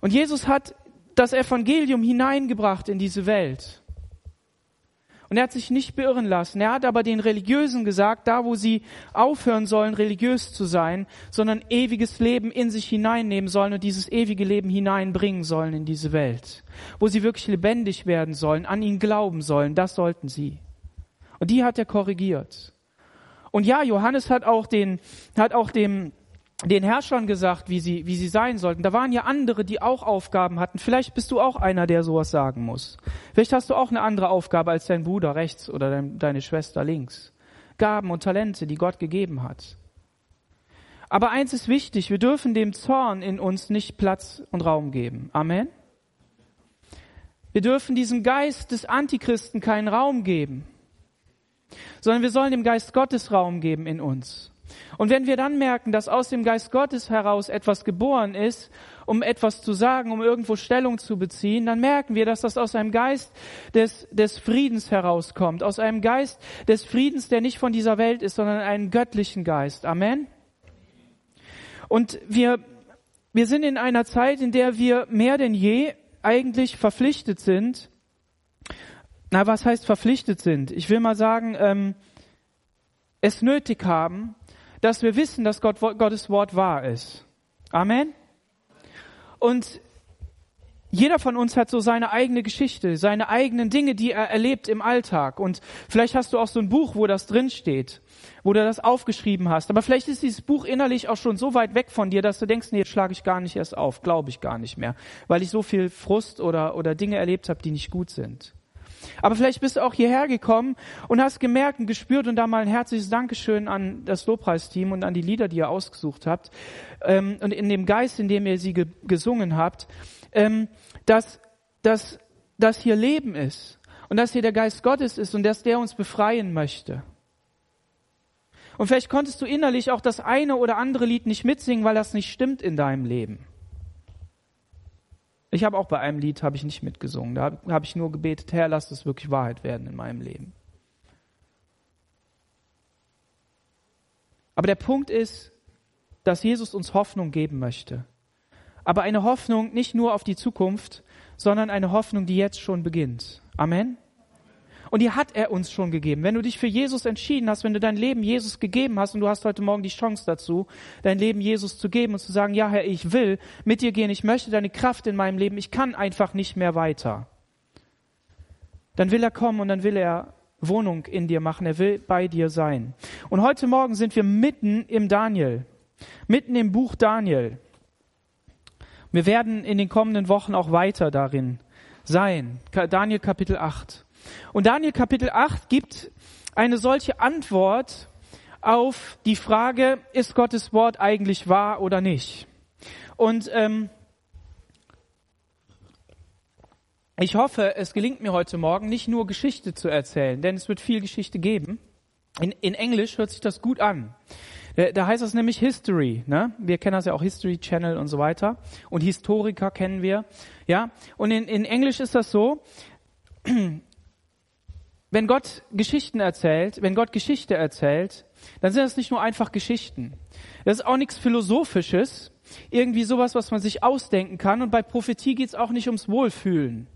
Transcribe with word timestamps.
Und 0.00 0.12
Jesus 0.12 0.46
hat 0.46 0.74
das 1.14 1.32
Evangelium 1.32 2.02
hineingebracht 2.02 2.88
in 2.88 2.98
diese 2.98 3.26
Welt. 3.26 3.82
Und 5.30 5.36
er 5.36 5.42
hat 5.42 5.52
sich 5.52 5.70
nicht 5.70 5.94
beirren 5.94 6.24
lassen. 6.24 6.60
Er 6.60 6.72
hat 6.72 6.86
aber 6.86 7.02
den 7.02 7.20
Religiösen 7.20 7.84
gesagt, 7.84 8.28
da 8.28 8.44
wo 8.44 8.54
sie 8.54 8.82
aufhören 9.12 9.66
sollen, 9.66 9.92
religiös 9.92 10.52
zu 10.54 10.64
sein, 10.64 11.06
sondern 11.30 11.62
ewiges 11.68 12.18
Leben 12.18 12.50
in 12.50 12.70
sich 12.70 12.88
hineinnehmen 12.88 13.48
sollen 13.48 13.74
und 13.74 13.82
dieses 13.82 14.10
ewige 14.10 14.44
Leben 14.44 14.70
hineinbringen 14.70 15.44
sollen 15.44 15.74
in 15.74 15.84
diese 15.84 16.12
Welt. 16.12 16.64
Wo 16.98 17.08
sie 17.08 17.22
wirklich 17.22 17.46
lebendig 17.46 18.06
werden 18.06 18.32
sollen, 18.32 18.64
an 18.64 18.80
ihn 18.80 18.98
glauben 18.98 19.42
sollen, 19.42 19.74
das 19.74 19.94
sollten 19.94 20.28
sie. 20.28 20.58
Und 21.38 21.50
die 21.50 21.62
hat 21.62 21.78
er 21.78 21.84
korrigiert. 21.84 22.72
Und 23.50 23.66
ja, 23.66 23.82
Johannes 23.82 24.30
hat 24.30 24.44
auch 24.44 24.66
den, 24.66 24.98
hat 25.36 25.52
auch 25.52 25.70
dem, 25.70 26.12
den 26.64 26.82
Herrschern 26.82 27.26
gesagt, 27.26 27.68
wie 27.68 27.78
sie, 27.78 28.06
wie 28.06 28.16
sie 28.16 28.28
sein 28.28 28.58
sollten. 28.58 28.82
Da 28.82 28.92
waren 28.92 29.12
ja 29.12 29.22
andere, 29.22 29.64
die 29.64 29.80
auch 29.80 30.02
Aufgaben 30.02 30.58
hatten. 30.58 30.78
Vielleicht 30.78 31.14
bist 31.14 31.30
du 31.30 31.40
auch 31.40 31.56
einer, 31.56 31.86
der 31.86 32.02
sowas 32.02 32.30
sagen 32.30 32.64
muss. 32.64 32.96
Vielleicht 33.32 33.52
hast 33.52 33.70
du 33.70 33.74
auch 33.74 33.90
eine 33.90 34.00
andere 34.00 34.28
Aufgabe 34.28 34.72
als 34.72 34.86
dein 34.86 35.04
Bruder 35.04 35.36
rechts 35.36 35.70
oder 35.70 35.90
dein, 35.90 36.18
deine 36.18 36.42
Schwester 36.42 36.82
links. 36.82 37.32
Gaben 37.78 38.10
und 38.10 38.24
Talente, 38.24 38.66
die 38.66 38.74
Gott 38.74 38.98
gegeben 38.98 39.44
hat. 39.44 39.76
Aber 41.08 41.30
eins 41.30 41.52
ist 41.52 41.68
wichtig, 41.68 42.10
wir 42.10 42.18
dürfen 42.18 42.54
dem 42.54 42.72
Zorn 42.72 43.22
in 43.22 43.38
uns 43.38 43.70
nicht 43.70 43.96
Platz 43.96 44.42
und 44.50 44.64
Raum 44.64 44.90
geben. 44.90 45.30
Amen. 45.32 45.68
Wir 47.52 47.62
dürfen 47.62 47.94
diesem 47.94 48.22
Geist 48.22 48.72
des 48.72 48.84
Antichristen 48.84 49.60
keinen 49.60 49.88
Raum 49.88 50.22
geben, 50.22 50.64
sondern 52.00 52.22
wir 52.22 52.30
sollen 52.30 52.50
dem 52.50 52.62
Geist 52.62 52.92
Gottes 52.92 53.32
Raum 53.32 53.60
geben 53.60 53.86
in 53.86 54.00
uns. 54.00 54.52
Und 54.96 55.10
wenn 55.10 55.26
wir 55.26 55.36
dann 55.36 55.58
merken, 55.58 55.92
dass 55.92 56.08
aus 56.08 56.28
dem 56.28 56.44
Geist 56.44 56.70
Gottes 56.70 57.10
heraus 57.10 57.48
etwas 57.48 57.84
geboren 57.84 58.34
ist, 58.34 58.70
um 59.06 59.22
etwas 59.22 59.62
zu 59.62 59.72
sagen, 59.72 60.12
um 60.12 60.22
irgendwo 60.22 60.56
Stellung 60.56 60.98
zu 60.98 61.18
beziehen, 61.18 61.66
dann 61.66 61.80
merken 61.80 62.14
wir, 62.14 62.26
dass 62.26 62.42
das 62.42 62.58
aus 62.58 62.74
einem 62.74 62.90
Geist 62.90 63.32
des, 63.74 64.06
des 64.10 64.38
Friedens 64.38 64.90
herauskommt, 64.90 65.62
aus 65.62 65.78
einem 65.78 66.00
Geist 66.00 66.40
des 66.66 66.84
Friedens, 66.84 67.28
der 67.28 67.40
nicht 67.40 67.58
von 67.58 67.72
dieser 67.72 67.98
Welt 67.98 68.22
ist, 68.22 68.36
sondern 68.36 68.60
einen 68.60 68.90
göttlichen 68.90 69.44
Geist. 69.44 69.86
Amen. 69.86 70.26
Und 71.88 72.20
wir, 72.28 72.58
wir 73.32 73.46
sind 73.46 73.62
in 73.62 73.78
einer 73.78 74.04
Zeit, 74.04 74.40
in 74.40 74.52
der 74.52 74.78
wir 74.78 75.06
mehr 75.08 75.38
denn 75.38 75.54
je 75.54 75.94
eigentlich 76.22 76.76
verpflichtet 76.76 77.40
sind. 77.40 77.90
Na, 79.30 79.46
was 79.46 79.64
heißt 79.64 79.86
verpflichtet 79.86 80.40
sind? 80.40 80.70
Ich 80.70 80.90
will 80.90 81.00
mal 81.00 81.14
sagen, 81.14 81.56
ähm, 81.58 81.94
es 83.20 83.42
nötig 83.42 83.84
haben, 83.84 84.34
dass 84.80 85.02
wir 85.02 85.16
wissen, 85.16 85.44
dass 85.44 85.60
Gott, 85.60 85.80
Gottes 85.80 86.30
Wort 86.30 86.54
wahr 86.54 86.84
ist. 86.84 87.26
Amen. 87.70 88.14
Und 89.38 89.80
jeder 90.90 91.18
von 91.18 91.36
uns 91.36 91.56
hat 91.56 91.68
so 91.68 91.80
seine 91.80 92.12
eigene 92.12 92.42
Geschichte, 92.42 92.96
seine 92.96 93.28
eigenen 93.28 93.68
Dinge, 93.68 93.94
die 93.94 94.12
er 94.12 94.30
erlebt 94.30 94.68
im 94.68 94.80
Alltag. 94.80 95.38
Und 95.38 95.60
vielleicht 95.88 96.14
hast 96.14 96.32
du 96.32 96.38
auch 96.38 96.46
so 96.46 96.60
ein 96.60 96.70
Buch, 96.70 96.94
wo 96.94 97.06
das 97.06 97.26
drinsteht, 97.26 98.00
wo 98.42 98.54
du 98.54 98.64
das 98.64 98.80
aufgeschrieben 98.80 99.50
hast. 99.50 99.68
Aber 99.68 99.82
vielleicht 99.82 100.08
ist 100.08 100.22
dieses 100.22 100.40
Buch 100.40 100.64
innerlich 100.64 101.08
auch 101.10 101.18
schon 101.18 101.36
so 101.36 101.52
weit 101.52 101.74
weg 101.74 101.90
von 101.90 102.08
dir, 102.08 102.22
dass 102.22 102.38
du 102.38 102.46
denkst, 102.46 102.68
nee, 102.72 102.78
jetzt 102.78 102.90
schlage 102.90 103.12
ich 103.12 103.22
gar 103.22 103.40
nicht 103.40 103.56
erst 103.56 103.76
auf, 103.76 104.00
glaube 104.00 104.30
ich 104.30 104.40
gar 104.40 104.56
nicht 104.56 104.78
mehr, 104.78 104.94
weil 105.26 105.42
ich 105.42 105.50
so 105.50 105.62
viel 105.62 105.90
Frust 105.90 106.40
oder, 106.40 106.74
oder 106.74 106.94
Dinge 106.94 107.16
erlebt 107.16 107.50
habe, 107.50 107.60
die 107.60 107.70
nicht 107.70 107.90
gut 107.90 108.08
sind. 108.08 108.54
Aber 109.22 109.36
vielleicht 109.36 109.60
bist 109.60 109.76
du 109.76 109.84
auch 109.84 109.94
hierher 109.94 110.28
gekommen 110.28 110.76
und 111.08 111.20
hast 111.20 111.40
gemerkt 111.40 111.80
und 111.80 111.86
gespürt 111.86 112.26
und 112.26 112.36
da 112.36 112.46
mal 112.46 112.62
ein 112.62 112.68
herzliches 112.68 113.10
Dankeschön 113.10 113.68
an 113.68 114.04
das 114.04 114.26
Lobpreisteam 114.26 114.92
und 114.92 115.04
an 115.04 115.14
die 115.14 115.22
Lieder, 115.22 115.48
die 115.48 115.56
ihr 115.56 115.68
ausgesucht 115.68 116.26
habt 116.26 116.50
ähm, 117.02 117.38
und 117.40 117.52
in 117.52 117.68
dem 117.68 117.86
Geist, 117.86 118.20
in 118.20 118.28
dem 118.28 118.46
ihr 118.46 118.58
sie 118.58 118.72
ge 118.72 118.86
gesungen 119.04 119.56
habt, 119.56 119.88
ähm, 120.32 120.68
dass, 121.06 121.40
dass, 121.82 122.18
dass 122.58 122.80
hier 122.80 122.96
Leben 122.96 123.34
ist 123.34 123.78
und 124.08 124.16
dass 124.16 124.32
hier 124.32 124.42
der 124.42 124.52
Geist 124.52 124.82
Gottes 124.82 125.18
ist 125.18 125.34
und 125.34 125.42
dass 125.42 125.62
der 125.62 125.78
uns 125.78 125.94
befreien 125.94 126.52
möchte. 126.52 127.02
Und 128.78 128.86
vielleicht 128.86 129.10
konntest 129.10 129.42
du 129.42 129.46
innerlich 129.46 129.90
auch 129.90 130.00
das 130.00 130.20
eine 130.20 130.56
oder 130.56 130.76
andere 130.76 131.04
Lied 131.04 131.26
nicht 131.26 131.44
mitsingen, 131.44 131.84
weil 131.84 131.96
das 131.96 132.14
nicht 132.14 132.30
stimmt 132.30 132.62
in 132.62 132.76
deinem 132.76 133.04
Leben. 133.04 133.47
Ich 135.50 135.64
habe 135.64 135.78
auch 135.78 135.86
bei 135.86 135.98
einem 135.98 136.18
Lied 136.18 136.42
habe 136.42 136.56
ich 136.56 136.64
nicht 136.64 136.82
mitgesungen. 136.82 137.34
Da 137.34 137.44
habe 137.44 137.72
hab 137.72 137.84
ich 137.84 137.96
nur 137.96 138.12
gebetet, 138.12 138.52
Herr, 138.52 138.68
lass 138.68 138.88
das 138.88 139.06
wirklich 139.06 139.30
Wahrheit 139.30 139.64
werden 139.64 139.86
in 139.86 139.96
meinem 139.96 140.20
Leben. 140.20 140.52
Aber 144.54 144.66
der 144.66 144.74
Punkt 144.74 145.08
ist, 145.08 145.52
dass 146.24 146.42
Jesus 146.42 146.74
uns 146.74 146.92
Hoffnung 146.92 147.30
geben 147.30 147.58
möchte. 147.58 148.04
Aber 148.84 149.02
eine 149.02 149.22
Hoffnung 149.22 149.72
nicht 149.72 149.94
nur 149.94 150.14
auf 150.14 150.24
die 150.24 150.36
Zukunft, 150.36 151.04
sondern 151.36 151.70
eine 151.70 151.92
Hoffnung, 151.92 152.26
die 152.26 152.36
jetzt 152.36 152.60
schon 152.60 152.82
beginnt. 152.82 153.42
Amen. 153.56 153.96
Und 154.90 155.00
die 155.02 155.10
hat 155.10 155.34
er 155.34 155.50
uns 155.50 155.70
schon 155.70 155.90
gegeben. 155.90 156.22
Wenn 156.22 156.34
du 156.34 156.42
dich 156.42 156.58
für 156.58 156.66
Jesus 156.66 157.04
entschieden 157.04 157.48
hast, 157.50 157.64
wenn 157.64 157.74
du 157.74 157.80
dein 157.80 157.96
Leben 157.96 158.22
Jesus 158.22 158.60
gegeben 158.60 158.98
hast 158.98 159.14
und 159.14 159.20
du 159.20 159.28
hast 159.28 159.44
heute 159.44 159.62
Morgen 159.62 159.82
die 159.82 159.88
Chance 159.88 160.24
dazu, 160.26 160.66
dein 161.02 161.18
Leben 161.18 161.40
Jesus 161.40 161.78
zu 161.78 161.88
geben 161.88 162.14
und 162.14 162.18
zu 162.18 162.32
sagen, 162.32 162.54
ja 162.54 162.68
Herr, 162.68 162.84
ich 162.84 163.12
will 163.12 163.38
mit 163.64 163.82
dir 163.82 163.92
gehen, 163.92 164.10
ich 164.10 164.24
möchte 164.24 164.50
deine 164.50 164.70
Kraft 164.70 165.06
in 165.06 165.16
meinem 165.16 165.38
Leben, 165.38 165.58
ich 165.58 165.70
kann 165.70 165.94
einfach 165.94 166.34
nicht 166.34 166.56
mehr 166.56 166.74
weiter. 166.74 167.26
Dann 168.96 169.10
will 169.10 169.22
er 169.22 169.30
kommen 169.30 169.60
und 169.60 169.68
dann 169.68 169.82
will 169.82 169.96
er 169.96 170.34
Wohnung 170.60 171.06
in 171.06 171.28
dir 171.28 171.40
machen, 171.40 171.66
er 171.66 171.78
will 171.78 171.98
bei 171.98 172.26
dir 172.26 172.50
sein. 172.50 172.94
Und 173.28 173.42
heute 173.42 173.66
Morgen 173.66 173.94
sind 173.94 174.16
wir 174.16 174.24
mitten 174.24 174.84
im 174.88 175.08
Daniel, 175.08 175.66
mitten 176.26 176.56
im 176.56 176.72
Buch 176.72 176.94
Daniel. 176.94 177.58
Wir 179.12 179.24
werden 179.24 179.64
in 179.64 179.78
den 179.78 179.88
kommenden 179.88 180.28
Wochen 180.28 180.54
auch 180.54 180.72
weiter 180.72 181.10
darin 181.10 181.60
sein. 182.04 182.58
Daniel 182.90 183.20
Kapitel 183.20 183.56
8. 183.56 184.04
Und 184.52 184.66
Daniel 184.66 184.92
Kapitel 184.92 185.30
8 185.30 185.68
gibt 185.68 186.10
eine 186.54 186.78
solche 186.78 187.20
Antwort 187.20 188.08
auf 188.60 189.18
die 189.24 189.36
Frage, 189.36 189.98
ist 190.12 190.34
Gottes 190.34 190.72
Wort 190.72 191.00
eigentlich 191.00 191.48
wahr 191.48 191.80
oder 191.80 192.00
nicht? 192.00 192.46
Und 193.16 193.50
ähm, 193.52 193.90
ich 197.20 197.34
hoffe, 197.34 197.76
es 197.76 197.92
gelingt 197.92 198.20
mir 198.20 198.32
heute 198.32 198.58
Morgen 198.58 198.88
nicht 198.88 199.08
nur 199.08 199.26
Geschichte 199.26 199.74
zu 199.74 199.88
erzählen, 199.88 200.40
denn 200.40 200.54
es 200.54 200.68
wird 200.68 200.80
viel 200.80 201.00
Geschichte 201.00 201.38
geben. 201.38 201.78
In, 202.40 202.52
in 202.60 202.74
Englisch 202.74 203.18
hört 203.18 203.30
sich 203.30 203.40
das 203.40 203.60
gut 203.60 203.80
an. 203.80 204.14
Da, 204.76 204.92
da 204.92 205.06
heißt 205.08 205.22
das 205.22 205.34
nämlich 205.34 205.58
History. 205.58 206.22
Ne? 206.26 206.52
Wir 206.58 206.78
kennen 206.78 206.92
das 206.92 207.06
ja 207.06 207.12
auch 207.12 207.22
History 207.22 207.58
Channel 207.58 207.96
und 207.96 208.06
so 208.06 208.18
weiter. 208.18 208.58
Und 208.90 209.02
Historiker 209.02 209.72
kennen 209.72 210.02
wir. 210.02 210.24
Ja. 210.68 210.90
Und 211.16 211.32
in, 211.32 211.48
in 211.48 211.64
Englisch 211.64 211.98
ist 211.98 212.14
das 212.14 212.30
so, 212.30 212.62
wenn 215.10 215.26
Gott 215.26 215.62
Geschichten 215.72 216.20
erzählt, 216.20 216.82
wenn 216.82 216.94
Gott 216.94 217.12
Geschichte 217.12 217.54
erzählt, 217.54 218.26
dann 218.60 218.72
sind 218.72 218.82
das 218.82 218.96
nicht 218.96 219.10
nur 219.10 219.20
einfach 219.20 219.52
Geschichten. 219.52 220.14
Das 220.64 220.78
ist 220.78 220.86
auch 220.86 220.98
nichts 220.98 221.16
Philosophisches, 221.16 222.30
irgendwie 222.70 223.04
sowas, 223.04 223.34
was 223.34 223.50
man 223.50 223.60
sich 223.60 223.82
ausdenken 223.82 224.38
kann. 224.38 224.62
Und 224.62 224.70
bei 224.70 224.82
Prophetie 224.82 225.34
geht 225.34 225.48
es 225.48 225.54
auch 225.54 225.70
nicht 225.70 225.88
ums 225.88 226.08
Wohlfühlen 226.08 226.88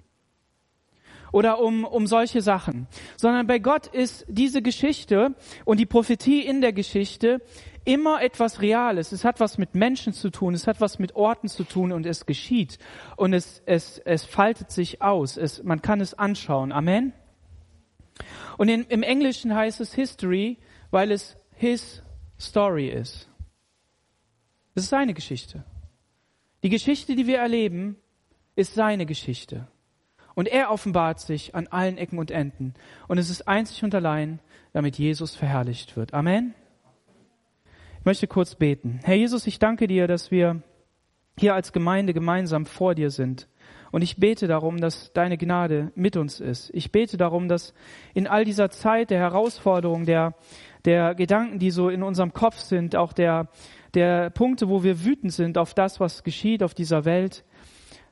oder 1.33 1.61
um, 1.61 1.84
um 1.84 2.06
solche 2.06 2.43
Sachen, 2.43 2.87
sondern 3.17 3.47
bei 3.47 3.59
Gott 3.59 3.87
ist 3.87 4.27
diese 4.28 4.62
Geschichte 4.62 5.34
und 5.65 5.81
die 5.81 5.87
Prophetie 5.87 6.43
in 6.43 6.61
der 6.61 6.72
Geschichte 6.75 7.41
immer 7.84 8.22
etwas 8.22 8.61
Reales. 8.61 9.12
Es 9.12 9.25
hat 9.25 9.41
was 9.41 9.59
mit 9.59 9.75
Menschen 9.75 10.12
zu 10.12 10.31
tun, 10.31 10.55
es 10.55 10.67
hat 10.67 10.81
was 10.81 10.99
mit 10.99 11.17
Orten 11.17 11.49
zu 11.49 11.65
tun 11.65 11.93
und 11.93 12.06
es 12.06 12.27
geschieht 12.27 12.78
und 13.17 13.33
es, 13.33 13.62
es, 13.67 13.99
es 13.99 14.25
faltet 14.25 14.71
sich 14.71 15.03
aus. 15.03 15.37
Es, 15.37 15.62
man 15.62 15.83
kann 15.83 16.01
es 16.01 16.15
anschauen. 16.15 16.71
Amen. 16.71 17.12
Und 18.59 18.69
in, 18.69 18.84
im 18.84 19.03
Englischen 19.03 19.55
heißt 19.55 19.81
es 19.81 19.95
History, 19.95 20.59
weil 20.91 21.11
es 21.11 21.37
his 21.55 22.03
story 22.39 22.89
ist. 22.89 23.28
Es 24.75 24.84
ist 24.84 24.91
seine 24.91 25.15
Geschichte. 25.15 25.65
Die 26.62 26.69
Geschichte, 26.69 27.17
die 27.17 27.27
wir 27.27 27.39
erleben, 27.39 27.97
ist 28.54 28.75
seine 28.75 29.07
Geschichte. 29.07 29.66
Und 30.34 30.48
er 30.48 30.71
offenbart 30.71 31.21
sich 31.21 31.54
an 31.54 31.66
allen 31.66 31.98
Ecken 31.98 32.19
und 32.19 32.31
Enden. 32.31 32.75
Und 33.09 33.19
es 33.19 33.31
ist 33.31 33.48
einzig 33.48 33.84
und 33.84 33.95
allein, 33.95 34.41
damit 34.72 34.98
Jesus 34.98 35.34
verherrlicht 35.34 35.97
wird. 35.97 36.15
Amen. 36.15 36.54
Ich 37.98 38.04
möchte 38.04 38.27
kurz 38.27 38.54
beten. 38.54 39.01
Herr 39.04 39.15
Jesus, 39.15 39.47
ich 39.47 39.59
danke 39.59 39.86
dir, 39.86 40.07
dass 40.07 40.31
wir 40.31 40.63
hier 41.39 41.54
als 41.54 41.72
Gemeinde 41.72 42.15
gemeinsam 42.15 42.66
vor 42.66 42.95
dir 42.95 43.10
sind. 43.10 43.48
Und 43.92 44.03
ich 44.03 44.16
bete 44.16 44.48
darum, 44.48 44.80
dass 44.80 45.12
deine 45.12 45.36
Gnade 45.36 45.92
mit 45.94 46.16
uns 46.16 46.41
ist. 46.41 46.71
Ich 46.72 46.91
bete 46.91 47.18
darum, 47.18 47.48
dass 47.48 47.74
in 48.15 48.27
all 48.27 48.44
dieser 48.44 48.71
Zeit 48.71 49.10
der 49.10 49.21
Herausforderung, 49.21 50.06
der, 50.06 50.34
der 50.86 51.15
Gedanken, 51.15 51.59
die 51.59 51.71
so 51.71 51.91
in 51.91 52.03
unserem 52.03 52.33
Kopf 52.33 52.56
sind, 52.56 52.97
auch 52.97 53.12
der, 53.12 53.48
der 53.92 54.30
Punkte, 54.30 54.71
wo 54.71 54.83
wir 54.83 55.04
wütend 55.04 55.33
sind 55.34 55.59
auf 55.59 55.74
das, 55.74 56.00
was 56.00 56.24
geschieht 56.24 56.62
auf 56.62 56.72
dieser 56.72 57.04
Welt, 57.04 57.44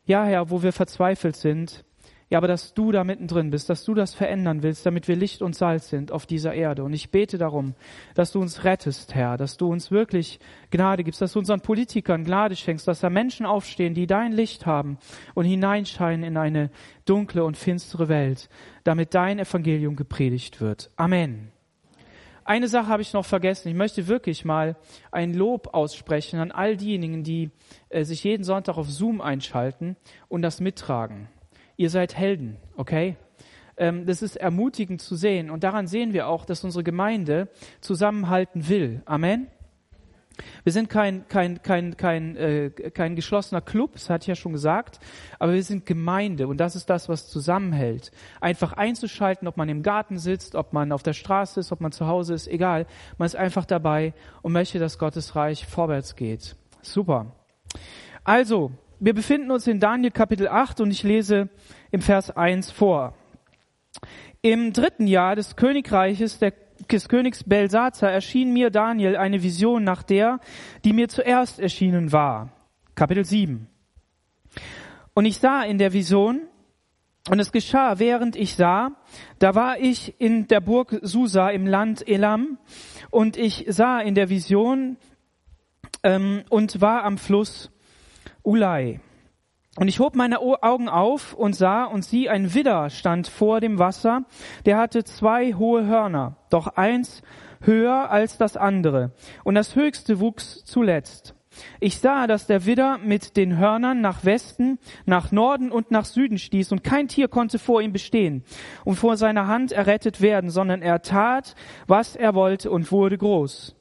ja 0.05 0.23
Herr, 0.25 0.50
wo 0.50 0.62
wir 0.62 0.73
verzweifelt 0.73 1.37
sind, 1.37 1.83
Ja, 2.31 2.38
aber 2.38 2.47
dass 2.47 2.75
du 2.75 2.93
da 2.93 3.03
mittendrin 3.03 3.50
bist, 3.50 3.69
dass 3.69 3.82
du 3.82 3.93
das 3.93 4.15
verändern 4.15 4.62
willst, 4.62 4.87
damit 4.87 5.09
wir 5.09 5.17
Licht 5.17 5.43
und 5.43 5.56
Salz 5.56 5.88
sind 5.88 6.12
auf 6.12 6.27
dieser 6.27 6.55
Erde. 6.55 6.85
Und 6.85 6.93
ich 6.93 7.11
bete 7.11 7.38
darum, 7.38 7.75
dass 8.15 8.31
du 8.31 8.41
uns 8.41 8.62
rettest, 8.62 9.17
Herr, 9.17 9.37
dass 9.37 9.56
du 9.56 9.69
uns 9.69 9.91
wirklich 9.91 10.38
Gnade 10.71 11.03
gibst, 11.03 11.21
dass 11.21 11.32
du 11.32 11.41
unseren 11.41 11.61
Politikern 11.61 12.23
Gnade 12.23 12.55
schenkst, 12.55 12.87
dass 12.87 13.00
da 13.00 13.11
Menschen 13.11 13.47
aufstehen, 13.47 13.94
die 13.94 14.06
dein 14.06 14.31
Licht 14.31 14.65
haben 14.65 14.99
und 15.35 15.44
hineinscheinen 15.44 16.23
in 16.23 16.37
eine 16.37 16.71
dunkle 17.05 17.43
und 17.43 17.56
finstere 17.56 18.09
Welt, 18.09 18.49
damit 18.85 19.12
dein 19.15 19.41
Evangelium 19.41 19.97
gepredigt 19.97 20.61
wird. 20.61 20.93
Amen. 20.94 21.50
Eine 22.44 22.69
Sache 22.69 22.87
habe 22.87 23.03
ich 23.03 23.12
noch 23.12 23.26
vergessen. 23.26 23.69
Ich 23.69 23.75
möchte 23.75 24.06
wirklich 24.06 24.44
mal 24.44 24.76
ein 25.11 25.35
Lob 25.35 25.75
aussprechen 25.75 26.38
an 26.38 26.53
all 26.53 26.76
diejenigen, 26.76 27.25
die 27.25 27.50
äh, 27.88 28.05
sich 28.05 28.23
jeden 28.23 28.44
Sonntag 28.44 28.76
auf 28.76 28.88
Zoom 28.88 29.21
einschalten 29.21 29.97
und 30.29 30.43
das 30.43 30.61
mittragen 30.61 31.29
ihr 31.81 31.88
seid 31.88 32.15
Helden, 32.15 32.59
okay? 32.77 33.17
Ähm, 33.79 34.05
das 34.05 34.21
ist 34.21 34.37
ermutigend 34.37 35.00
zu 35.00 35.17
sehen. 35.17 35.49
Und 35.49 35.65
daran 35.65 35.87
sehen 35.87 36.12
wir 36.12 36.29
auch, 36.29 36.44
dass 36.44 36.62
unsere 36.62 36.85
Gemeinde 36.85 37.49
zusammenhalten 37.81 38.69
will. 38.69 39.00
Amen. 39.06 39.47
Wir 40.62 40.73
sind 40.73 40.91
kein, 40.91 41.27
kein, 41.29 41.62
kein, 41.62 41.97
kein, 41.97 42.37
äh, 42.37 42.71
kein 42.71 43.17
geschlossener 43.17 43.62
Club, 43.62 43.93
das 43.94 44.11
hatte 44.11 44.25
ich 44.25 44.29
ja 44.29 44.35
schon 44.35 44.53
gesagt, 44.53 45.00
aber 45.38 45.55
wir 45.55 45.62
sind 45.62 45.85
Gemeinde 45.87 46.49
und 46.49 46.59
das 46.59 46.77
ist 46.77 46.88
das, 46.88 47.09
was 47.09 47.29
zusammenhält. 47.29 48.11
Einfach 48.41 48.75
einzuschalten, 48.75 49.49
ob 49.49 49.56
man 49.56 49.69
im 49.71 49.83
Garten 49.83 50.19
sitzt, 50.19 50.55
ob 50.55 50.73
man 50.75 50.93
auf 50.93 51.03
der 51.03 51.12
Straße 51.15 51.61
ist, 51.61 51.73
ob 51.73 51.81
man 51.81 51.93
zu 51.93 52.06
Hause 52.06 52.35
ist, 52.35 52.47
egal. 52.47 52.87
Man 53.19 53.26
ist 53.26 53.37
einfach 53.37 53.65
dabei 53.65 54.12
und 54.43 54.53
möchte, 54.53 54.79
dass 54.79 54.99
Gottes 54.99 55.35
Reich 55.35 55.67
vorwärts 55.67 56.17
geht. 56.17 56.56
Super. 56.83 57.35
Also, 58.25 58.73
wir 59.00 59.14
befinden 59.14 59.50
uns 59.50 59.67
in 59.67 59.81
Daniel 59.81 60.11
Kapitel 60.11 60.47
8 60.47 60.82
und 60.82 60.91
ich 60.91 61.02
lese 61.02 61.49
im 61.91 62.02
Vers 62.02 62.31
1 62.31 62.70
vor. 62.70 63.14
Im 64.43 64.75
dritten 64.75 65.06
Jahr 65.06 65.37
des 65.37 65.56
Königreiches 65.56 66.38
der, 66.38 66.52
des 66.91 67.08
Königs 67.08 67.44
Belsazar 67.44 68.11
erschien 68.11 68.52
mir 68.52 68.69
Daniel 68.70 69.17
eine 69.17 69.43
Vision 69.43 69.85
nach 69.85 70.02
der, 70.02 70.38
die 70.85 70.93
mir 70.93 71.08
zuerst 71.08 71.61
erschienen 71.61 72.12
war. 72.12 72.52
Kapitel 72.94 73.25
7. 73.25 73.69
Und 75.14 75.25
ich 75.25 75.38
sah 75.38 75.62
in 75.62 75.79
der 75.79 75.94
Vision, 75.94 76.43
und 77.31 77.38
es 77.38 77.52
geschah, 77.52 77.99
während 77.99 78.37
ich 78.37 78.55
sah, 78.55 78.93
da 79.38 79.55
war 79.55 79.79
ich 79.79 80.20
in 80.20 80.47
der 80.47 80.61
Burg 80.61 80.99
Susa 81.00 81.49
im 81.49 81.67
Land 81.67 82.06
Elam, 82.06 82.58
und 83.11 83.38
ich 83.38 83.64
sah 83.69 84.00
in 84.00 84.14
der 84.14 84.29
Vision 84.29 84.99
ähm, 86.02 86.44
und 86.50 86.82
war 86.82 87.05
am 87.05 87.17
Fluss 87.17 87.70
Ulai. 88.43 89.01
Und 89.77 89.89
ich 89.89 90.01
hob 90.01 90.17
meine 90.17 90.41
Augen 90.41 90.89
auf 90.89 91.33
und 91.35 91.55
sah 91.55 91.85
und 91.85 92.05
sieh, 92.05 92.29
ein 92.29 92.55
Widder 92.55 92.91
stand 92.91 93.29
vor 93.29 93.61
dem 93.61 93.79
Wasser, 93.79 94.25
der 94.67 94.79
hatte 94.79 95.05
zwei 95.05 95.55
hohe 95.55 95.87
Hörner, 95.87 96.37
doch 96.51 96.67
eins 96.67 97.23
höher 97.61 98.11
als 98.11 98.37
das 98.37 98.57
andere, 98.57 99.13
und 99.45 99.55
das 99.55 99.77
höchste 99.77 100.19
wuchs 100.19 100.65
zuletzt. 100.65 101.35
Ich 101.81 101.99
sah, 101.99 102.27
dass 102.27 102.47
der 102.47 102.65
Widder 102.65 102.99
mit 102.99 103.37
den 103.37 103.59
Hörnern 103.59 104.01
nach 104.01 104.25
Westen, 104.25 104.79
nach 105.05 105.33
Norden 105.33 105.71
und 105.71 105.91
nach 105.91 106.05
Süden 106.05 106.39
stieß, 106.39 106.73
und 106.73 106.83
kein 106.85 107.09
Tier 107.09 107.29
konnte 107.29 107.59
vor 107.59 107.83
ihm 107.83 107.93
bestehen 107.93 108.45
und 108.85 108.97
vor 108.97 109.17
seiner 109.17 109.47
Hand 109.47 109.73
errettet 109.73 110.21
werden, 110.21 110.51
sondern 110.51 110.83
er 110.83 111.03
tat, 111.03 111.55
was 111.87 112.17
er 112.17 112.35
wollte 112.35 112.71
und 112.71 112.91
wurde 112.91 113.19
groß. 113.19 113.77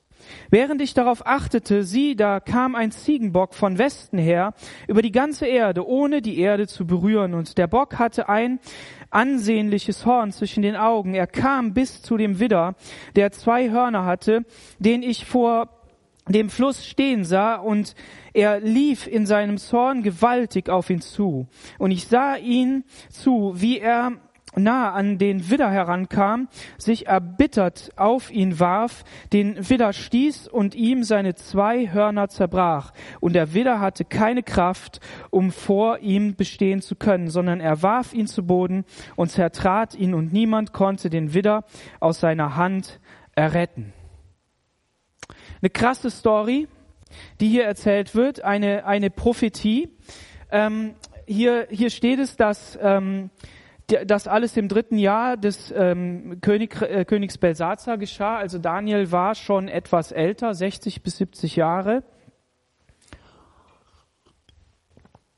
Während 0.49 0.81
ich 0.81 0.93
darauf 0.93 1.25
achtete, 1.25 1.83
sieh, 1.83 2.15
da 2.15 2.39
kam 2.39 2.75
ein 2.75 2.91
Ziegenbock 2.91 3.53
von 3.53 3.77
Westen 3.77 4.17
her 4.17 4.53
über 4.87 5.01
die 5.01 5.11
ganze 5.11 5.45
Erde, 5.45 5.87
ohne 5.87 6.21
die 6.21 6.39
Erde 6.39 6.67
zu 6.67 6.85
berühren. 6.85 7.33
Und 7.33 7.57
der 7.57 7.67
Bock 7.67 7.99
hatte 7.99 8.29
ein 8.29 8.59
ansehnliches 9.09 10.05
Horn 10.05 10.31
zwischen 10.31 10.61
den 10.61 10.75
Augen. 10.75 11.13
Er 11.13 11.27
kam 11.27 11.73
bis 11.73 12.01
zu 12.01 12.17
dem 12.17 12.39
Widder, 12.39 12.75
der 13.15 13.31
zwei 13.31 13.69
Hörner 13.69 14.05
hatte, 14.05 14.45
den 14.79 15.03
ich 15.03 15.25
vor 15.25 15.69
dem 16.27 16.49
Fluss 16.49 16.85
stehen 16.85 17.23
sah, 17.23 17.55
und 17.55 17.95
er 18.33 18.59
lief 18.59 19.07
in 19.07 19.25
seinem 19.25 19.57
Zorn 19.57 20.03
gewaltig 20.03 20.69
auf 20.69 20.89
ihn 20.89 21.01
zu. 21.01 21.47
Und 21.79 21.91
ich 21.91 22.07
sah 22.07 22.35
ihn 22.35 22.83
zu, 23.09 23.53
wie 23.55 23.79
er 23.79 24.11
nah 24.55 24.91
an 24.93 25.17
den 25.17 25.49
Widder 25.49 25.69
herankam, 25.69 26.47
sich 26.77 27.07
erbittert 27.07 27.91
auf 27.95 28.31
ihn 28.31 28.59
warf, 28.59 29.03
den 29.31 29.69
Widder 29.69 29.93
stieß 29.93 30.47
und 30.47 30.75
ihm 30.75 31.03
seine 31.03 31.35
zwei 31.35 31.91
Hörner 31.91 32.29
zerbrach. 32.29 32.91
Und 33.19 33.33
der 33.33 33.53
Widder 33.53 33.79
hatte 33.79 34.05
keine 34.05 34.43
Kraft, 34.43 34.99
um 35.29 35.51
vor 35.51 35.99
ihm 35.99 36.35
bestehen 36.35 36.81
zu 36.81 36.95
können, 36.95 37.29
sondern 37.29 37.59
er 37.59 37.81
warf 37.83 38.13
ihn 38.13 38.27
zu 38.27 38.45
Boden 38.45 38.85
und 39.15 39.31
zertrat 39.31 39.95
ihn 39.95 40.13
und 40.13 40.33
niemand 40.33 40.73
konnte 40.73 41.09
den 41.09 41.33
Widder 41.33 41.63
aus 41.99 42.19
seiner 42.19 42.55
Hand 42.55 42.99
erretten. 43.35 43.93
Eine 45.61 45.69
krasse 45.69 46.09
Story, 46.09 46.67
die 47.39 47.49
hier 47.49 47.65
erzählt 47.65 48.15
wird, 48.15 48.43
eine, 48.43 48.85
eine 48.85 49.09
Prophetie. 49.09 49.89
Ähm, 50.51 50.95
hier, 51.25 51.67
hier 51.69 51.89
steht 51.89 52.19
es, 52.19 52.37
dass 52.37 52.77
ähm, 52.81 53.29
das 54.05 54.27
alles 54.27 54.55
im 54.57 54.67
dritten 54.67 54.97
Jahr 54.97 55.37
des 55.37 55.73
ähm, 55.75 56.39
König, 56.41 56.81
äh, 56.81 57.05
Königs 57.05 57.37
Belsazar 57.37 57.97
geschah. 57.97 58.37
Also 58.37 58.57
Daniel 58.57 59.11
war 59.11 59.35
schon 59.35 59.67
etwas 59.67 60.11
älter, 60.11 60.53
60 60.53 61.03
bis 61.03 61.17
70 61.17 61.55
Jahre. 61.55 62.03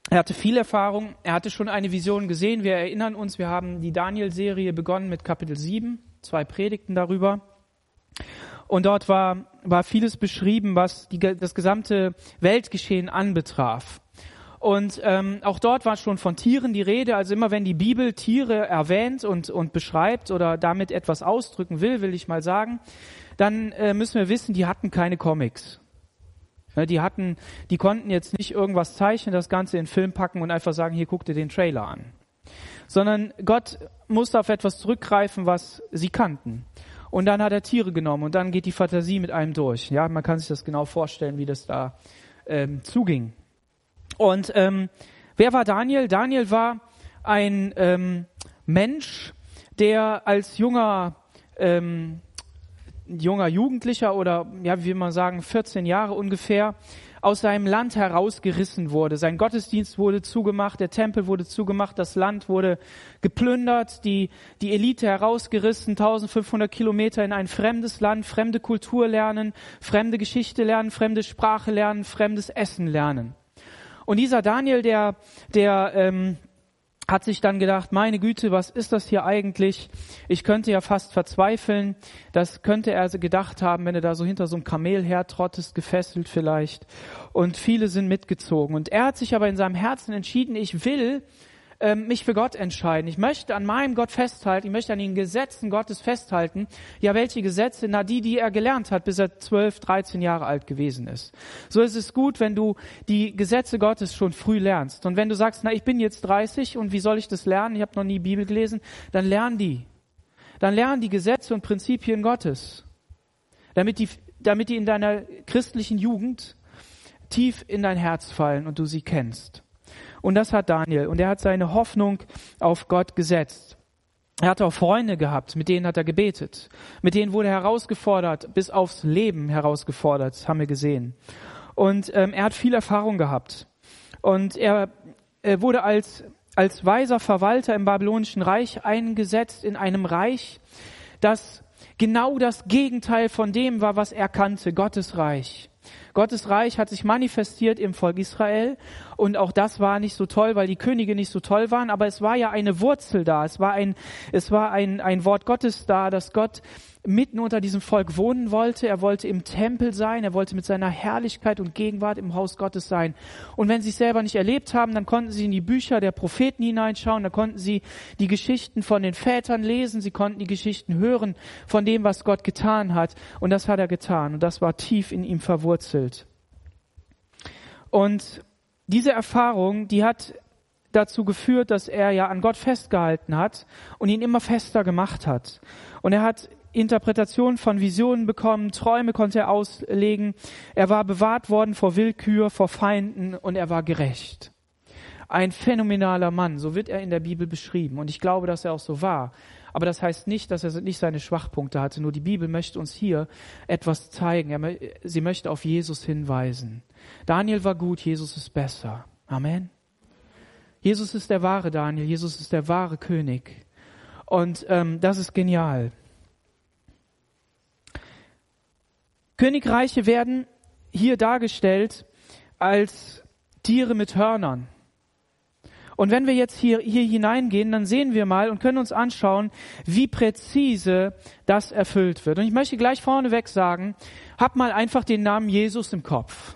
Er 0.09 0.19
hatte 0.19 0.33
viel 0.33 0.57
Erfahrung, 0.57 1.15
er 1.23 1.31
hatte 1.33 1.49
schon 1.49 1.69
eine 1.69 1.93
Vision 1.93 2.27
gesehen. 2.27 2.65
Wir 2.65 2.73
erinnern 2.73 3.15
uns, 3.15 3.39
wir 3.39 3.47
haben 3.47 3.79
die 3.79 3.93
Daniel-Serie 3.93 4.73
begonnen 4.73 5.07
mit 5.07 5.23
Kapitel 5.23 5.55
7, 5.55 5.99
zwei 6.21 6.43
Predigten 6.43 6.95
darüber. 6.95 7.39
Und 8.67 8.85
dort 8.85 9.07
war, 9.07 9.45
war 9.63 9.83
vieles 9.83 10.17
beschrieben, 10.17 10.75
was 10.75 11.07
die, 11.07 11.19
das 11.19 11.55
gesamte 11.55 12.13
Weltgeschehen 12.41 13.07
anbetraf. 13.07 14.00
Und 14.61 15.01
ähm, 15.03 15.39
auch 15.41 15.57
dort 15.57 15.85
war 15.85 15.97
schon 15.97 16.19
von 16.19 16.35
Tieren 16.35 16.71
die 16.71 16.83
Rede. 16.83 17.15
Also 17.15 17.33
immer 17.33 17.49
wenn 17.49 17.65
die 17.65 17.73
Bibel 17.73 18.13
Tiere 18.13 18.67
erwähnt 18.67 19.23
und, 19.23 19.49
und 19.49 19.73
beschreibt 19.73 20.29
oder 20.29 20.55
damit 20.55 20.91
etwas 20.91 21.23
ausdrücken 21.23 21.81
will, 21.81 22.01
will 22.01 22.13
ich 22.13 22.27
mal 22.27 22.43
sagen, 22.43 22.79
dann 23.37 23.71
äh, 23.71 23.95
müssen 23.95 24.19
wir 24.19 24.29
wissen, 24.29 24.53
die 24.53 24.67
hatten 24.67 24.91
keine 24.91 25.17
Comics. 25.17 25.81
Ja, 26.75 26.85
die 26.85 27.01
hatten, 27.01 27.37
die 27.71 27.77
konnten 27.77 28.11
jetzt 28.11 28.37
nicht 28.37 28.51
irgendwas 28.51 28.95
zeichnen, 28.95 29.33
das 29.33 29.49
Ganze 29.49 29.79
in 29.79 29.87
Film 29.87 30.13
packen 30.13 30.43
und 30.43 30.51
einfach 30.51 30.73
sagen, 30.73 30.93
hier 30.93 31.07
guck 31.07 31.25
dir 31.25 31.33
den 31.33 31.49
Trailer 31.49 31.87
an. 31.87 32.13
Sondern 32.85 33.33
Gott 33.43 33.79
musste 34.07 34.39
auf 34.39 34.49
etwas 34.49 34.77
zurückgreifen, 34.77 35.47
was 35.47 35.81
sie 35.91 36.09
kannten. 36.09 36.65
Und 37.09 37.25
dann 37.25 37.41
hat 37.41 37.51
er 37.51 37.63
Tiere 37.63 37.91
genommen 37.91 38.21
und 38.21 38.35
dann 38.35 38.51
geht 38.51 38.67
die 38.67 38.71
Fantasie 38.71 39.19
mit 39.19 39.31
einem 39.31 39.53
durch. 39.53 39.89
Ja, 39.89 40.07
man 40.07 40.21
kann 40.21 40.37
sich 40.37 40.49
das 40.49 40.63
genau 40.63 40.85
vorstellen, 40.85 41.39
wie 41.39 41.47
das 41.47 41.65
da 41.65 41.97
ähm, 42.45 42.83
zuging. 42.83 43.33
Und 44.21 44.51
ähm, 44.53 44.89
wer 45.35 45.51
war 45.51 45.63
Daniel? 45.63 46.07
Daniel 46.07 46.51
war 46.51 46.79
ein 47.23 47.73
ähm, 47.75 48.27
Mensch, 48.67 49.33
der 49.79 50.27
als 50.27 50.59
junger 50.59 51.15
ähm, 51.57 52.21
junger 53.07 53.47
Jugendlicher 53.47 54.15
oder 54.15 54.45
ja, 54.61 54.79
wie 54.79 54.85
will 54.85 54.93
man 54.93 55.11
sagen, 55.11 55.41
14 55.41 55.87
Jahre 55.87 56.13
ungefähr 56.13 56.75
aus 57.21 57.41
seinem 57.41 57.65
Land 57.65 57.95
herausgerissen 57.95 58.91
wurde. 58.91 59.17
Sein 59.17 59.39
Gottesdienst 59.39 59.97
wurde 59.97 60.21
zugemacht, 60.21 60.79
der 60.79 60.91
Tempel 60.91 61.25
wurde 61.25 61.43
zugemacht, 61.43 61.97
das 61.97 62.13
Land 62.13 62.47
wurde 62.47 62.77
geplündert, 63.21 64.05
die, 64.05 64.29
die 64.61 64.71
Elite 64.71 65.07
herausgerissen, 65.07 65.93
1500 65.93 66.71
Kilometer 66.71 67.25
in 67.25 67.33
ein 67.33 67.47
fremdes 67.47 68.01
Land, 68.01 68.27
fremde 68.27 68.59
Kultur 68.59 69.07
lernen, 69.07 69.53
fremde 69.79 70.19
Geschichte 70.19 70.63
lernen, 70.63 70.91
fremde 70.91 71.23
Sprache 71.23 71.71
lernen, 71.71 72.03
fremdes 72.03 72.49
Essen 72.49 72.85
lernen. 72.85 73.33
Und 74.05 74.17
dieser 74.17 74.41
Daniel, 74.41 74.81
der, 74.81 75.15
der 75.53 75.91
ähm, 75.95 76.37
hat 77.11 77.23
sich 77.25 77.41
dann 77.41 77.59
gedacht, 77.59 77.91
meine 77.91 78.19
Güte, 78.19 78.51
was 78.51 78.69
ist 78.69 78.93
das 78.93 79.07
hier 79.07 79.25
eigentlich? 79.25 79.89
Ich 80.29 80.43
könnte 80.43 80.71
ja 80.71 80.81
fast 80.81 81.13
verzweifeln. 81.13 81.95
Das 82.31 82.61
könnte 82.61 82.91
er 82.91 83.09
gedacht 83.09 83.61
haben, 83.61 83.85
wenn 83.85 83.95
er 83.95 84.01
da 84.01 84.15
so 84.15 84.23
hinter 84.23 84.47
so 84.47 84.55
einem 84.55 84.63
Kamel 84.63 85.03
hertrottest, 85.03 85.75
gefesselt 85.75 86.29
vielleicht. 86.29 86.87
Und 87.33 87.57
viele 87.57 87.89
sind 87.89 88.07
mitgezogen. 88.07 88.75
Und 88.75 88.89
er 88.89 89.05
hat 89.05 89.17
sich 89.17 89.35
aber 89.35 89.49
in 89.49 89.57
seinem 89.57 89.75
Herzen 89.75 90.13
entschieden, 90.13 90.55
ich 90.55 90.85
will 90.85 91.23
ähm, 91.81 92.07
mich 92.07 92.23
für 92.23 92.33
Gott 92.33 92.55
entscheiden. 92.55 93.07
Ich 93.07 93.17
möchte 93.17 93.55
an 93.55 93.65
meinem 93.65 93.95
Gott 93.95 94.11
festhalten. 94.11 94.67
Ich 94.67 94.71
möchte 94.71 94.93
an 94.93 94.99
den 94.99 95.15
Gesetzen 95.15 95.69
Gottes 95.69 95.99
festhalten. 95.99 96.67
Ja, 96.99 97.13
welche 97.13 97.41
Gesetze? 97.41 97.87
Na, 97.87 98.03
die, 98.03 98.21
die 98.21 98.37
er 98.37 98.51
gelernt 98.51 98.91
hat, 98.91 99.03
bis 99.03 99.19
er 99.19 99.37
12, 99.37 99.79
13 99.79 100.21
Jahre 100.21 100.45
alt 100.45 100.67
gewesen 100.67 101.07
ist. 101.07 101.33
So 101.69 101.81
ist 101.81 101.95
es 101.95 102.13
gut, 102.13 102.39
wenn 102.39 102.55
du 102.55 102.75
die 103.07 103.35
Gesetze 103.35 103.79
Gottes 103.79 104.15
schon 104.15 104.31
früh 104.31 104.59
lernst. 104.59 105.05
Und 105.05 105.17
wenn 105.17 105.29
du 105.29 105.35
sagst, 105.35 105.63
na, 105.63 105.73
ich 105.73 105.83
bin 105.83 105.99
jetzt 105.99 106.21
30 106.21 106.77
und 106.77 106.91
wie 106.91 106.99
soll 106.99 107.17
ich 107.17 107.27
das 107.27 107.45
lernen? 107.45 107.75
Ich 107.75 107.81
habe 107.81 107.93
noch 107.95 108.03
nie 108.03 108.19
Bibel 108.19 108.45
gelesen. 108.45 108.79
Dann 109.11 109.25
lern 109.25 109.57
die. 109.57 109.85
Dann 110.59 110.75
lern 110.75 111.01
die 111.01 111.09
Gesetze 111.09 111.53
und 111.53 111.61
Prinzipien 111.61 112.21
Gottes. 112.21 112.85
Damit 113.73 113.99
die, 113.99 114.09
damit 114.39 114.69
die 114.69 114.75
in 114.75 114.85
deiner 114.85 115.23
christlichen 115.47 115.97
Jugend 115.97 116.55
tief 117.29 117.65
in 117.67 117.81
dein 117.81 117.97
Herz 117.97 118.31
fallen 118.31 118.67
und 118.67 118.77
du 118.77 118.85
sie 118.85 119.01
kennst. 119.01 119.63
Und 120.21 120.35
das 120.35 120.53
hat 120.53 120.69
Daniel. 120.69 121.07
Und 121.07 121.19
er 121.19 121.29
hat 121.29 121.39
seine 121.39 121.73
Hoffnung 121.73 122.19
auf 122.59 122.87
Gott 122.87 123.15
gesetzt. 123.15 123.77
Er 124.41 124.49
hat 124.49 124.61
auch 124.61 124.71
Freunde 124.71 125.17
gehabt, 125.17 125.55
mit 125.55 125.67
denen 125.69 125.85
hat 125.85 125.97
er 125.97 126.03
gebetet. 126.03 126.69
Mit 127.01 127.13
denen 127.13 127.31
wurde 127.31 127.49
er 127.49 127.61
herausgefordert, 127.61 128.53
bis 128.53 128.69
aufs 128.69 129.03
Leben 129.03 129.49
herausgefordert, 129.49 130.47
haben 130.47 130.59
wir 130.59 130.67
gesehen. 130.67 131.15
Und 131.75 132.11
ähm, 132.15 132.33
er 132.33 132.45
hat 132.45 132.53
viel 132.53 132.73
Erfahrung 132.73 133.17
gehabt. 133.17 133.67
Und 134.21 134.55
er, 134.57 134.89
er 135.41 135.61
wurde 135.61 135.83
als, 135.83 136.23
als 136.55 136.85
weiser 136.85 137.19
Verwalter 137.19 137.75
im 137.75 137.85
babylonischen 137.85 138.41
Reich 138.41 138.85
eingesetzt, 138.85 139.63
in 139.63 139.75
einem 139.75 140.05
Reich, 140.05 140.59
das 141.19 141.63
genau 141.97 142.39
das 142.39 142.65
Gegenteil 142.65 143.29
von 143.29 143.51
dem 143.51 143.81
war, 143.81 143.95
was 143.95 144.11
er 144.11 144.27
kannte, 144.27 144.73
Gottes 144.73 145.17
Reich. 145.17 145.70
Gottes 146.13 146.49
Reich 146.49 146.77
hat 146.77 146.89
sich 146.89 147.03
manifestiert 147.03 147.79
im 147.79 147.93
Volk 147.93 148.19
Israel 148.19 148.77
und 149.17 149.37
auch 149.37 149.51
das 149.51 149.79
war 149.79 149.99
nicht 149.99 150.15
so 150.15 150.25
toll, 150.25 150.55
weil 150.55 150.67
die 150.67 150.75
Könige 150.75 151.15
nicht 151.15 151.29
so 151.29 151.39
toll 151.39 151.71
waren, 151.71 151.89
aber 151.89 152.07
es 152.07 152.21
war 152.21 152.35
ja 152.35 152.49
eine 152.49 152.81
Wurzel 152.81 153.23
da, 153.23 153.45
es 153.45 153.59
war 153.59 153.73
ein, 153.73 153.95
es 154.31 154.51
war 154.51 154.71
ein, 154.71 155.01
ein 155.01 155.25
Wort 155.25 155.45
Gottes 155.45 155.85
da, 155.85 156.09
dass 156.09 156.33
Gott 156.33 156.61
mitten 157.05 157.39
unter 157.39 157.61
diesem 157.61 157.81
Volk 157.81 158.17
wohnen 158.17 158.51
wollte. 158.51 158.87
Er 158.87 159.01
wollte 159.01 159.27
im 159.27 159.43
Tempel 159.43 159.93
sein. 159.93 160.23
Er 160.23 160.33
wollte 160.33 160.55
mit 160.55 160.65
seiner 160.65 160.89
Herrlichkeit 160.89 161.59
und 161.59 161.73
Gegenwart 161.73 162.17
im 162.17 162.33
Haus 162.33 162.57
Gottes 162.57 162.87
sein. 162.87 163.15
Und 163.55 163.69
wenn 163.69 163.81
sie 163.81 163.89
es 163.89 163.97
selber 163.97 164.21
nicht 164.21 164.35
erlebt 164.35 164.73
haben, 164.73 164.93
dann 164.93 165.05
konnten 165.05 165.31
sie 165.31 165.45
in 165.45 165.51
die 165.51 165.61
Bücher 165.61 165.99
der 165.99 166.11
Propheten 166.11 166.63
hineinschauen. 166.63 167.23
Da 167.23 167.29
konnten 167.29 167.57
sie 167.57 167.81
die 168.19 168.27
Geschichten 168.27 168.83
von 168.83 169.01
den 169.01 169.13
Vätern 169.13 169.63
lesen. 169.63 170.01
Sie 170.01 170.11
konnten 170.11 170.39
die 170.39 170.47
Geschichten 170.47 170.95
hören 170.95 171.35
von 171.65 171.85
dem, 171.85 172.03
was 172.03 172.23
Gott 172.23 172.43
getan 172.43 172.93
hat. 172.93 173.15
Und 173.39 173.49
das 173.49 173.67
hat 173.67 173.79
er 173.79 173.87
getan. 173.87 174.35
Und 174.35 174.43
das 174.43 174.61
war 174.61 174.77
tief 174.77 175.11
in 175.11 175.23
ihm 175.23 175.39
verwurzelt. 175.39 176.27
Und 177.89 178.43
diese 178.87 179.11
Erfahrung, 179.11 179.87
die 179.87 180.03
hat 180.03 180.33
dazu 180.91 181.23
geführt, 181.23 181.71
dass 181.71 181.87
er 181.87 182.11
ja 182.11 182.27
an 182.27 182.41
Gott 182.41 182.57
festgehalten 182.57 183.35
hat 183.35 183.65
und 183.97 184.09
ihn 184.09 184.21
immer 184.21 184.39
fester 184.39 184.83
gemacht 184.83 185.27
hat. 185.27 185.61
Und 186.01 186.13
er 186.13 186.21
hat 186.21 186.49
Interpretation 186.73 187.57
von 187.57 187.79
Visionen 187.79 188.25
bekommen, 188.25 188.71
Träume 188.71 189.13
konnte 189.13 189.39
er 189.39 189.49
auslegen, 189.49 190.33
er 190.75 190.89
war 190.89 191.03
bewahrt 191.03 191.49
worden 191.49 191.73
vor 191.73 191.95
Willkür, 191.95 192.49
vor 192.49 192.67
Feinden 192.67 193.35
und 193.35 193.55
er 193.55 193.69
war 193.69 193.83
gerecht. 193.83 194.51
Ein 195.27 195.51
phänomenaler 195.51 196.31
Mann, 196.31 196.59
so 196.59 196.75
wird 196.75 196.89
er 196.89 197.01
in 197.01 197.09
der 197.09 197.21
Bibel 197.21 197.47
beschrieben 197.47 197.99
und 197.99 198.09
ich 198.09 198.19
glaube, 198.19 198.47
dass 198.47 198.65
er 198.65 198.73
auch 198.73 198.79
so 198.79 199.01
war. 199.01 199.31
Aber 199.73 199.85
das 199.85 200.01
heißt 200.01 200.27
nicht, 200.27 200.51
dass 200.51 200.63
er 200.63 200.81
nicht 200.81 200.97
seine 200.97 201.19
Schwachpunkte 201.19 201.79
hatte. 201.79 202.01
Nur 202.01 202.11
die 202.11 202.19
Bibel 202.19 202.47
möchte 202.47 202.79
uns 202.79 202.93
hier 202.93 203.27
etwas 203.67 204.09
zeigen. 204.11 204.77
sie 205.03 205.21
möchte 205.21 205.49
auf 205.49 205.63
Jesus 205.63 206.03
hinweisen. 206.03 206.83
Daniel 207.25 207.63
war 207.63 207.75
gut, 207.75 208.01
Jesus 208.01 208.35
ist 208.35 208.53
besser. 208.53 209.05
Amen. 209.27 209.69
Jesus 210.81 211.13
ist 211.15 211.29
der 211.29 211.41
wahre 211.41 211.71
Daniel, 211.71 212.05
Jesus 212.05 212.41
ist 212.41 212.51
der 212.51 212.67
wahre 212.67 212.97
König. 212.97 213.65
Und 214.25 214.65
ähm, 214.67 214.99
das 214.99 215.17
ist 215.17 215.33
genial. 215.33 215.91
Königreiche 219.41 220.05
werden 220.05 220.45
hier 220.91 221.17
dargestellt 221.17 222.05
als 222.59 223.23
Tiere 223.63 223.95
mit 223.95 224.15
Hörnern. 224.15 224.67
Und 225.97 226.11
wenn 226.11 226.27
wir 226.27 226.35
jetzt 226.35 226.59
hier, 226.59 226.77
hier 226.77 227.01
hineingehen, 227.01 227.71
dann 227.71 227.87
sehen 227.87 228.13
wir 228.13 228.27
mal 228.27 228.51
und 228.51 228.59
können 228.59 228.77
uns 228.77 228.91
anschauen, 228.91 229.49
wie 229.83 230.05
präzise 230.07 231.15
das 231.47 231.71
erfüllt 231.71 232.23
wird. 232.27 232.37
Und 232.37 232.45
ich 232.45 232.53
möchte 232.53 232.77
gleich 232.77 233.01
vorneweg 233.01 233.47
sagen, 233.47 233.95
hab 234.37 234.55
mal 234.55 234.71
einfach 234.71 235.03
den 235.03 235.23
Namen 235.23 235.49
Jesus 235.49 235.91
im 235.91 236.03
Kopf. 236.03 236.55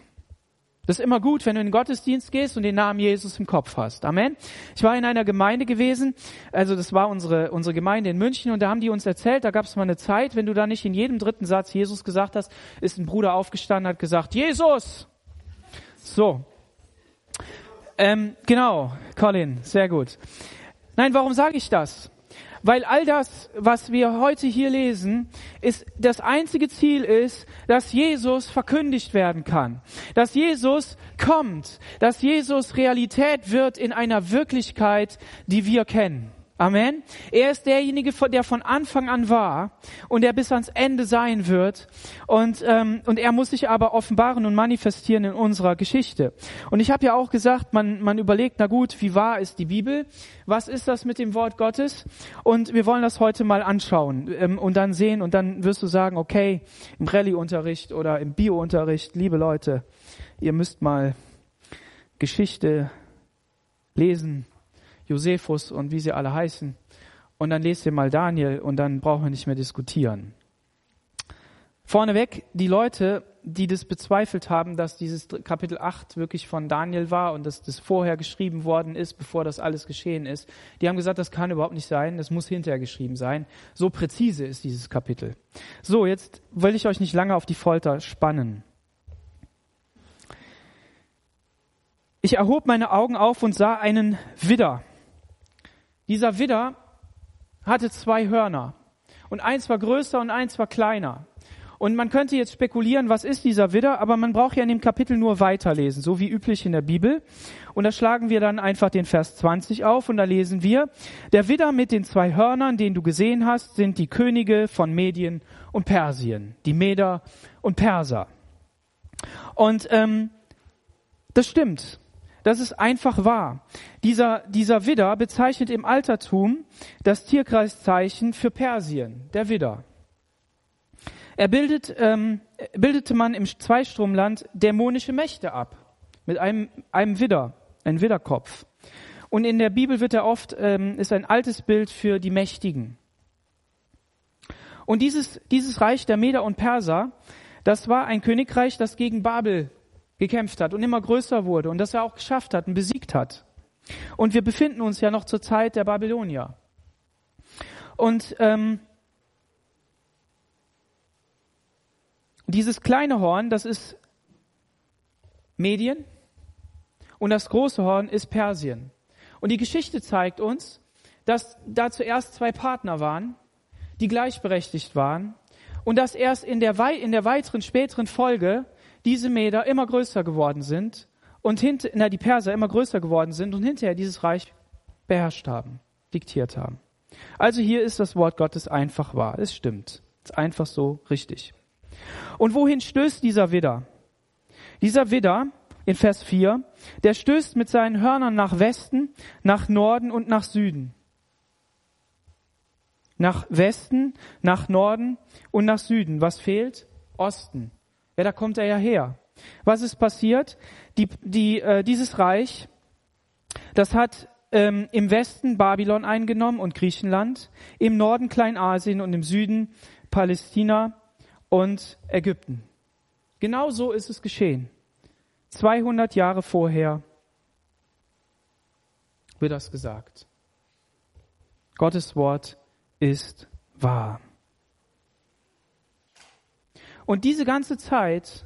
Das 0.88 1.00
ist 1.00 1.04
immer 1.04 1.20
gut, 1.20 1.46
wenn 1.46 1.56
du 1.56 1.62
in 1.62 1.68
den 1.68 1.72
Gottesdienst 1.72 2.32
gehst 2.32 2.58
und 2.58 2.64
den 2.64 2.76
Namen 2.76 3.00
Jesus 3.00 3.40
im 3.40 3.46
Kopf 3.46 3.78
hast. 3.78 4.06
Amen. 4.06 4.38
Ich 4.76 4.84
war 4.84 4.96
in 4.98 5.06
einer 5.06 5.26
Gemeinde 5.26 5.66
gewesen, 5.66 6.14
also 6.52 6.76
das 6.76 6.94
war 6.94 7.10
unsere, 7.10 7.52
unsere 7.52 7.74
Gemeinde 7.74 8.10
in 8.10 8.18
München 8.18 8.52
und 8.52 8.62
da 8.62 8.70
haben 8.70 8.82
die 8.82 8.90
uns 8.90 9.06
erzählt, 9.06 9.44
da 9.44 9.52
gab 9.52 9.66
es 9.66 9.76
mal 9.76 9.84
eine 9.84 9.98
Zeit, 9.98 10.36
wenn 10.36 10.46
du 10.46 10.54
da 10.54 10.68
nicht 10.68 10.86
in 10.86 10.94
jedem 10.94 11.20
dritten 11.20 11.46
Satz 11.46 11.74
Jesus 11.74 12.04
gesagt 12.04 12.36
hast, 12.36 12.52
ist 12.82 12.98
ein 12.98 13.06
Bruder 13.06 13.34
aufgestanden, 13.34 13.88
hat 13.88 14.00
gesagt, 14.00 14.36
Jesus! 14.36 15.08
So. 15.98 16.42
Ähm, 17.98 18.36
genau, 18.46 18.92
Colin, 19.18 19.60
sehr 19.62 19.90
gut. 19.90 20.18
Nein, 20.96 21.14
warum 21.14 21.34
sage 21.34 21.58
ich 21.58 21.70
das? 21.70 22.12
Weil 22.66 22.84
all 22.84 23.06
das, 23.06 23.52
was 23.56 23.92
wir 23.92 24.20
heute 24.20 24.48
hier 24.48 24.72
lesen, 24.72 25.30
ist, 25.62 25.86
das 26.00 26.20
einzige 26.20 26.68
Ziel 26.68 27.04
ist, 27.04 27.46
dass 27.68 27.94
Jesus 27.94 28.50
verkündigt 28.50 29.14
werden 29.14 29.44
kann. 29.44 29.82
Dass 30.16 30.34
Jesus 30.34 30.98
kommt. 31.24 31.80
Dass 32.00 32.24
Jesus 32.24 32.76
Realität 32.76 33.52
wird 33.52 33.78
in 33.78 33.94
einer 33.94 34.32
Wirklichkeit, 34.32 35.20
die 35.46 35.68
wir 35.68 35.86
kennen. 35.86 36.32
Amen. 36.58 37.04
Er 37.34 37.52
ist 37.52 37.66
derjenige, 37.66 38.12
der 38.30 38.44
von 38.44 38.62
Anfang 38.62 39.10
an 39.10 39.28
war 39.28 39.78
und 40.08 40.22
der 40.22 40.32
bis 40.32 40.54
ans 40.54 40.70
Ende 40.70 41.06
sein 41.06 41.48
wird. 41.48 41.88
Und, 42.28 42.64
ähm, 42.66 43.02
und 43.06 43.20
er 43.20 43.34
muss 43.34 43.50
sich 43.50 43.68
aber 43.68 43.94
offenbaren 43.94 44.46
und 44.46 44.56
manifestieren 44.56 45.26
in 45.26 45.34
unserer 45.34 45.76
Geschichte. 45.76 46.32
Und 46.72 46.80
ich 46.80 46.92
habe 46.92 47.06
ja 47.06 47.14
auch 47.14 47.30
gesagt, 47.30 47.74
man, 47.74 48.02
man 48.02 48.20
überlegt, 48.20 48.56
na 48.60 48.68
gut, 48.68 49.02
wie 49.02 49.14
wahr 49.14 49.42
ist 49.42 49.60
die 49.60 49.66
Bibel? 49.66 50.06
Was 50.46 50.70
ist 50.70 50.88
das 50.88 51.04
mit 51.04 51.20
dem 51.20 51.34
Wort 51.34 51.58
Gottes? 51.58 52.06
Und 52.46 52.74
wir 52.74 52.86
wollen 52.86 53.02
das 53.02 53.20
heute 53.20 53.44
mal 53.44 53.62
anschauen 53.62 54.34
ähm, 54.40 54.58
und 54.58 54.78
dann 54.78 54.94
sehen 54.94 55.22
und 55.22 55.34
dann 55.34 55.66
wirst 55.66 55.84
du 55.84 55.88
sagen, 55.88 56.16
okay, 56.16 56.62
im 57.00 57.08
Rallye-Unterricht 57.10 57.92
oder 57.92 58.20
im 58.22 58.34
Bio-Unterricht, 58.34 59.14
liebe 59.14 59.36
Leute, 59.36 59.84
ihr 60.40 60.54
müsst 60.54 60.82
mal 60.82 61.16
Geschichte 62.18 62.92
lesen 63.94 64.46
Josephus 65.08 65.72
und 65.72 65.92
wie 65.92 66.00
sie 66.00 66.12
alle 66.12 66.34
heißen. 66.34 66.76
Und 67.38 67.50
dann 67.50 67.62
lest 67.62 67.86
ihr 67.86 67.92
mal 67.92 68.10
Daniel 68.10 68.60
und 68.60 68.78
dann 68.78 69.02
brauchen 69.02 69.24
wir 69.24 69.30
nicht 69.30 69.48
mehr 69.48 69.56
diskutieren. 69.56 70.34
Vorneweg, 71.84 72.46
die 72.54 72.68
Leute, 72.68 73.24
die 73.44 73.68
das 73.68 73.86
bezweifelt 73.86 74.50
haben, 74.50 74.76
dass 74.76 74.98
dieses 74.98 75.28
Kapitel 75.44 75.78
8 75.78 76.18
wirklich 76.18 76.48
von 76.48 76.68
Daniel 76.68 77.12
war 77.12 77.34
und 77.34 77.46
dass 77.46 77.62
das 77.62 77.80
vorher 77.80 78.18
geschrieben 78.18 78.64
worden 78.64 78.96
ist, 78.96 79.14
bevor 79.14 79.44
das 79.44 79.60
alles 79.60 79.86
geschehen 79.86 80.26
ist, 80.26 80.50
die 80.82 80.90
haben 80.90 80.96
gesagt, 80.96 81.20
das 81.20 81.30
kann 81.30 81.52
überhaupt 81.52 81.76
nicht 81.76 81.86
sein, 81.86 82.18
das 82.18 82.32
muss 82.32 82.48
hinterher 82.48 82.80
geschrieben 82.80 83.16
sein. 83.16 83.46
So 83.76 83.92
präzise 83.92 84.46
ist 84.46 84.64
dieses 84.64 84.90
Kapitel. 84.90 85.36
So, 85.84 86.08
jetzt 86.08 86.42
will 86.52 86.74
ich 86.74 86.88
euch 86.88 87.00
nicht 87.00 87.14
lange 87.14 87.36
auf 87.36 87.46
die 87.46 87.54
Folter 87.54 88.00
spannen. 88.00 88.64
Ich 92.22 92.38
erhob 92.38 92.66
meine 92.66 92.92
Augen 92.92 93.16
auf 93.16 93.44
und 93.44 93.54
sah 93.54 93.76
einen 93.76 94.18
Widder 94.42 94.82
dieser 96.08 96.40
Widder 96.40 96.76
hatte 97.64 97.90
zwei 97.90 98.28
Hörner. 98.28 98.74
Und 99.30 99.42
eins 99.42 99.70
war 99.70 99.80
größer 99.80 100.20
und 100.20 100.30
eins 100.30 100.60
war 100.60 100.68
kleiner. 100.68 101.28
Und 101.78 101.96
man 101.96 102.10
könnte 102.10 102.38
jetzt 102.38 102.54
spekulieren, 102.54 103.10
was 103.10 103.24
ist 103.24 103.44
dieser 103.44 103.74
Widder, 103.74 104.00
aber 104.00 104.18
man 104.18 104.34
braucht 104.34 104.56
ja 104.56 104.64
in 104.64 104.70
dem 104.70 104.82
Kapitel 104.82 105.18
nur 105.18 105.40
weiterlesen, 105.40 106.02
so 106.02 106.20
wie 106.20 106.30
üblich 106.30 106.66
in 106.66 106.72
der 106.72 106.82
Bibel. 106.82 107.22
Und 107.74 107.84
da 107.84 107.92
schlagen 107.92 108.30
wir 108.30 108.40
dann 108.40 108.60
einfach 108.60 108.90
den 108.90 109.06
Vers 109.06 109.36
20 109.36 109.84
auf 109.84 110.08
und 110.08 110.18
da 110.18 110.24
lesen 110.24 110.64
wir, 110.64 110.90
der 111.34 111.48
Widder 111.48 111.72
mit 111.72 111.92
den 111.92 112.04
zwei 112.04 112.34
Hörnern, 112.34 112.78
den 112.78 112.94
du 112.94 113.02
gesehen 113.02 113.46
hast, 113.46 113.76
sind 113.76 113.98
die 113.98 114.08
Könige 114.08 114.68
von 114.68 114.94
Medien 114.94 115.42
und 115.74 115.86
Persien, 115.86 116.56
die 116.66 116.74
Meder 116.74 117.22
und 117.62 117.76
Perser. 117.76 118.28
Und 119.56 119.88
ähm, 119.92 120.30
das 121.34 121.48
stimmt. 121.48 122.00
Das 122.46 122.60
ist 122.60 122.74
einfach 122.74 123.26
wahr. 123.26 123.66
Dieser, 124.04 124.44
dieser 124.48 124.86
Widder 124.86 125.16
bezeichnet 125.16 125.72
im 125.72 125.84
Altertum 125.84 126.64
das 127.02 127.26
Tierkreiszeichen 127.26 128.34
für 128.34 128.52
Persien, 128.52 129.32
der 129.34 129.50
Widder. 129.50 129.84
Er 131.38 131.48
bildet, 131.48 131.96
ähm, 131.98 132.42
bildete 132.78 133.16
man 133.16 133.34
im 133.34 133.48
Zweistromland 133.48 134.46
dämonische 134.54 135.12
Mächte 135.12 135.54
ab 135.54 135.98
mit 136.28 136.38
einem, 136.38 136.70
einem 136.92 137.20
Widder, 137.20 137.54
ein 137.84 138.00
Widderkopf. 138.00 138.68
Und 139.30 139.44
in 139.44 139.58
der 139.58 139.72
Bibel 139.72 140.00
wird 140.00 140.14
er 140.14 140.26
oft, 140.26 140.56
ähm, 140.60 141.00
ist 141.00 141.14
ein 141.14 141.26
altes 141.26 141.64
Bild 141.64 141.90
für 141.90 142.20
die 142.20 142.30
Mächtigen. 142.30 143.00
Und 144.86 145.02
dieses, 145.02 145.42
dieses 145.50 145.82
Reich 145.82 146.06
der 146.06 146.18
Meder 146.18 146.44
und 146.44 146.58
Perser, 146.58 147.12
das 147.64 147.88
war 147.88 148.06
ein 148.06 148.22
Königreich, 148.22 148.78
das 148.78 148.98
gegen 148.98 149.24
Babel 149.24 149.72
gekämpft 150.18 150.62
hat 150.62 150.74
und 150.74 150.84
immer 150.84 151.02
größer 151.02 151.46
wurde 151.46 151.70
und 151.70 151.78
das 151.78 151.94
er 151.94 152.04
auch 152.04 152.16
geschafft 152.16 152.54
hat 152.54 152.68
und 152.68 152.74
besiegt 152.74 153.14
hat. 153.14 153.46
Und 154.18 154.34
wir 154.34 154.44
befinden 154.44 154.82
uns 154.82 155.02
ja 155.02 155.12
noch 155.12 155.26
zur 155.26 155.42
Zeit 155.42 155.76
der 155.76 155.84
Babylonier. 155.84 156.56
Und 157.98 158.36
ähm, 158.40 158.80
dieses 162.48 162.82
kleine 162.82 163.20
Horn, 163.20 163.50
das 163.50 163.66
ist 163.66 163.98
Medien 165.58 166.06
und 167.20 167.30
das 167.30 167.50
große 167.50 167.84
Horn 167.84 168.10
ist 168.10 168.28
Persien. 168.28 168.92
Und 169.40 169.52
die 169.52 169.58
Geschichte 169.58 170.02
zeigt 170.02 170.40
uns, 170.40 170.82
dass 171.26 171.58
da 171.66 171.92
zuerst 171.92 172.36
zwei 172.36 172.52
Partner 172.52 173.00
waren, 173.00 173.36
die 174.00 174.08
gleichberechtigt 174.08 174.96
waren 174.96 175.36
und 175.84 175.98
dass 175.98 176.16
erst 176.16 176.44
in 176.44 176.60
der, 176.60 176.78
in 176.92 177.12
der 177.12 177.26
weiteren, 177.26 177.62
späteren 177.62 178.08
Folge 178.08 178.66
diese 179.06 179.30
Meter 179.30 179.66
immer 179.66 179.86
größer 179.86 180.24
geworden 180.24 180.62
sind 180.62 181.08
und 181.42 181.60
hint, 181.60 181.90
na, 181.94 182.10
die 182.10 182.18
Perser 182.18 182.54
immer 182.54 182.68
größer 182.68 183.00
geworden 183.00 183.32
sind 183.32 183.54
und 183.54 183.64
hinterher 183.64 183.96
dieses 183.96 184.24
Reich 184.24 184.54
beherrscht 185.08 185.48
haben, 185.48 185.80
diktiert 186.14 186.58
haben. 186.58 186.80
Also 187.38 187.62
hier 187.62 187.84
ist 187.84 188.00
das 188.00 188.16
Wort 188.16 188.36
Gottes 188.36 188.68
einfach 188.68 189.14
wahr. 189.14 189.40
Es 189.40 189.56
stimmt. 189.56 190.02
Es 190.24 190.32
ist 190.32 190.38
einfach 190.38 190.66
so 190.66 191.00
richtig. 191.10 191.54
Und 192.38 192.54
wohin 192.54 192.82
stößt 192.82 193.24
dieser 193.24 193.52
Widder? 193.52 193.84
Dieser 194.82 195.12
Widder 195.12 195.48
in 195.86 195.96
Vers 195.96 196.24
4, 196.24 196.64
der 197.04 197.14
stößt 197.14 197.56
mit 197.56 197.70
seinen 197.70 198.02
Hörnern 198.02 198.36
nach 198.36 198.60
Westen, 198.60 199.14
nach 199.44 199.70
Norden 199.70 200.12
und 200.12 200.28
nach 200.28 200.44
Süden. 200.44 200.94
Nach 203.18 203.46
Westen, 203.50 204.16
nach 204.42 204.68
Norden 204.68 205.18
und 205.52 205.66
nach 205.66 205.78
Süden. 205.78 206.22
Was 206.22 206.40
fehlt? 206.40 206.88
Osten. 207.18 207.72
Ja, 208.18 208.24
da 208.24 208.32
kommt 208.32 208.58
er 208.58 208.66
ja 208.66 208.78
her. 208.78 209.18
Was 209.64 209.82
ist 209.82 209.96
passiert? 209.96 210.58
Die, 210.98 211.10
die, 211.22 211.62
äh, 211.62 211.84
dieses 211.84 212.20
Reich, 212.20 212.70
das 213.74 213.94
hat 213.94 214.30
ähm, 214.52 214.88
im 214.92 215.12
Westen 215.12 215.58
Babylon 215.58 216.06
eingenommen 216.06 216.60
und 216.60 216.76
Griechenland, 216.76 217.50
im 217.80 217.98
Norden 217.98 218.30
Kleinasien 218.30 219.02
und 219.02 219.14
im 219.14 219.24
Süden 219.24 219.74
Palästina 220.12 221.02
und 221.50 221.98
Ägypten. 222.08 222.64
Genau 223.40 223.70
so 223.70 223.92
ist 223.92 224.10
es 224.10 224.22
geschehen. 224.22 224.70
200 225.50 226.16
Jahre 226.16 226.42
vorher 226.42 227.02
wird 229.40 229.52
das 229.52 229.72
gesagt. 229.72 230.28
Gottes 231.78 232.16
Wort 232.16 232.58
ist 233.00 233.48
wahr. 233.76 234.22
Und 237.06 237.24
diese 237.24 237.46
ganze 237.46 237.78
Zeit 237.78 238.46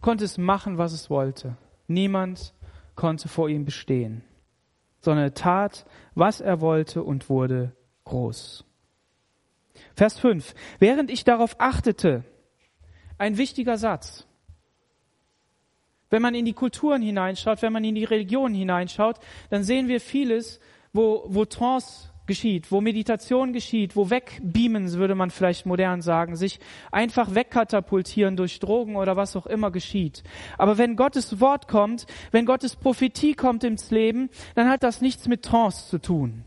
konnte 0.00 0.24
es 0.24 0.38
machen, 0.38 0.78
was 0.78 0.92
es 0.92 1.10
wollte. 1.10 1.56
Niemand 1.86 2.54
konnte 2.94 3.28
vor 3.28 3.48
ihm 3.48 3.64
bestehen, 3.64 4.22
sondern 5.00 5.24
er 5.24 5.34
tat, 5.34 5.84
was 6.14 6.40
er 6.40 6.60
wollte 6.60 7.02
und 7.02 7.28
wurde 7.28 7.72
groß. 8.04 8.64
Vers 9.94 10.18
5. 10.18 10.54
Während 10.78 11.10
ich 11.10 11.24
darauf 11.24 11.60
achtete, 11.60 12.24
ein 13.18 13.36
wichtiger 13.36 13.78
Satz. 13.78 14.26
Wenn 16.10 16.22
man 16.22 16.34
in 16.34 16.44
die 16.44 16.54
Kulturen 16.54 17.02
hineinschaut, 17.02 17.62
wenn 17.62 17.72
man 17.72 17.84
in 17.84 17.94
die 17.94 18.04
Religionen 18.04 18.54
hineinschaut, 18.54 19.18
dann 19.50 19.62
sehen 19.62 19.88
wir 19.88 20.00
vieles, 20.00 20.58
wo, 20.92 21.24
wo 21.26 21.44
Trance 21.44 22.10
geschieht, 22.28 22.70
wo 22.70 22.80
Meditation 22.80 23.52
geschieht, 23.52 23.96
wo 23.96 24.10
wegbeamen, 24.10 24.92
würde 24.92 25.16
man 25.16 25.30
vielleicht 25.30 25.66
modern 25.66 26.00
sagen, 26.00 26.36
sich 26.36 26.60
einfach 26.92 27.34
wegkatapultieren 27.34 28.36
durch 28.36 28.60
Drogen 28.60 28.94
oder 28.94 29.16
was 29.16 29.34
auch 29.34 29.46
immer 29.46 29.72
geschieht. 29.72 30.22
Aber 30.56 30.78
wenn 30.78 30.94
Gottes 30.94 31.40
Wort 31.40 31.66
kommt, 31.66 32.06
wenn 32.30 32.46
Gottes 32.46 32.76
Prophetie 32.76 33.34
kommt 33.34 33.64
ins 33.64 33.90
Leben, 33.90 34.30
dann 34.54 34.68
hat 34.68 34.84
das 34.84 35.00
nichts 35.00 35.26
mit 35.26 35.42
Trance 35.42 35.88
zu 35.88 35.98
tun. 35.98 36.44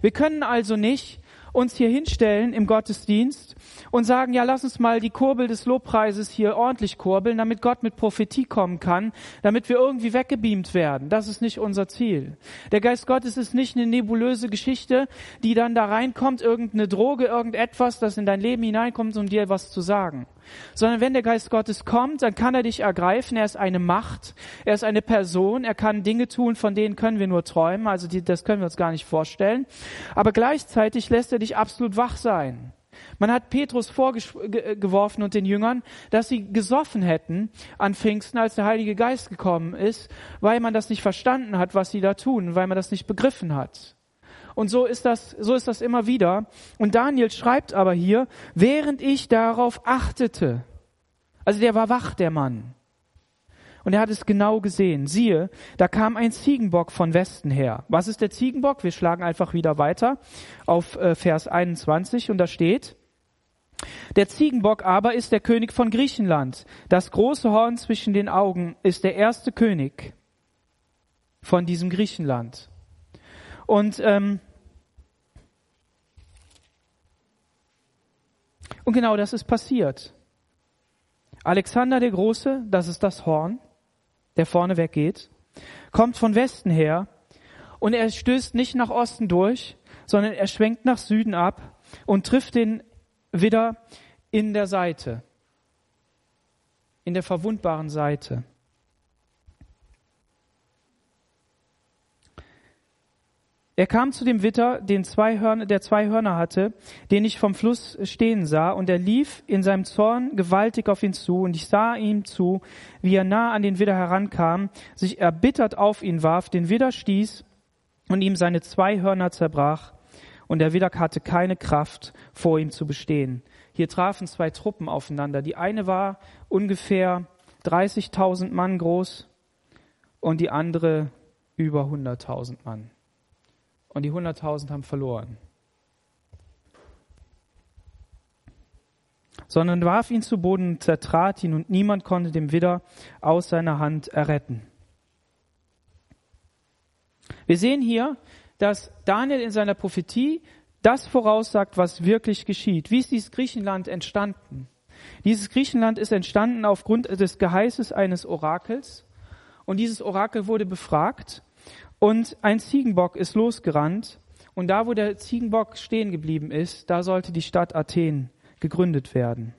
Wir 0.00 0.10
können 0.10 0.42
also 0.42 0.76
nicht 0.76 1.20
uns 1.54 1.76
hier 1.76 1.88
hinstellen 1.88 2.52
im 2.52 2.66
Gottesdienst 2.66 3.54
und 3.90 4.04
sagen, 4.04 4.34
ja, 4.34 4.42
lass 4.42 4.64
uns 4.64 4.78
mal 4.78 5.00
die 5.00 5.10
Kurbel 5.10 5.46
des 5.46 5.66
Lobpreises 5.66 6.28
hier 6.28 6.56
ordentlich 6.56 6.98
kurbeln, 6.98 7.38
damit 7.38 7.62
Gott 7.62 7.82
mit 7.82 7.96
Prophetie 7.96 8.44
kommen 8.44 8.80
kann, 8.80 9.12
damit 9.42 9.68
wir 9.68 9.76
irgendwie 9.76 10.12
weggebeamt 10.12 10.74
werden. 10.74 11.08
Das 11.08 11.28
ist 11.28 11.40
nicht 11.40 11.58
unser 11.58 11.86
Ziel. 11.88 12.36
Der 12.72 12.80
Geist 12.80 13.06
Gottes 13.06 13.36
ist 13.36 13.54
nicht 13.54 13.76
eine 13.76 13.86
nebulöse 13.86 14.48
Geschichte, 14.48 15.08
die 15.42 15.54
dann 15.54 15.74
da 15.74 15.86
reinkommt, 15.86 16.42
irgendeine 16.42 16.88
Droge, 16.88 17.26
irgendetwas, 17.26 18.00
das 18.00 18.18
in 18.18 18.26
dein 18.26 18.40
Leben 18.40 18.62
hineinkommt, 18.64 19.16
um 19.16 19.28
dir 19.28 19.48
was 19.48 19.70
zu 19.70 19.80
sagen 19.80 20.26
sondern 20.74 21.00
wenn 21.00 21.12
der 21.12 21.22
Geist 21.22 21.50
Gottes 21.50 21.84
kommt, 21.84 22.22
dann 22.22 22.34
kann 22.34 22.54
er 22.54 22.62
dich 22.62 22.80
ergreifen. 22.80 23.36
Er 23.36 23.44
ist 23.44 23.56
eine 23.56 23.78
Macht, 23.78 24.34
er 24.64 24.74
ist 24.74 24.84
eine 24.84 25.02
Person, 25.02 25.64
er 25.64 25.74
kann 25.74 26.02
Dinge 26.02 26.28
tun, 26.28 26.56
von 26.56 26.74
denen 26.74 26.96
können 26.96 27.18
wir 27.18 27.26
nur 27.26 27.44
träumen, 27.44 27.86
also 27.86 28.08
die, 28.08 28.22
das 28.22 28.44
können 28.44 28.60
wir 28.60 28.66
uns 28.66 28.76
gar 28.76 28.90
nicht 28.90 29.04
vorstellen. 29.04 29.66
Aber 30.14 30.32
gleichzeitig 30.32 31.10
lässt 31.10 31.32
er 31.32 31.38
dich 31.38 31.56
absolut 31.56 31.96
wach 31.96 32.16
sein. 32.16 32.72
Man 33.18 33.32
hat 33.32 33.50
Petrus 33.50 33.90
vorgeworfen 33.90 35.22
und 35.22 35.34
den 35.34 35.44
Jüngern, 35.44 35.82
dass 36.10 36.28
sie 36.28 36.52
gesoffen 36.52 37.02
hätten 37.02 37.50
an 37.78 37.94
Pfingsten, 37.94 38.38
als 38.38 38.54
der 38.54 38.64
Heilige 38.64 38.94
Geist 38.94 39.30
gekommen 39.30 39.74
ist, 39.74 40.10
weil 40.40 40.60
man 40.60 40.74
das 40.74 40.90
nicht 40.90 41.02
verstanden 41.02 41.58
hat, 41.58 41.74
was 41.74 41.90
sie 41.90 42.00
da 42.00 42.14
tun, 42.14 42.54
weil 42.54 42.66
man 42.66 42.76
das 42.76 42.90
nicht 42.90 43.06
begriffen 43.06 43.54
hat. 43.54 43.96
Und 44.54 44.68
so 44.68 44.86
ist 44.86 45.04
das, 45.04 45.30
so 45.38 45.54
ist 45.54 45.66
das 45.68 45.80
immer 45.80 46.06
wieder. 46.06 46.46
Und 46.78 46.94
Daniel 46.94 47.30
schreibt 47.30 47.74
aber 47.74 47.92
hier, 47.92 48.28
während 48.54 49.02
ich 49.02 49.28
darauf 49.28 49.86
achtete, 49.86 50.64
also 51.44 51.60
der 51.60 51.74
war 51.74 51.88
wach, 51.88 52.14
der 52.14 52.30
Mann. 52.30 52.74
Und 53.84 53.92
er 53.92 54.00
hat 54.00 54.10
es 54.10 54.24
genau 54.24 54.60
gesehen. 54.60 55.06
Siehe, 55.06 55.50
da 55.76 55.88
kam 55.88 56.16
ein 56.16 56.32
Ziegenbock 56.32 56.90
von 56.90 57.12
Westen 57.12 57.50
her. 57.50 57.84
Was 57.88 58.08
ist 58.08 58.22
der 58.22 58.30
Ziegenbock? 58.30 58.82
Wir 58.82 58.92
schlagen 58.92 59.22
einfach 59.22 59.52
wieder 59.52 59.76
weiter 59.76 60.18
auf 60.64 60.96
äh, 60.96 61.14
Vers 61.14 61.48
21 61.48 62.30
und 62.30 62.38
da 62.38 62.46
steht, 62.46 62.96
der 64.16 64.28
Ziegenbock 64.28 64.84
aber 64.84 65.14
ist 65.14 65.32
der 65.32 65.40
König 65.40 65.72
von 65.72 65.90
Griechenland. 65.90 66.64
Das 66.88 67.10
große 67.10 67.50
Horn 67.50 67.76
zwischen 67.76 68.14
den 68.14 68.30
Augen 68.30 68.76
ist 68.82 69.04
der 69.04 69.16
erste 69.16 69.52
König 69.52 70.14
von 71.42 71.66
diesem 71.66 71.90
Griechenland. 71.90 72.70
Und, 73.66 74.00
ähm, 74.04 74.40
und 78.84 78.92
genau 78.92 79.16
das 79.16 79.32
ist 79.32 79.44
passiert. 79.44 80.14
Alexander 81.42 82.00
der 82.00 82.10
Große, 82.10 82.64
das 82.68 82.88
ist 82.88 83.02
das 83.02 83.26
Horn, 83.26 83.58
der 84.36 84.46
vorne 84.46 84.76
weggeht, 84.76 85.30
kommt 85.92 86.16
von 86.16 86.34
Westen 86.34 86.70
her 86.70 87.08
und 87.78 87.92
er 87.92 88.10
stößt 88.10 88.54
nicht 88.54 88.74
nach 88.74 88.90
Osten 88.90 89.28
durch, 89.28 89.76
sondern 90.06 90.32
er 90.32 90.46
schwenkt 90.46 90.84
nach 90.84 90.98
Süden 90.98 91.34
ab 91.34 91.78
und 92.06 92.26
trifft 92.26 92.54
den 92.54 92.82
Widder 93.30 93.76
in 94.30 94.54
der 94.54 94.66
Seite, 94.66 95.22
in 97.04 97.14
der 97.14 97.22
verwundbaren 97.22 97.90
Seite. 97.90 98.44
Er 103.76 103.88
kam 103.88 104.12
zu 104.12 104.24
dem 104.24 104.42
Witter, 104.42 104.80
den 104.80 105.02
zwei 105.02 105.40
Hörner, 105.40 105.66
der 105.66 105.80
zwei 105.80 106.06
Hörner 106.06 106.36
hatte, 106.36 106.72
den 107.10 107.24
ich 107.24 107.40
vom 107.40 107.54
Fluss 107.54 107.98
stehen 108.04 108.46
sah, 108.46 108.70
und 108.70 108.88
er 108.88 108.98
lief 108.98 109.42
in 109.48 109.64
seinem 109.64 109.84
Zorn 109.84 110.36
gewaltig 110.36 110.88
auf 110.88 111.02
ihn 111.02 111.12
zu, 111.12 111.40
und 111.40 111.56
ich 111.56 111.66
sah 111.66 111.96
ihm 111.96 112.24
zu, 112.24 112.60
wie 113.02 113.16
er 113.16 113.24
nah 113.24 113.52
an 113.52 113.62
den 113.62 113.80
Widder 113.80 113.96
herankam, 113.96 114.70
sich 114.94 115.20
erbittert 115.20 115.76
auf 115.76 116.04
ihn 116.04 116.22
warf, 116.22 116.48
den 116.50 116.68
Widder 116.68 116.92
stieß 116.92 117.44
und 118.08 118.22
ihm 118.22 118.36
seine 118.36 118.60
zwei 118.60 119.00
Hörner 119.00 119.32
zerbrach, 119.32 119.92
und 120.46 120.60
der 120.60 120.72
Widder 120.72 120.90
hatte 120.94 121.18
keine 121.18 121.56
Kraft, 121.56 122.12
vor 122.32 122.60
ihm 122.60 122.70
zu 122.70 122.86
bestehen. 122.86 123.42
Hier 123.72 123.88
trafen 123.88 124.28
zwei 124.28 124.50
Truppen 124.50 124.88
aufeinander. 124.88 125.42
Die 125.42 125.56
eine 125.56 125.88
war 125.88 126.20
ungefähr 126.48 127.26
30.000 127.64 128.52
Mann 128.52 128.78
groß 128.78 129.26
und 130.20 130.40
die 130.40 130.50
andere 130.50 131.10
über 131.56 131.84
100.000 131.84 132.58
Mann 132.64 132.90
und 133.94 134.02
die 134.02 134.12
100.000 134.12 134.70
haben 134.70 134.82
verloren. 134.82 135.38
Sondern 139.48 139.84
warf 139.84 140.10
ihn 140.10 140.22
zu 140.22 140.38
Boden 140.38 140.72
und 140.72 140.82
zertrat 140.82 141.42
ihn 141.44 141.54
und 141.54 141.70
niemand 141.70 142.04
konnte 142.04 142.30
dem 142.30 142.52
Widder 142.52 142.82
aus 143.20 143.48
seiner 143.48 143.78
Hand 143.78 144.08
erretten. 144.08 144.62
Wir 147.46 147.56
sehen 147.56 147.80
hier, 147.80 148.16
dass 148.58 148.92
Daniel 149.04 149.40
in 149.40 149.50
seiner 149.50 149.74
Prophetie 149.74 150.42
das 150.82 151.06
voraussagt, 151.06 151.78
was 151.78 152.04
wirklich 152.04 152.44
geschieht. 152.44 152.90
Wie 152.90 152.98
ist 152.98 153.10
dieses 153.10 153.30
Griechenland 153.30 153.88
entstanden? 153.88 154.68
Dieses 155.24 155.50
Griechenland 155.50 155.98
ist 155.98 156.12
entstanden 156.12 156.64
aufgrund 156.64 157.08
des 157.08 157.38
Geheißes 157.38 157.92
eines 157.92 158.26
Orakels. 158.26 159.04
Und 159.64 159.78
dieses 159.78 160.02
Orakel 160.02 160.46
wurde 160.46 160.66
befragt 160.66 161.42
und 162.04 162.36
ein 162.42 162.58
Ziegenbock 162.58 163.16
ist 163.16 163.34
losgerannt. 163.34 164.20
Und 164.52 164.68
da, 164.68 164.86
wo 164.86 164.92
der 164.92 165.16
Ziegenbock 165.16 165.78
stehen 165.78 166.10
geblieben 166.12 166.50
ist, 166.50 166.90
da 166.90 167.02
sollte 167.02 167.32
die 167.32 167.40
Stadt 167.40 167.74
Athen 167.74 168.28
gegründet 168.60 169.14
werden. 169.14 169.54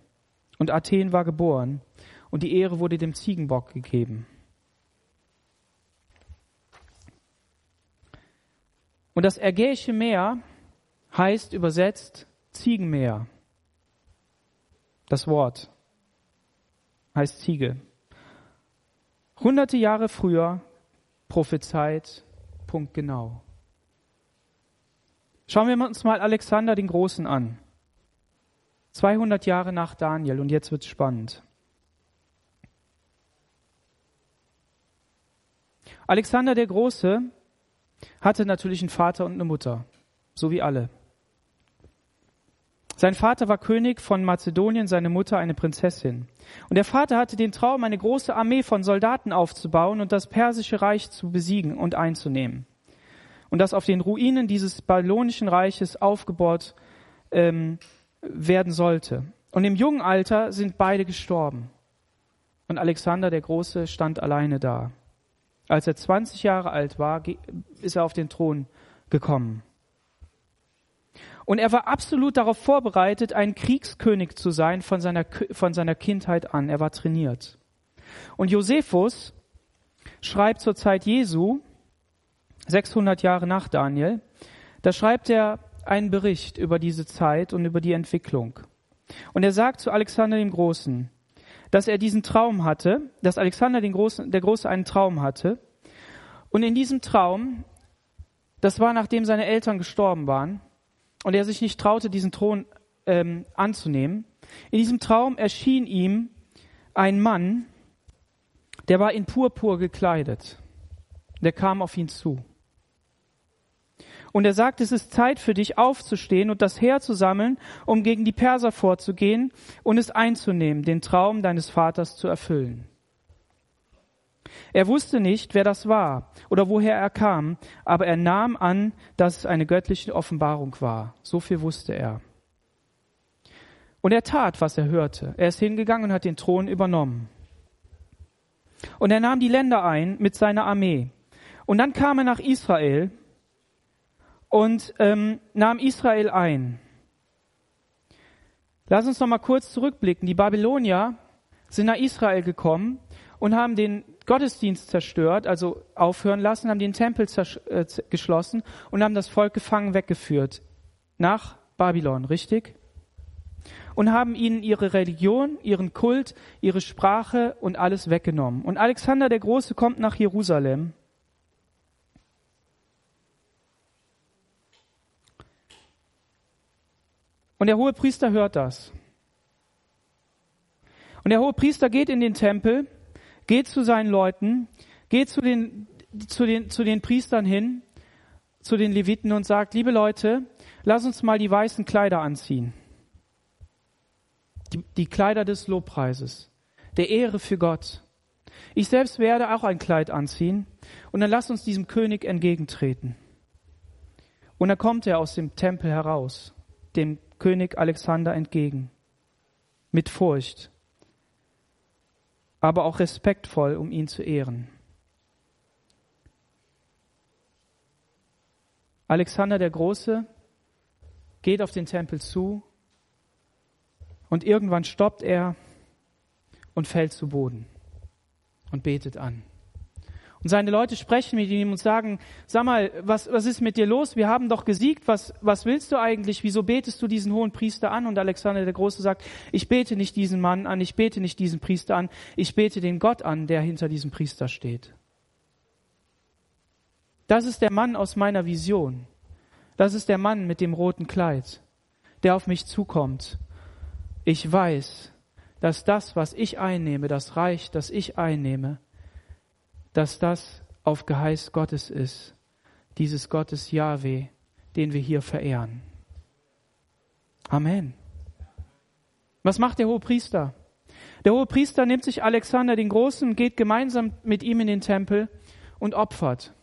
Und 0.59 0.69
Athen 0.69 1.11
war 1.11 1.25
geboren. 1.25 1.81
Und 2.29 2.43
die 2.43 2.55
Ehre 2.55 2.77
wurde 2.77 2.99
dem 2.99 3.15
Ziegenbock 3.15 3.73
gegeben. 3.73 4.27
Und 9.15 9.25
das 9.25 9.39
Ägäische 9.39 9.91
Meer 9.91 10.37
heißt 11.17 11.51
übersetzt 11.51 12.27
Ziegenmeer. 12.51 13.25
Das 15.09 15.27
Wort 15.27 15.71
heißt 17.15 17.39
Ziege. 17.39 17.77
Hunderte 19.39 19.77
Jahre 19.77 20.09
früher 20.09 20.61
prophezeit 21.27 22.24
Punkt 22.75 22.93
genau. 22.93 23.41
Schauen 25.47 25.69
wir 25.69 25.85
uns 25.85 26.03
mal 26.03 26.19
Alexander 26.19 26.75
den 26.75 26.87
Großen 26.87 27.25
an. 27.25 27.57
200 28.91 29.45
Jahre 29.45 29.71
nach 29.71 29.95
Daniel 29.95 30.41
und 30.41 30.51
jetzt 30.51 30.73
wird's 30.73 30.85
spannend. 30.85 31.41
Alexander 36.05 36.53
der 36.53 36.67
Große 36.67 37.21
hatte 38.19 38.45
natürlich 38.45 38.81
einen 38.81 38.89
Vater 38.89 39.23
und 39.23 39.35
eine 39.35 39.45
Mutter, 39.45 39.85
so 40.33 40.51
wie 40.51 40.61
alle. 40.61 40.89
Sein 42.97 43.13
Vater 43.13 43.49
war 43.49 43.57
König 43.57 43.99
von 43.99 44.23
Mazedonien, 44.23 44.87
seine 44.87 45.09
Mutter 45.09 45.37
eine 45.37 45.53
Prinzessin. 45.53 46.27
Und 46.69 46.75
der 46.75 46.85
Vater 46.85 47.17
hatte 47.17 47.35
den 47.35 47.51
Traum, 47.51 47.83
eine 47.83 47.97
große 47.97 48.33
Armee 48.33 48.63
von 48.63 48.83
Soldaten 48.83 49.33
aufzubauen 49.33 49.99
und 49.99 50.13
das 50.13 50.27
persische 50.27 50.81
Reich 50.81 51.11
zu 51.11 51.29
besiegen 51.29 51.77
und 51.77 51.95
einzunehmen. 51.95 52.65
Und 53.49 53.59
das 53.59 53.73
auf 53.73 53.85
den 53.85 53.99
Ruinen 53.99 54.47
dieses 54.47 54.81
babylonischen 54.81 55.49
Reiches 55.49 56.01
aufgebaut 56.01 56.73
ähm, 57.31 57.79
werden 58.21 58.71
sollte. 58.71 59.25
Und 59.51 59.65
im 59.65 59.75
jungen 59.75 60.01
Alter 60.01 60.53
sind 60.53 60.77
beide 60.77 61.05
gestorben. 61.05 61.69
Und 62.67 62.77
Alexander 62.77 63.29
der 63.29 63.41
Große 63.41 63.87
stand 63.87 64.21
alleine 64.21 64.59
da. 64.59 64.91
Als 65.67 65.87
er 65.87 65.95
20 65.95 66.43
Jahre 66.43 66.71
alt 66.71 66.97
war, 66.97 67.23
ist 67.81 67.95
er 67.95 68.05
auf 68.05 68.13
den 68.13 68.29
Thron 68.29 68.67
gekommen. 69.09 69.63
Und 71.45 71.59
er 71.59 71.71
war 71.71 71.87
absolut 71.87 72.37
darauf 72.37 72.57
vorbereitet, 72.57 73.33
ein 73.33 73.53
Kriegskönig 73.53 74.35
zu 74.35 74.49
sein 74.49 74.81
von 74.81 74.99
seiner, 74.99 75.25
von 75.51 75.73
seiner 75.73 75.95
Kindheit 75.95 76.53
an. 76.53 76.69
Er 76.69 76.79
war 76.79 76.91
trainiert. 76.91 77.59
Und 78.35 78.51
Josephus 78.51 79.33
schreibt 80.21 80.61
zur 80.61 80.75
Zeit 80.75 81.05
Jesu, 81.05 81.59
600 82.67 83.21
Jahre 83.21 83.47
nach 83.47 83.67
Daniel, 83.67 84.21
da 84.81 84.91
schreibt 84.91 85.29
er 85.29 85.59
einen 85.85 86.09
Bericht 86.09 86.57
über 86.57 86.79
diese 86.79 87.05
Zeit 87.05 87.53
und 87.53 87.63
über 87.65 87.79
die 87.79 87.93
Entwicklung. 87.93 88.59
Und 89.33 89.43
er 89.43 89.51
sagt 89.51 89.81
zu 89.81 89.91
Alexander 89.91 90.37
dem 90.37 90.49
Großen, 90.49 91.11
dass 91.69 91.87
er 91.87 91.97
diesen 91.97 92.23
Traum 92.23 92.63
hatte, 92.63 93.11
dass 93.21 93.37
Alexander 93.37 93.81
den 93.81 93.91
Großen, 93.91 94.31
der 94.31 94.41
Große 94.41 94.67
einen 94.67 94.85
Traum 94.85 95.21
hatte. 95.21 95.59
Und 96.49 96.63
in 96.63 96.73
diesem 96.73 97.01
Traum, 97.01 97.65
das 98.61 98.79
war 98.79 98.93
nachdem 98.93 99.25
seine 99.25 99.45
Eltern 99.45 99.77
gestorben 99.77 100.25
waren, 100.25 100.61
und 101.23 101.33
er 101.33 101.45
sich 101.45 101.61
nicht 101.61 101.79
traute, 101.79 102.09
diesen 102.09 102.31
Thron 102.31 102.65
ähm, 103.05 103.45
anzunehmen. 103.55 104.25
In 104.71 104.79
diesem 104.79 104.99
Traum 104.99 105.37
erschien 105.37 105.87
ihm 105.87 106.29
ein 106.93 107.19
Mann, 107.19 107.65
der 108.87 108.99
war 108.99 109.13
in 109.13 109.25
Purpur 109.25 109.79
gekleidet. 109.79 110.57
Der 111.41 111.51
kam 111.51 111.81
auf 111.81 111.97
ihn 111.97 112.07
zu. 112.07 112.43
Und 114.31 114.45
er 114.45 114.53
sagt, 114.53 114.81
es 114.81 114.91
ist 114.91 115.13
Zeit 115.13 115.39
für 115.39 115.53
dich 115.53 115.77
aufzustehen 115.77 116.49
und 116.49 116.61
das 116.61 116.81
Heer 116.81 116.99
zu 116.99 117.13
sammeln, 117.13 117.57
um 117.85 118.03
gegen 118.03 118.25
die 118.25 118.33
Perser 118.33 118.71
vorzugehen 118.71 119.53
und 119.83 119.97
es 119.97 120.11
einzunehmen, 120.11 120.83
den 120.83 121.01
Traum 121.01 121.41
deines 121.41 121.69
Vaters 121.69 122.17
zu 122.17 122.27
erfüllen. 122.27 122.85
Er 124.73 124.87
wusste 124.87 125.19
nicht, 125.19 125.53
wer 125.55 125.63
das 125.63 125.87
war 125.87 126.31
oder 126.49 126.69
woher 126.69 126.95
er 126.95 127.09
kam, 127.09 127.57
aber 127.83 128.05
er 128.05 128.17
nahm 128.17 128.55
an, 128.55 128.93
dass 129.17 129.37
es 129.37 129.45
eine 129.45 129.65
göttliche 129.65 130.15
Offenbarung 130.15 130.75
war. 130.79 131.15
So 131.23 131.39
viel 131.39 131.61
wusste 131.61 131.93
er. 131.93 132.21
Und 134.01 134.11
er 134.11 134.21
tat, 134.21 134.61
was 134.61 134.77
er 134.77 134.85
hörte. 134.85 135.33
Er 135.37 135.47
ist 135.47 135.59
hingegangen 135.59 136.05
und 136.05 136.13
hat 136.13 136.25
den 136.25 136.35
Thron 136.35 136.67
übernommen. 136.67 137.27
Und 138.99 139.11
er 139.11 139.19
nahm 139.19 139.39
die 139.39 139.47
Länder 139.47 139.83
ein 139.83 140.17
mit 140.19 140.35
seiner 140.35 140.65
Armee. 140.65 141.09
Und 141.65 141.79
dann 141.79 141.93
kam 141.93 142.19
er 142.19 142.23
nach 142.23 142.39
Israel 142.39 143.09
und 144.49 144.93
ähm, 144.99 145.39
nahm 145.53 145.79
Israel 145.79 146.29
ein. 146.29 146.79
Lass 148.87 149.07
uns 149.07 149.19
noch 149.19 149.27
mal 149.27 149.39
kurz 149.39 149.73
zurückblicken. 149.73 150.27
Die 150.27 150.35
Babylonier 150.35 151.15
sind 151.69 151.87
nach 151.87 151.97
Israel 151.97 152.43
gekommen 152.43 152.99
und 153.39 153.55
haben 153.55 153.75
den 153.75 154.03
Gottesdienst 154.25 154.89
zerstört, 154.89 155.47
also 155.47 155.83
aufhören 155.93 156.39
lassen, 156.39 156.69
haben 156.69 156.79
den 156.79 156.93
Tempel 156.93 157.27
äh, 157.67 157.85
geschlossen 158.09 158.63
und 158.91 159.03
haben 159.03 159.13
das 159.13 159.27
Volk 159.27 159.53
gefangen 159.53 159.93
weggeführt 159.93 160.61
nach 161.17 161.57
Babylon, 161.77 162.25
richtig? 162.25 162.75
Und 163.95 164.11
haben 164.11 164.35
ihnen 164.35 164.63
ihre 164.63 164.93
Religion, 164.93 165.57
ihren 165.63 165.93
Kult, 165.93 166.35
ihre 166.61 166.81
Sprache 166.81 167.55
und 167.61 167.77
alles 167.77 168.09
weggenommen. 168.09 168.63
Und 168.63 168.77
Alexander 168.77 169.29
der 169.29 169.39
Große 169.39 169.73
kommt 169.73 169.99
nach 169.99 170.15
Jerusalem. 170.15 170.93
Und 177.57 177.67
der 177.67 177.77
hohe 177.77 177.93
Priester 177.93 178.31
hört 178.31 178.55
das. 178.55 178.91
Und 181.23 181.29
der 181.31 181.39
hohe 181.39 181.53
Priester 181.53 181.89
geht 181.89 182.09
in 182.09 182.19
den 182.19 182.33
Tempel 182.33 182.87
geht 183.47 183.67
zu 183.67 183.83
seinen 183.83 184.09
Leuten, 184.09 184.67
geht 185.09 185.29
zu 185.29 185.41
den, 185.41 185.87
zu 186.27 186.45
den, 186.45 186.69
zu 186.69 186.83
den 186.83 187.01
Priestern 187.01 187.45
hin, 187.45 187.81
zu 188.61 188.77
den 188.77 188.91
Leviten 188.91 189.31
und 189.31 189.45
sagt, 189.45 189.73
liebe 189.73 189.91
Leute, 189.91 190.43
lass 190.83 191.05
uns 191.05 191.23
mal 191.23 191.37
die 191.37 191.51
weißen 191.51 191.85
Kleider 191.85 192.21
anziehen. 192.21 192.73
Die, 194.73 194.83
die 194.97 195.05
Kleider 195.05 195.45
des 195.45 195.67
Lobpreises, 195.67 196.49
der 196.97 197.09
Ehre 197.09 197.39
für 197.39 197.57
Gott. 197.57 198.01
Ich 198.73 198.87
selbst 198.87 199.19
werde 199.19 199.53
auch 199.53 199.63
ein 199.63 199.77
Kleid 199.77 200.09
anziehen 200.09 200.65
und 201.11 201.19
dann 201.19 201.29
lass 201.29 201.51
uns 201.51 201.63
diesem 201.63 201.87
König 201.87 202.25
entgegentreten. 202.25 203.15
Und 204.57 204.69
dann 204.69 204.77
kommt 204.77 205.05
er 205.05 205.19
aus 205.19 205.35
dem 205.35 205.55
Tempel 205.55 205.91
heraus, 205.91 206.53
dem 206.95 207.19
König 207.37 207.77
Alexander 207.77 208.33
entgegen, 208.33 208.89
mit 209.91 210.09
Furcht 210.09 210.71
aber 212.65 212.85
auch 212.85 212.99
respektvoll, 212.99 213.75
um 213.75 213.91
ihn 213.91 214.07
zu 214.07 214.23
ehren. 214.23 214.67
Alexander 219.07 219.59
der 219.59 219.69
Große 219.69 220.25
geht 221.43 221.61
auf 221.61 221.71
den 221.71 221.85
Tempel 221.85 222.19
zu 222.19 222.63
und 224.29 224.43
irgendwann 224.43 224.83
stoppt 224.83 225.21
er 225.21 225.55
und 226.73 226.87
fällt 226.87 227.13
zu 227.13 227.29
Boden 227.29 227.67
und 228.71 228.81
betet 228.81 229.15
an. 229.15 229.43
Und 230.45 230.49
seine 230.49 230.69
Leute 230.69 230.95
sprechen 230.95 231.37
mit 231.37 231.49
ihm 231.49 231.71
und 231.71 231.77
sagen, 231.77 232.19
sag 232.45 232.65
mal, 232.65 232.91
was, 233.01 233.27
was 233.31 233.47
ist 233.47 233.61
mit 233.61 233.77
dir 233.77 233.87
los? 233.87 234.15
Wir 234.15 234.27
haben 234.27 234.47
doch 234.47 234.63
gesiegt. 234.63 235.07
Was, 235.07 235.33
was 235.41 235.65
willst 235.65 235.91
du 235.91 235.99
eigentlich? 235.99 236.43
Wieso 236.43 236.61
betest 236.61 237.01
du 237.01 237.07
diesen 237.07 237.33
hohen 237.33 237.49
Priester 237.49 237.91
an? 237.91 238.05
Und 238.05 238.19
Alexander 238.19 238.63
der 238.63 238.73
Große 238.73 239.01
sagt, 239.01 239.23
ich 239.51 239.67
bete 239.67 239.95
nicht 239.95 240.15
diesen 240.15 240.39
Mann 240.39 240.67
an, 240.67 240.79
ich 240.81 240.93
bete 240.93 241.19
nicht 241.19 241.39
diesen 241.39 241.59
Priester 241.59 241.95
an, 241.95 242.09
ich 242.35 242.53
bete 242.53 242.79
den 242.79 242.99
Gott 242.99 243.23
an, 243.23 243.47
der 243.47 243.61
hinter 243.61 243.89
diesem 243.89 244.11
Priester 244.11 244.47
steht. 244.47 244.93
Das 247.25 247.45
ist 247.47 247.63
der 247.63 247.71
Mann 247.71 247.95
aus 247.95 248.15
meiner 248.15 248.45
Vision. 248.45 249.07
Das 249.77 249.95
ist 249.95 250.09
der 250.09 250.19
Mann 250.19 250.45
mit 250.45 250.61
dem 250.61 250.75
roten 250.75 251.07
Kleid, 251.07 251.63
der 252.21 252.35
auf 252.35 252.45
mich 252.45 252.67
zukommt. 252.67 253.39
Ich 254.25 254.51
weiß, 254.51 255.11
dass 255.59 255.85
das, 255.85 256.15
was 256.15 256.33
ich 256.33 256.59
einnehme, 256.59 257.07
das 257.07 257.35
Reich, 257.35 257.71
das 257.71 257.89
ich 257.89 258.19
einnehme, 258.19 258.77
dass 259.95 260.19
das 260.19 260.61
auf 260.83 261.05
Geheiß 261.05 261.53
Gottes 261.53 261.89
ist, 261.89 262.35
dieses 262.97 263.29
Gottes 263.29 263.71
Yahweh, 263.71 264.25
den 264.75 264.91
wir 264.91 264.99
hier 264.99 265.21
verehren. 265.21 265.81
Amen. 267.47 267.93
Was 269.41 269.57
macht 269.57 269.79
der 269.79 269.87
hohe 269.87 270.01
Priester? 270.01 270.53
Der 271.23 271.31
hohe 271.31 271.45
Priester 271.45 271.85
nimmt 271.85 272.03
sich 272.03 272.23
Alexander 272.23 272.75
den 272.75 272.89
Großen 272.89 273.37
geht 273.37 273.55
gemeinsam 273.55 274.11
mit 274.23 274.43
ihm 274.43 274.59
in 274.59 274.67
den 274.67 274.81
Tempel 274.81 275.29
und 275.79 275.95
opfert. 275.95 276.53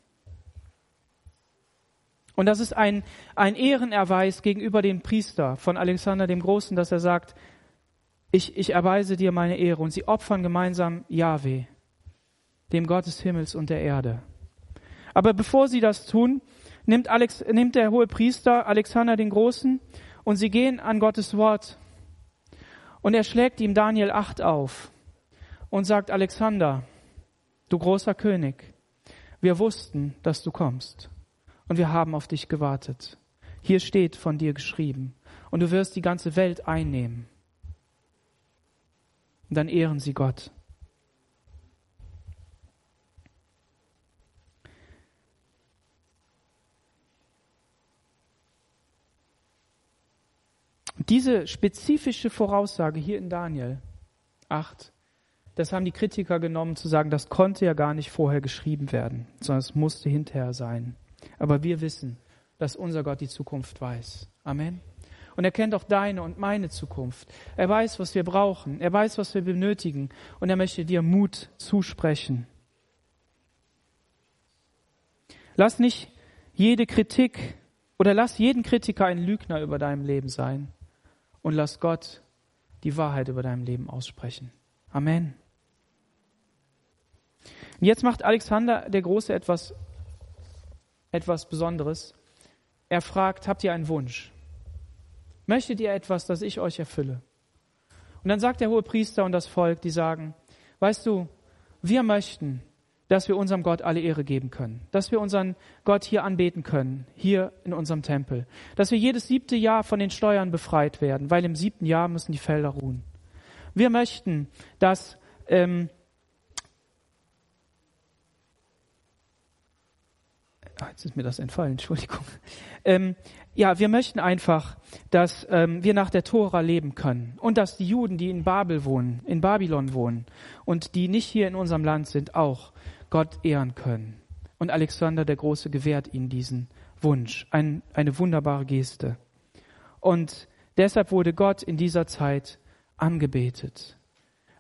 Und 2.37 2.47
das 2.47 2.61
ist 2.61 2.77
ein, 2.77 3.03
ein 3.35 3.55
Ehrenerweis 3.55 4.43
gegenüber 4.43 4.83
dem 4.83 5.01
Priester 5.01 5.57
von 5.57 5.79
Alexander 5.79 6.27
dem 6.27 6.41
Großen, 6.41 6.77
dass 6.77 6.93
er 6.93 7.01
sagt, 7.01 7.35
ich, 8.31 8.59
ich 8.59 8.71
erweise 8.71 9.17
dir 9.17 9.33
meine 9.33 9.57
Ehre. 9.57 9.83
Und 9.83 9.91
sie 9.91 10.07
opfern 10.07 10.43
gemeinsam 10.43 11.07
Yahweh 11.09 11.65
dem 12.73 12.87
Gott 12.87 13.07
des 13.07 13.21
Himmels 13.21 13.55
und 13.55 13.71
der 13.71 13.83
Erde. 13.83 14.23
Aber 15.15 15.35
bevor 15.35 15.69
sie 15.69 15.81
das 15.81 16.07
tun, 16.07 16.41
nimmt, 16.87 17.09
Alex, 17.09 17.45
nimmt 17.51 17.75
der 17.75 17.91
hohe 17.91 18.07
Priester 18.07 18.67
Alexander 18.67 19.17
den 19.17 19.31
Großen 19.31 19.81
und 20.25 20.37
sie 20.37 20.51
gehen 20.51 20.81
an 20.81 21.01
Gottes 21.01 21.37
Wort. 21.37 21.79
Und 23.03 23.15
er 23.15 23.25
schlägt 23.25 23.61
ihm 23.61 23.75
Daniel 23.75 24.11
8 24.11 24.41
auf 24.43 24.91
und 25.71 25.85
sagt, 25.85 26.11
Alexander, 26.11 26.85
du 27.69 27.79
großer 27.79 28.15
König, 28.15 28.75
wir 29.41 29.59
wussten, 29.59 30.15
dass 30.23 30.43
du 30.43 30.51
kommst 30.51 31.11
und 31.69 31.79
wir 31.79 31.93
haben 31.93 32.15
auf 32.15 32.29
dich 32.29 32.49
gewartet. 32.49 33.19
Hier 33.61 33.81
steht 33.81 34.17
von 34.17 34.39
dir 34.39 34.55
geschrieben 34.55 35.15
und 35.51 35.61
du 35.61 35.71
wirst 35.71 35.97
die 35.97 36.03
ganze 36.03 36.37
Welt 36.37 36.67
einnehmen. 36.67 37.27
Und 39.49 39.57
dann 39.57 39.69
ehren 39.69 40.01
sie 40.01 40.15
Gott. 40.15 40.51
Diese 51.09 51.47
spezifische 51.47 52.31
Voraussage 52.31 53.01
hier 53.01 53.19
in 53.19 53.29
Daniel 53.31 53.79
8 54.49 54.93
Das 55.55 55.73
haben 55.73 55.85
die 55.85 55.93
Kritiker 55.93 56.41
genommen, 56.41 56.77
zu 56.77 56.89
sagen, 56.89 57.11
das 57.11 57.29
konnte 57.29 57.65
ja 57.65 57.75
gar 57.75 57.95
nicht 57.95 58.11
vorher 58.11 58.41
geschrieben 58.41 58.93
werden, 58.93 59.27
sondern 59.41 59.61
es 59.61 59.75
musste 59.75 60.09
hinterher 60.09 60.55
sein. 60.55 60.97
Aber 61.39 61.63
wir 61.63 61.81
wissen, 61.81 62.17
dass 62.59 62.77
unser 62.77 63.03
Gott 63.03 63.21
die 63.21 63.29
Zukunft 63.29 63.81
weiß. 63.81 64.29
Amen. 64.45 64.81
Und 65.37 65.45
er 65.45 65.51
kennt 65.51 65.75
auch 65.75 65.85
deine 65.85 66.23
und 66.23 66.39
meine 66.39 66.69
Zukunft. 66.69 67.33
Er 67.57 67.69
weiß, 67.69 67.99
was 67.99 68.15
wir 68.15 68.25
brauchen. 68.25 68.81
Er 68.81 68.93
weiß, 68.93 69.19
was 69.19 69.35
wir 69.35 69.43
benötigen. 69.43 70.11
Und 70.41 70.51
er 70.51 70.57
möchte 70.57 70.85
dir 70.85 71.03
Mut 71.03 71.51
zusprechen. 71.57 72.47
Lass 75.57 75.79
nicht 75.79 76.11
jede 76.55 76.87
Kritik 76.87 77.55
oder 77.99 78.15
lass 78.15 78.39
jeden 78.39 78.63
Kritiker 78.63 79.07
ein 79.07 79.19
Lügner 79.19 79.61
über 79.61 79.79
deinem 79.79 80.05
Leben 80.05 80.29
sein. 80.29 80.69
Und 81.43 81.55
lass 81.55 81.81
Gott 81.81 82.23
die 82.85 82.97
Wahrheit 82.97 83.29
über 83.29 83.43
deinem 83.43 83.65
Leben 83.65 83.91
aussprechen. 83.91 84.53
Amen. 84.91 85.35
Und 87.81 87.87
jetzt 87.87 88.03
macht 88.03 88.25
Alexander 88.25 88.89
der 88.89 89.03
Große 89.03 89.35
etwas, 89.35 89.75
etwas 91.11 91.49
Besonderes. 91.49 92.15
Er 92.89 93.01
fragt, 93.01 93.49
habt 93.49 93.65
ihr 93.65 93.73
einen 93.73 93.89
Wunsch? 93.89 94.33
Möchtet 95.47 95.81
ihr 95.81 95.93
etwas, 95.93 96.27
das 96.27 96.43
ich 96.43 96.61
euch 96.61 96.79
erfülle? 96.79 97.23
Und 98.23 98.29
dann 98.29 98.41
sagt 98.41 98.61
der 98.61 98.71
hohe 98.71 98.83
Priester 98.83 99.25
und 99.25 99.33
das 99.33 99.47
Volk, 99.47 99.81
die 99.81 99.91
sagen, 99.91 100.35
weißt 100.79 101.05
du, 101.07 101.29
wir 101.83 102.05
möchten, 102.05 102.63
dass 103.13 103.29
wir 103.29 103.37
unserem 103.37 103.63
Gott 103.63 103.83
alle 103.83 104.01
Ehre 104.01 104.25
geben 104.25 104.51
können, 104.51 104.81
dass 104.91 105.11
wir 105.11 105.21
unseren 105.21 105.55
Gott 105.85 106.03
hier 106.03 106.25
anbeten 106.25 106.63
können, 106.63 107.07
hier 107.15 107.53
in 107.63 107.75
unserem 107.75 108.01
Tempel, 108.01 108.47
dass 108.75 108.91
wir 108.91 108.97
jedes 108.97 109.29
siebte 109.29 109.55
Jahr 109.55 109.85
von 109.85 109.99
den 109.99 110.09
Steuern 110.09 110.51
befreit 110.51 111.03
werden, 111.03 111.31
weil 111.31 111.45
im 111.45 111.55
siebten 111.55 111.85
Jahr 111.85 112.09
müssen 112.09 112.33
die 112.33 112.39
Felder 112.39 112.71
ruhen. 112.71 113.03
Wir 113.75 113.91
möchten, 113.91 114.49
dass 114.79 115.19
ähm, 115.47 115.91
Ah, 120.81 120.89
jetzt 120.89 121.05
ist 121.05 121.15
mir 121.15 121.23
das 121.23 121.39
entfallen, 121.39 121.73
Entschuldigung. 121.73 122.25
Ähm, 122.85 123.15
ja, 123.55 123.79
wir 123.79 123.89
möchten 123.89 124.21
einfach, 124.21 124.79
dass 125.11 125.47
ähm, 125.51 125.85
wir 125.85 125.93
nach 125.93 126.09
der 126.09 126.25
Tora 126.25 126.61
leben 126.61 126.95
können 126.95 127.39
und 127.41 127.59
dass 127.59 127.77
die 127.77 127.87
Juden, 127.87 128.17
die 128.17 128.31
in 128.31 128.43
Babel 128.43 128.87
wohnen, 128.87 129.21
in 129.27 129.43
Babylon 129.43 129.93
wohnen 129.93 130.25
und 130.65 130.95
die 130.95 131.09
nicht 131.09 131.27
hier 131.27 131.47
in 131.47 131.55
unserem 131.55 131.85
Land 131.85 132.09
sind, 132.09 132.35
auch 132.35 132.73
Gott 133.13 133.41
ehren 133.43 133.75
können. 133.75 134.17
Und 134.57 134.71
Alexander 134.71 135.27
der 135.27 135.37
Große 135.37 135.69
gewährt 135.69 136.15
ihnen 136.15 136.31
diesen 136.31 136.69
Wunsch, 136.99 137.47
ein, 137.51 137.83
eine 137.93 138.19
wunderbare 138.19 138.65
Geste. 138.65 139.19
Und 140.01 140.49
deshalb 140.79 141.13
wurde 141.13 141.35
Gott 141.35 141.63
in 141.63 141.77
dieser 141.77 142.07
Zeit 142.07 142.59
angebetet. 142.97 143.99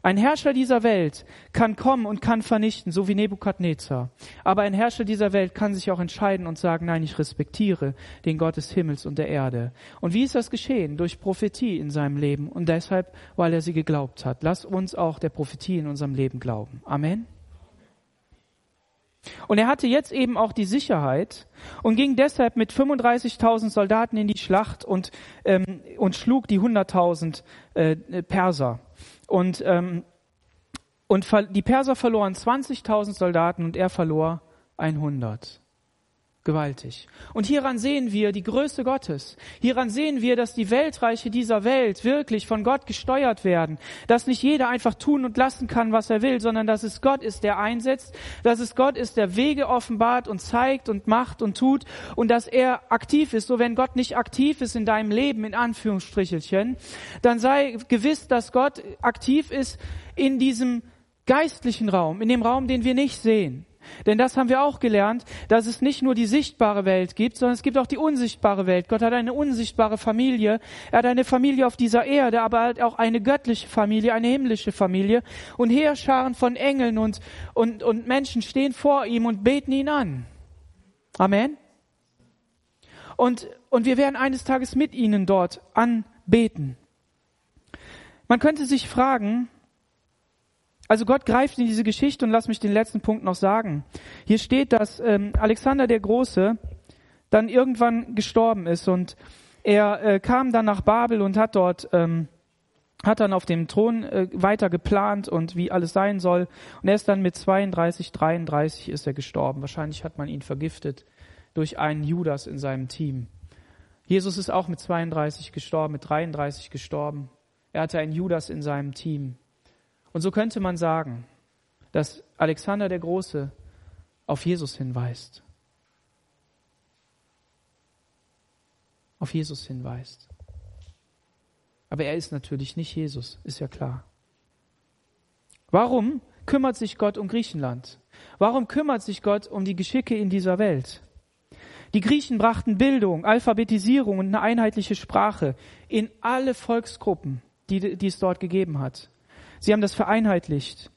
Ein 0.02 0.18
Herrscher 0.18 0.52
dieser 0.52 0.82
Welt 0.82 1.24
kann 1.54 1.76
kommen 1.76 2.04
und 2.04 2.20
kann 2.20 2.42
vernichten, 2.42 2.92
so 2.92 3.08
wie 3.08 3.14
Nebukadnezar. 3.14 4.10
Aber 4.44 4.62
ein 4.62 4.74
Herrscher 4.74 5.06
dieser 5.06 5.32
Welt 5.32 5.54
kann 5.54 5.74
sich 5.74 5.90
auch 5.90 6.00
entscheiden 6.00 6.46
und 6.46 6.58
sagen, 6.58 6.84
nein, 6.84 7.02
ich 7.04 7.18
respektiere 7.18 7.94
den 8.26 8.36
Gott 8.36 8.58
des 8.58 8.70
Himmels 8.70 9.06
und 9.06 9.16
der 9.16 9.28
Erde. 9.28 9.72
Und 10.02 10.12
wie 10.12 10.24
ist 10.24 10.34
das 10.34 10.50
geschehen? 10.50 10.98
Durch 10.98 11.20
Prophetie 11.20 11.78
in 11.78 11.90
seinem 11.90 12.18
Leben 12.18 12.50
und 12.50 12.68
deshalb, 12.68 13.14
weil 13.34 13.54
er 13.54 13.62
sie 13.62 13.72
geglaubt 13.72 14.26
hat. 14.26 14.42
Lass 14.42 14.66
uns 14.66 14.94
auch 14.94 15.18
der 15.18 15.30
Prophetie 15.30 15.78
in 15.78 15.86
unserem 15.86 16.14
Leben 16.14 16.38
glauben. 16.38 16.82
Amen. 16.84 17.26
Und 19.46 19.58
er 19.58 19.68
hatte 19.68 19.86
jetzt 19.86 20.12
eben 20.12 20.36
auch 20.36 20.52
die 20.52 20.64
Sicherheit 20.64 21.46
und 21.82 21.96
ging 21.96 22.16
deshalb 22.16 22.56
mit 22.56 22.72
35.000 22.72 23.70
Soldaten 23.70 24.16
in 24.16 24.26
die 24.26 24.38
Schlacht 24.38 24.84
und, 24.84 25.10
ähm, 25.44 25.80
und 25.96 26.16
schlug 26.16 26.48
die 26.48 26.58
100.000 26.58 27.42
äh, 27.74 27.96
Perser. 28.22 28.80
Und, 29.28 29.62
ähm, 29.64 30.04
und 31.06 31.26
die 31.50 31.62
Perser 31.62 31.94
verloren 31.94 32.34
20.000 32.34 33.12
Soldaten 33.12 33.64
und 33.64 33.76
er 33.76 33.90
verlor 33.90 34.42
100. 34.76 35.61
Gewaltig. 36.44 37.06
Und 37.34 37.46
hieran 37.46 37.78
sehen 37.78 38.10
wir 38.10 38.32
die 38.32 38.42
Größe 38.42 38.82
Gottes. 38.82 39.36
Hieran 39.60 39.90
sehen 39.90 40.22
wir, 40.22 40.34
dass 40.34 40.54
die 40.54 40.70
Weltreiche 40.70 41.30
dieser 41.30 41.62
Welt 41.62 42.04
wirklich 42.04 42.48
von 42.48 42.64
Gott 42.64 42.86
gesteuert 42.86 43.44
werden. 43.44 43.78
Dass 44.08 44.26
nicht 44.26 44.42
jeder 44.42 44.68
einfach 44.68 44.94
tun 44.94 45.24
und 45.24 45.36
lassen 45.36 45.68
kann, 45.68 45.92
was 45.92 46.10
er 46.10 46.20
will, 46.20 46.40
sondern 46.40 46.66
dass 46.66 46.82
es 46.82 47.00
Gott 47.00 47.22
ist, 47.22 47.44
der 47.44 47.58
einsetzt. 47.58 48.12
Dass 48.42 48.58
es 48.58 48.74
Gott 48.74 48.96
ist, 48.96 49.16
der 49.16 49.36
Wege 49.36 49.68
offenbart 49.68 50.26
und 50.26 50.40
zeigt 50.40 50.88
und 50.88 51.06
macht 51.06 51.42
und 51.42 51.56
tut. 51.56 51.84
Und 52.16 52.28
dass 52.28 52.48
er 52.48 52.90
aktiv 52.90 53.34
ist. 53.34 53.46
So 53.46 53.60
wenn 53.60 53.76
Gott 53.76 53.94
nicht 53.94 54.16
aktiv 54.16 54.62
ist 54.62 54.74
in 54.74 54.84
deinem 54.84 55.12
Leben, 55.12 55.44
in 55.44 55.54
Anführungsstrichelchen, 55.54 56.76
dann 57.22 57.38
sei 57.38 57.76
gewiss, 57.86 58.26
dass 58.26 58.50
Gott 58.50 58.82
aktiv 59.00 59.52
ist 59.52 59.78
in 60.16 60.40
diesem 60.40 60.82
geistlichen 61.24 61.88
Raum, 61.88 62.20
in 62.20 62.28
dem 62.28 62.42
Raum, 62.42 62.66
den 62.66 62.82
wir 62.82 62.94
nicht 62.94 63.22
sehen. 63.22 63.64
Denn 64.06 64.18
das 64.18 64.36
haben 64.36 64.48
wir 64.48 64.62
auch 64.62 64.80
gelernt, 64.80 65.24
dass 65.48 65.66
es 65.66 65.80
nicht 65.80 66.02
nur 66.02 66.14
die 66.14 66.26
sichtbare 66.26 66.84
Welt 66.84 67.16
gibt, 67.16 67.36
sondern 67.36 67.54
es 67.54 67.62
gibt 67.62 67.78
auch 67.78 67.86
die 67.86 67.96
unsichtbare 67.96 68.66
Welt. 68.66 68.88
Gott 68.88 69.02
hat 69.02 69.12
eine 69.12 69.32
unsichtbare 69.32 69.98
Familie. 69.98 70.60
Er 70.90 70.98
hat 70.98 71.06
eine 71.06 71.24
Familie 71.24 71.66
auf 71.66 71.76
dieser 71.76 72.04
Erde, 72.04 72.42
aber 72.42 72.58
er 72.58 72.68
hat 72.68 72.80
auch 72.80 72.98
eine 72.98 73.20
göttliche 73.20 73.68
Familie, 73.68 74.14
eine 74.14 74.28
himmlische 74.28 74.72
Familie. 74.72 75.22
Und 75.56 75.70
Heerscharen 75.70 76.34
von 76.34 76.56
Engeln 76.56 76.98
und, 76.98 77.20
und, 77.54 77.82
und 77.82 78.06
Menschen 78.06 78.42
stehen 78.42 78.72
vor 78.72 79.06
ihm 79.06 79.26
und 79.26 79.44
beten 79.44 79.72
ihn 79.72 79.88
an. 79.88 80.26
Amen. 81.18 81.56
Und, 83.16 83.48
und 83.70 83.84
wir 83.84 83.96
werden 83.96 84.16
eines 84.16 84.44
Tages 84.44 84.74
mit 84.74 84.94
ihnen 84.94 85.26
dort 85.26 85.60
anbeten. 85.74 86.76
Man 88.28 88.38
könnte 88.38 88.64
sich 88.64 88.88
fragen, 88.88 89.48
also 90.92 91.06
Gott 91.06 91.24
greift 91.24 91.58
in 91.58 91.64
diese 91.64 91.84
Geschichte 91.84 92.26
und 92.26 92.32
lass 92.32 92.48
mich 92.48 92.60
den 92.60 92.70
letzten 92.70 93.00
Punkt 93.00 93.24
noch 93.24 93.34
sagen. 93.34 93.82
Hier 94.26 94.36
steht, 94.36 94.74
dass 94.74 95.00
ähm, 95.00 95.32
Alexander 95.40 95.86
der 95.86 96.00
Große 96.00 96.58
dann 97.30 97.48
irgendwann 97.48 98.14
gestorben 98.14 98.66
ist 98.66 98.86
und 98.88 99.16
er 99.62 100.02
äh, 100.04 100.20
kam 100.20 100.52
dann 100.52 100.66
nach 100.66 100.82
Babel 100.82 101.22
und 101.22 101.38
hat 101.38 101.56
dort 101.56 101.88
ähm, 101.94 102.28
hat 103.02 103.20
dann 103.20 103.32
auf 103.32 103.46
dem 103.46 103.68
Thron 103.68 104.04
äh, 104.04 104.28
weiter 104.34 104.68
geplant 104.68 105.30
und 105.30 105.56
wie 105.56 105.72
alles 105.72 105.94
sein 105.94 106.20
soll. 106.20 106.46
Und 106.82 106.88
er 106.90 106.94
ist 106.94 107.08
dann 107.08 107.22
mit 107.22 107.36
32, 107.36 108.12
33 108.12 108.90
ist 108.90 109.06
er 109.06 109.14
gestorben. 109.14 109.62
Wahrscheinlich 109.62 110.04
hat 110.04 110.18
man 110.18 110.28
ihn 110.28 110.42
vergiftet 110.42 111.06
durch 111.54 111.78
einen 111.78 112.04
Judas 112.04 112.46
in 112.46 112.58
seinem 112.58 112.88
Team. 112.88 113.28
Jesus 114.04 114.36
ist 114.36 114.50
auch 114.50 114.68
mit 114.68 114.78
32 114.78 115.52
gestorben, 115.52 115.94
mit 115.94 116.06
33 116.06 116.68
gestorben. 116.68 117.30
Er 117.72 117.80
hatte 117.80 117.98
einen 117.98 118.12
Judas 118.12 118.50
in 118.50 118.60
seinem 118.60 118.92
Team. 118.92 119.38
Und 120.12 120.20
so 120.20 120.30
könnte 120.30 120.60
man 120.60 120.76
sagen, 120.76 121.24
dass 121.92 122.22
Alexander 122.36 122.88
der 122.88 122.98
Große 122.98 123.50
auf 124.26 124.44
Jesus 124.46 124.76
hinweist. 124.76 125.42
Auf 129.18 129.34
Jesus 129.34 129.66
hinweist. 129.66 130.28
Aber 131.88 132.04
er 132.04 132.16
ist 132.16 132.32
natürlich 132.32 132.76
nicht 132.76 132.94
Jesus, 132.94 133.38
ist 133.44 133.60
ja 133.60 133.68
klar. 133.68 134.04
Warum 135.70 136.20
kümmert 136.46 136.76
sich 136.76 136.96
Gott 136.96 137.18
um 137.18 137.28
Griechenland? 137.28 137.98
Warum 138.38 138.68
kümmert 138.68 139.02
sich 139.02 139.22
Gott 139.22 139.46
um 139.46 139.64
die 139.64 139.76
Geschicke 139.76 140.16
in 140.16 140.30
dieser 140.30 140.58
Welt? 140.58 141.02
Die 141.94 142.00
Griechen 142.00 142.38
brachten 142.38 142.78
Bildung, 142.78 143.24
Alphabetisierung 143.24 144.18
und 144.18 144.28
eine 144.28 144.40
einheitliche 144.40 144.94
Sprache 144.94 145.54
in 145.88 146.10
alle 146.22 146.54
Volksgruppen, 146.54 147.42
die, 147.68 147.96
die 147.96 148.06
es 148.06 148.18
dort 148.18 148.40
gegeben 148.40 148.78
hat. 148.78 149.10
Sie 149.62 149.72
haben 149.72 149.80
das 149.80 149.94
vereinheitlicht. 149.94 150.90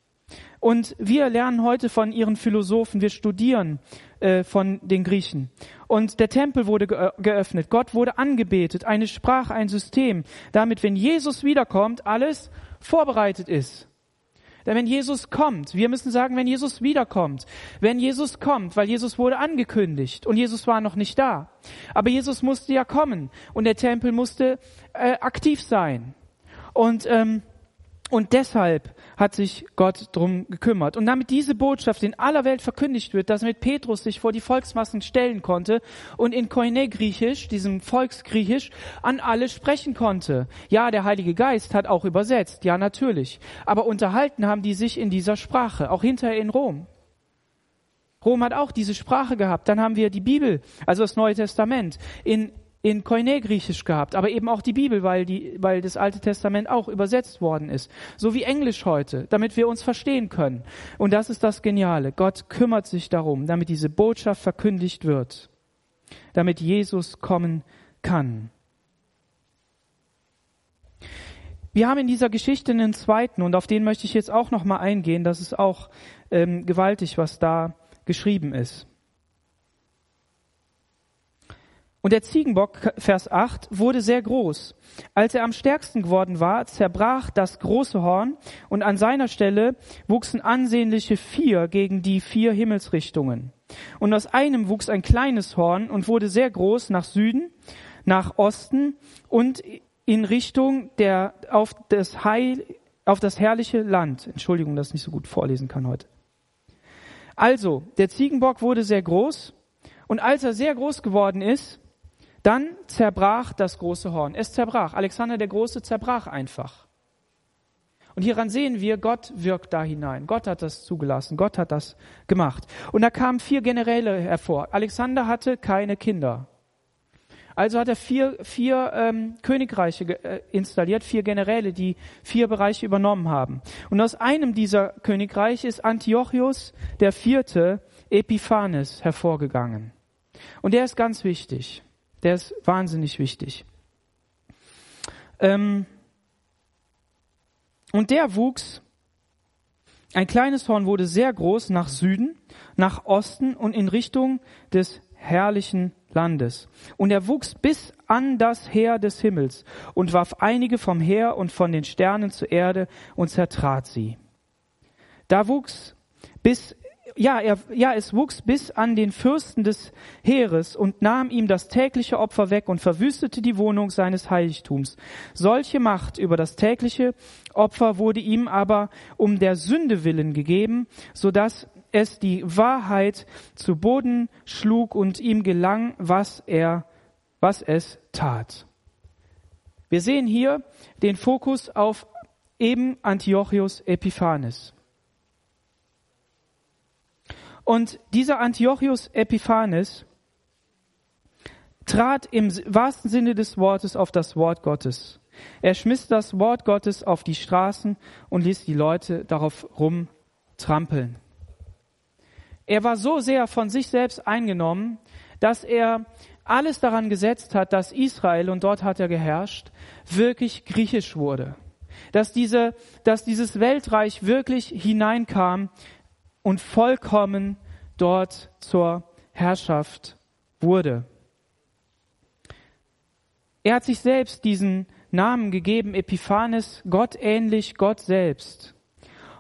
Und 0.60 0.96
wir 0.98 1.30
lernen 1.30 1.62
heute 1.62 1.88
von 1.88 2.12
ihren 2.12 2.36
Philosophen, 2.36 3.00
wir 3.00 3.12
studieren 3.12 3.78
äh, 4.20 4.44
von 4.44 4.80
den 4.82 5.04
Griechen. 5.04 5.52
Und 5.88 6.20
der 6.20 6.30
Tempel 6.30 6.66
wurde 6.66 6.88
geöffnet, 6.88 7.70
Gott 7.70 7.94
wurde 7.94 8.18
angebetet, 8.18 8.84
eine 8.86 9.06
Sprache, 9.06 9.54
ein 9.54 9.68
System, 9.68 10.24
damit, 10.52 10.82
wenn 10.82 10.96
Jesus 10.96 11.44
wiederkommt, 11.44 12.08
alles 12.08 12.50
vorbereitet 12.80 13.50
ist. 13.50 13.88
Denn 14.66 14.76
wenn 14.76 14.88
Jesus 14.88 15.30
kommt, 15.30 15.76
wir 15.76 15.88
müssen 15.88 16.12
sagen, 16.12 16.36
wenn 16.36 16.48
Jesus 16.48 16.82
wiederkommt, 16.82 17.46
wenn 17.82 18.00
Jesus 18.00 18.40
kommt, 18.40 18.76
weil 18.76 18.90
Jesus 18.90 19.20
wurde 19.20 19.38
angekündigt 19.38 20.26
und 20.26 20.38
Jesus 20.38 20.66
war 20.66 20.82
noch 20.82 20.96
nicht 20.96 21.20
da. 21.20 21.52
Aber 21.94 22.10
Jesus 22.10 22.42
musste 22.42 22.74
ja 22.74 22.84
kommen 22.84 23.30
und 23.54 23.66
der 23.66 23.76
Tempel 23.76 24.12
musste 24.12 24.58
äh, 24.94 25.20
aktiv 25.20 25.62
sein. 25.62 26.16
Und 26.74 27.06
ähm, 27.08 27.44
und 28.16 28.32
deshalb 28.32 28.96
hat 29.18 29.36
sich 29.36 29.66
Gott 29.76 30.08
drum 30.14 30.48
gekümmert. 30.48 30.96
Und 30.96 31.06
damit 31.06 31.30
diese 31.30 31.54
Botschaft 31.54 32.02
in 32.02 32.18
aller 32.18 32.46
Welt 32.46 32.62
verkündigt 32.62 33.14
wird, 33.14 33.30
dass 33.30 33.42
mit 33.42 33.60
Petrus 33.60 34.06
sich 34.06 34.22
vor 34.22 34.32
die 34.32 34.40
Volksmassen 34.40 35.02
stellen 35.02 35.42
konnte 35.42 35.82
und 36.16 36.34
in 36.34 36.48
Koine 36.48 36.88
Griechisch, 36.88 37.50
diesem 37.50 37.82
Volksgriechisch, 37.82 38.70
an 39.02 39.20
alle 39.20 39.50
sprechen 39.50 39.96
konnte. 39.96 40.48
Ja, 40.70 40.92
der 40.92 41.04
Heilige 41.04 41.34
Geist 41.34 41.74
hat 41.74 41.88
auch 41.88 42.06
übersetzt, 42.06 42.64
ja 42.64 42.78
natürlich. 42.78 43.42
Aber 43.66 43.86
unterhalten 43.86 44.46
haben 44.46 44.62
die 44.62 44.76
sich 44.76 44.98
in 44.98 45.10
dieser 45.10 45.36
Sprache, 45.36 45.92
auch 45.92 46.02
hinterher 46.02 46.38
in 46.38 46.50
Rom. 46.50 46.88
Rom 48.24 48.42
hat 48.46 48.54
auch 48.54 48.72
diese 48.72 48.96
Sprache 48.96 49.36
gehabt. 49.36 49.68
Dann 49.68 49.82
haben 49.82 49.98
wir 49.98 50.10
die 50.10 50.22
Bibel, 50.22 50.62
also 50.86 51.04
das 51.04 51.18
Neue 51.18 51.36
Testament, 51.36 52.00
in 52.24 52.54
in 52.86 53.04
Koine-Griechisch 53.04 53.84
gehabt, 53.84 54.14
aber 54.14 54.30
eben 54.30 54.48
auch 54.48 54.62
die 54.62 54.72
Bibel, 54.72 55.02
weil, 55.02 55.26
die, 55.26 55.58
weil 55.58 55.82
das 55.82 55.98
Alte 55.98 56.20
Testament 56.20 56.70
auch 56.70 56.88
übersetzt 56.88 57.42
worden 57.42 57.68
ist. 57.68 57.90
So 58.16 58.36
wie 58.36 58.44
Englisch 58.44 58.86
heute, 58.86 59.26
damit 59.32 59.58
wir 59.58 59.68
uns 59.68 59.82
verstehen 59.82 60.30
können. 60.30 60.62
Und 61.00 61.12
das 61.12 61.32
ist 61.32 61.44
das 61.44 61.64
Geniale. 61.64 62.12
Gott 62.12 62.48
kümmert 62.48 62.86
sich 62.86 63.10
darum, 63.10 63.48
damit 63.48 63.70
diese 63.70 63.90
Botschaft 63.90 64.40
verkündigt 64.40 65.04
wird, 65.04 65.50
damit 66.34 66.62
Jesus 66.62 67.18
kommen 67.18 67.64
kann. 68.04 68.52
Wir 71.74 71.90
haben 71.90 72.02
in 72.02 72.08
dieser 72.08 72.30
Geschichte 72.30 72.72
einen 72.72 72.94
zweiten 72.94 73.42
und 73.42 73.56
auf 73.56 73.66
den 73.66 73.84
möchte 73.84 74.06
ich 74.06 74.14
jetzt 74.14 74.30
auch 74.30 74.52
noch 74.52 74.64
mal 74.64 74.78
eingehen. 74.78 75.24
Das 75.24 75.42
ist 75.42 75.58
auch 75.58 75.90
ähm, 76.30 76.68
gewaltig, 76.68 77.18
was 77.18 77.40
da 77.40 77.74
geschrieben 78.06 78.54
ist. 78.54 78.86
Und 82.06 82.12
der 82.12 82.22
Ziegenbock, 82.22 82.94
Vers 83.00 83.32
8, 83.32 83.68
wurde 83.72 84.00
sehr 84.00 84.22
groß. 84.22 84.76
Als 85.16 85.34
er 85.34 85.44
am 85.44 85.52
stärksten 85.52 86.04
geworden 86.04 86.40
war, 86.40 86.68
zerbrach 86.68 87.32
das 87.32 87.58
große 87.58 88.00
Horn 88.00 88.38
und 88.70 88.84
an 88.84 88.96
seiner 88.96 89.28
Stelle 89.28 89.76
wuchsen 90.08 90.40
ansehnliche 90.40 91.18
vier 91.18 91.68
gegen 91.68 92.04
die 92.04 92.22
vier 92.22 92.54
Himmelsrichtungen. 92.54 93.54
Und 93.98 94.14
aus 94.14 94.28
einem 94.28 94.70
wuchs 94.70 94.88
ein 94.88 95.02
kleines 95.02 95.58
Horn 95.58 95.90
und 95.90 96.08
wurde 96.08 96.30
sehr 96.30 96.48
groß 96.52 96.92
nach 96.92 97.06
Süden, 97.06 97.50
nach 98.04 98.38
Osten 98.38 98.98
und 99.28 99.64
in 100.06 100.26
Richtung 100.26 100.92
der, 101.00 101.34
auf 101.50 101.74
das 101.90 102.24
Heil, 102.24 102.68
auf 103.06 103.20
das 103.20 103.40
herrliche 103.40 103.82
Land. 103.82 104.28
Entschuldigung, 104.28 104.76
dass 104.76 104.90
ich 104.90 104.94
nicht 104.94 105.04
so 105.04 105.10
gut 105.10 105.26
vorlesen 105.26 105.68
kann 105.68 105.88
heute. 105.88 106.06
Also, 107.36 107.82
der 107.98 108.10
Ziegenbock 108.10 108.62
wurde 108.62 108.84
sehr 108.84 109.02
groß 109.02 109.56
und 110.06 110.20
als 110.20 110.44
er 110.44 110.54
sehr 110.54 110.76
groß 110.76 111.02
geworden 111.02 111.42
ist, 111.42 111.82
dann 112.46 112.76
zerbrach 112.86 113.54
das 113.54 113.80
große 113.80 114.14
Horn. 114.14 114.36
Es 114.36 114.54
zerbrach. 114.54 114.94
Alexander 114.94 115.38
der 115.38 115.48
Große 115.48 115.82
zerbrach 115.82 116.28
einfach. 116.28 116.86
Und 118.16 118.22
hieran 118.22 118.50
sehen 118.50 118.80
wir, 118.80 118.98
Gott 118.98 119.34
wirkt 119.36 119.74
da 119.74 119.84
hinein. 119.84 120.28
Gott 120.28 120.46
hat 120.46 120.62
das 120.62 120.86
zugelassen. 120.86 121.38
Gott 121.38 121.58
hat 121.58 121.72
das 121.72 121.98
gemacht. 122.28 122.66
Und 122.92 123.02
da 123.02 123.10
kamen 123.10 123.40
vier 123.40 123.62
Generäle 123.62 124.20
hervor. 124.20 124.70
Alexander 124.74 125.28
hatte 125.28 125.58
keine 125.58 125.98
Kinder. 125.98 126.48
Also 127.56 127.80
hat 127.80 127.88
er 127.88 127.96
vier, 127.96 128.38
vier 128.44 128.92
ähm, 128.94 129.36
Königreiche 129.42 130.04
äh, 130.24 130.42
installiert, 130.52 131.04
vier 131.04 131.24
Generäle, 131.24 131.74
die 131.74 131.96
vier 132.22 132.48
Bereiche 132.48 132.86
übernommen 132.86 133.30
haben. 133.30 133.62
Und 133.90 134.02
aus 134.02 134.14
einem 134.14 134.54
dieser 134.54 134.90
Königreiche 134.90 135.68
ist 135.68 135.84
Antiochus 135.84 136.74
der 137.00 137.12
vierte 137.12 137.82
Epiphanes 138.10 139.04
hervorgegangen. 139.04 139.94
Und 140.62 140.74
der 140.74 140.84
ist 140.84 140.96
ganz 140.96 141.24
wichtig 141.24 141.85
der 142.26 142.34
ist 142.34 142.56
wahnsinnig 142.64 143.20
wichtig. 143.20 143.66
Ähm, 145.40 145.86
und 147.92 148.10
der 148.10 148.36
wuchs, 148.36 148.82
ein 150.16 150.26
kleines 150.26 150.68
Horn 150.68 150.88
wurde 150.88 151.06
sehr 151.06 151.32
groß 151.32 151.70
nach 151.70 151.88
Süden, 151.88 152.36
nach 152.76 153.06
Osten 153.06 153.54
und 153.54 153.76
in 153.76 153.90
Richtung 153.90 154.40
des 154.74 155.02
herrlichen 155.14 155.94
Landes. 156.14 156.68
Und 156.98 157.12
er 157.12 157.28
wuchs 157.28 157.54
bis 157.54 157.94
an 158.08 158.40
das 158.40 158.74
Heer 158.74 158.98
des 158.98 159.22
Himmels 159.22 159.64
und 159.94 160.12
warf 160.12 160.34
einige 160.40 160.80
vom 160.80 161.00
Heer 161.00 161.38
und 161.38 161.52
von 161.52 161.72
den 161.72 161.84
Sternen 161.84 162.32
zur 162.32 162.52
Erde 162.52 162.88
und 163.16 163.28
zertrat 163.28 163.86
sie. 163.86 164.18
Da 165.28 165.48
wuchs 165.48 165.96
bis 166.42 166.76
ja, 167.18 167.40
er, 167.40 167.58
ja, 167.74 167.94
es 167.94 168.14
wuchs 168.14 168.42
bis 168.42 168.72
an 168.72 168.96
den 168.96 169.12
Fürsten 169.12 169.64
des 169.64 169.94
Heeres 170.24 170.76
und 170.76 171.02
nahm 171.02 171.30
ihm 171.30 171.48
das 171.48 171.70
tägliche 171.70 172.20
Opfer 172.20 172.50
weg 172.50 172.68
und 172.68 172.82
verwüstete 172.82 173.42
die 173.42 173.58
Wohnung 173.58 173.90
seines 173.90 174.30
Heiligtums. 174.30 174.98
Solche 175.34 175.80
Macht 175.80 176.18
über 176.18 176.36
das 176.36 176.58
tägliche 176.58 177.16
Opfer 177.54 177.98
wurde 177.98 178.20
ihm 178.20 178.48
aber 178.48 178.90
um 179.16 179.40
der 179.40 179.56
Sünde 179.56 180.04
willen 180.04 180.34
gegeben, 180.34 180.88
so 181.14 181.32
dass 181.32 181.70
es 181.94 182.20
die 182.20 182.44
Wahrheit 182.46 183.26
zu 183.56 183.78
Boden 183.78 184.28
schlug 184.44 184.94
und 184.94 185.20
ihm 185.22 185.44
gelang, 185.44 185.96
was 185.98 186.44
er, 186.46 186.86
was 187.40 187.62
es 187.62 188.00
tat. 188.12 188.68
Wir 189.88 190.02
sehen 190.02 190.28
hier 190.28 190.64
den 191.02 191.16
Fokus 191.16 191.70
auf 191.70 192.08
eben 192.60 192.98
Antiochus 193.02 193.80
Epiphanes. 193.82 194.75
Und 197.66 198.00
dieser 198.14 198.40
Antiochus 198.40 199.08
Epiphanes 199.08 200.06
trat 201.86 202.28
im 202.32 202.50
wahrsten 202.66 203.12
Sinne 203.12 203.36
des 203.36 203.58
Wortes 203.58 203.96
auf 203.96 204.12
das 204.12 204.36
Wort 204.36 204.64
Gottes. 204.64 205.20
Er 205.62 205.74
schmiss 205.74 206.08
das 206.08 206.40
Wort 206.40 206.64
Gottes 206.64 207.04
auf 207.04 207.24
die 207.24 207.36
Straßen 207.36 207.98
und 208.30 208.44
ließ 208.44 208.66
die 208.66 208.74
Leute 208.74 209.26
darauf 209.26 209.68
rumtrampeln. 209.78 211.18
Er 212.66 212.84
war 212.84 212.98
so 212.98 213.20
sehr 213.20 213.48
von 213.48 213.70
sich 213.70 213.88
selbst 213.88 214.26
eingenommen, 214.26 214.98
dass 215.40 215.64
er 215.64 216.06
alles 216.44 216.80
daran 216.80 217.10
gesetzt 217.10 217.56
hat, 217.56 217.74
dass 217.74 217.92
Israel, 217.92 218.50
und 218.50 218.64
dort 218.64 218.84
hat 218.84 219.00
er 219.00 219.08
geherrscht, 219.08 219.72
wirklich 220.10 220.66
griechisch 220.66 221.16
wurde. 221.16 221.56
Dass, 222.12 222.34
diese, 222.34 222.76
dass 223.04 223.24
dieses 223.24 223.60
Weltreich 223.60 224.26
wirklich 224.26 224.68
hineinkam 224.68 225.70
und 226.46 226.62
vollkommen 226.62 227.58
dort 227.98 228.52
zur 228.60 229.04
Herrschaft 229.32 230.16
wurde. 230.60 231.06
Er 233.64 233.74
hat 233.74 233.84
sich 233.84 234.00
selbst 234.00 234.44
diesen 234.44 234.86
Namen 235.10 235.50
gegeben, 235.50 235.96
Epiphanes, 235.96 236.84
Gott 236.88 237.16
ähnlich, 237.20 237.74
Gott 237.78 238.00
selbst. 238.00 238.76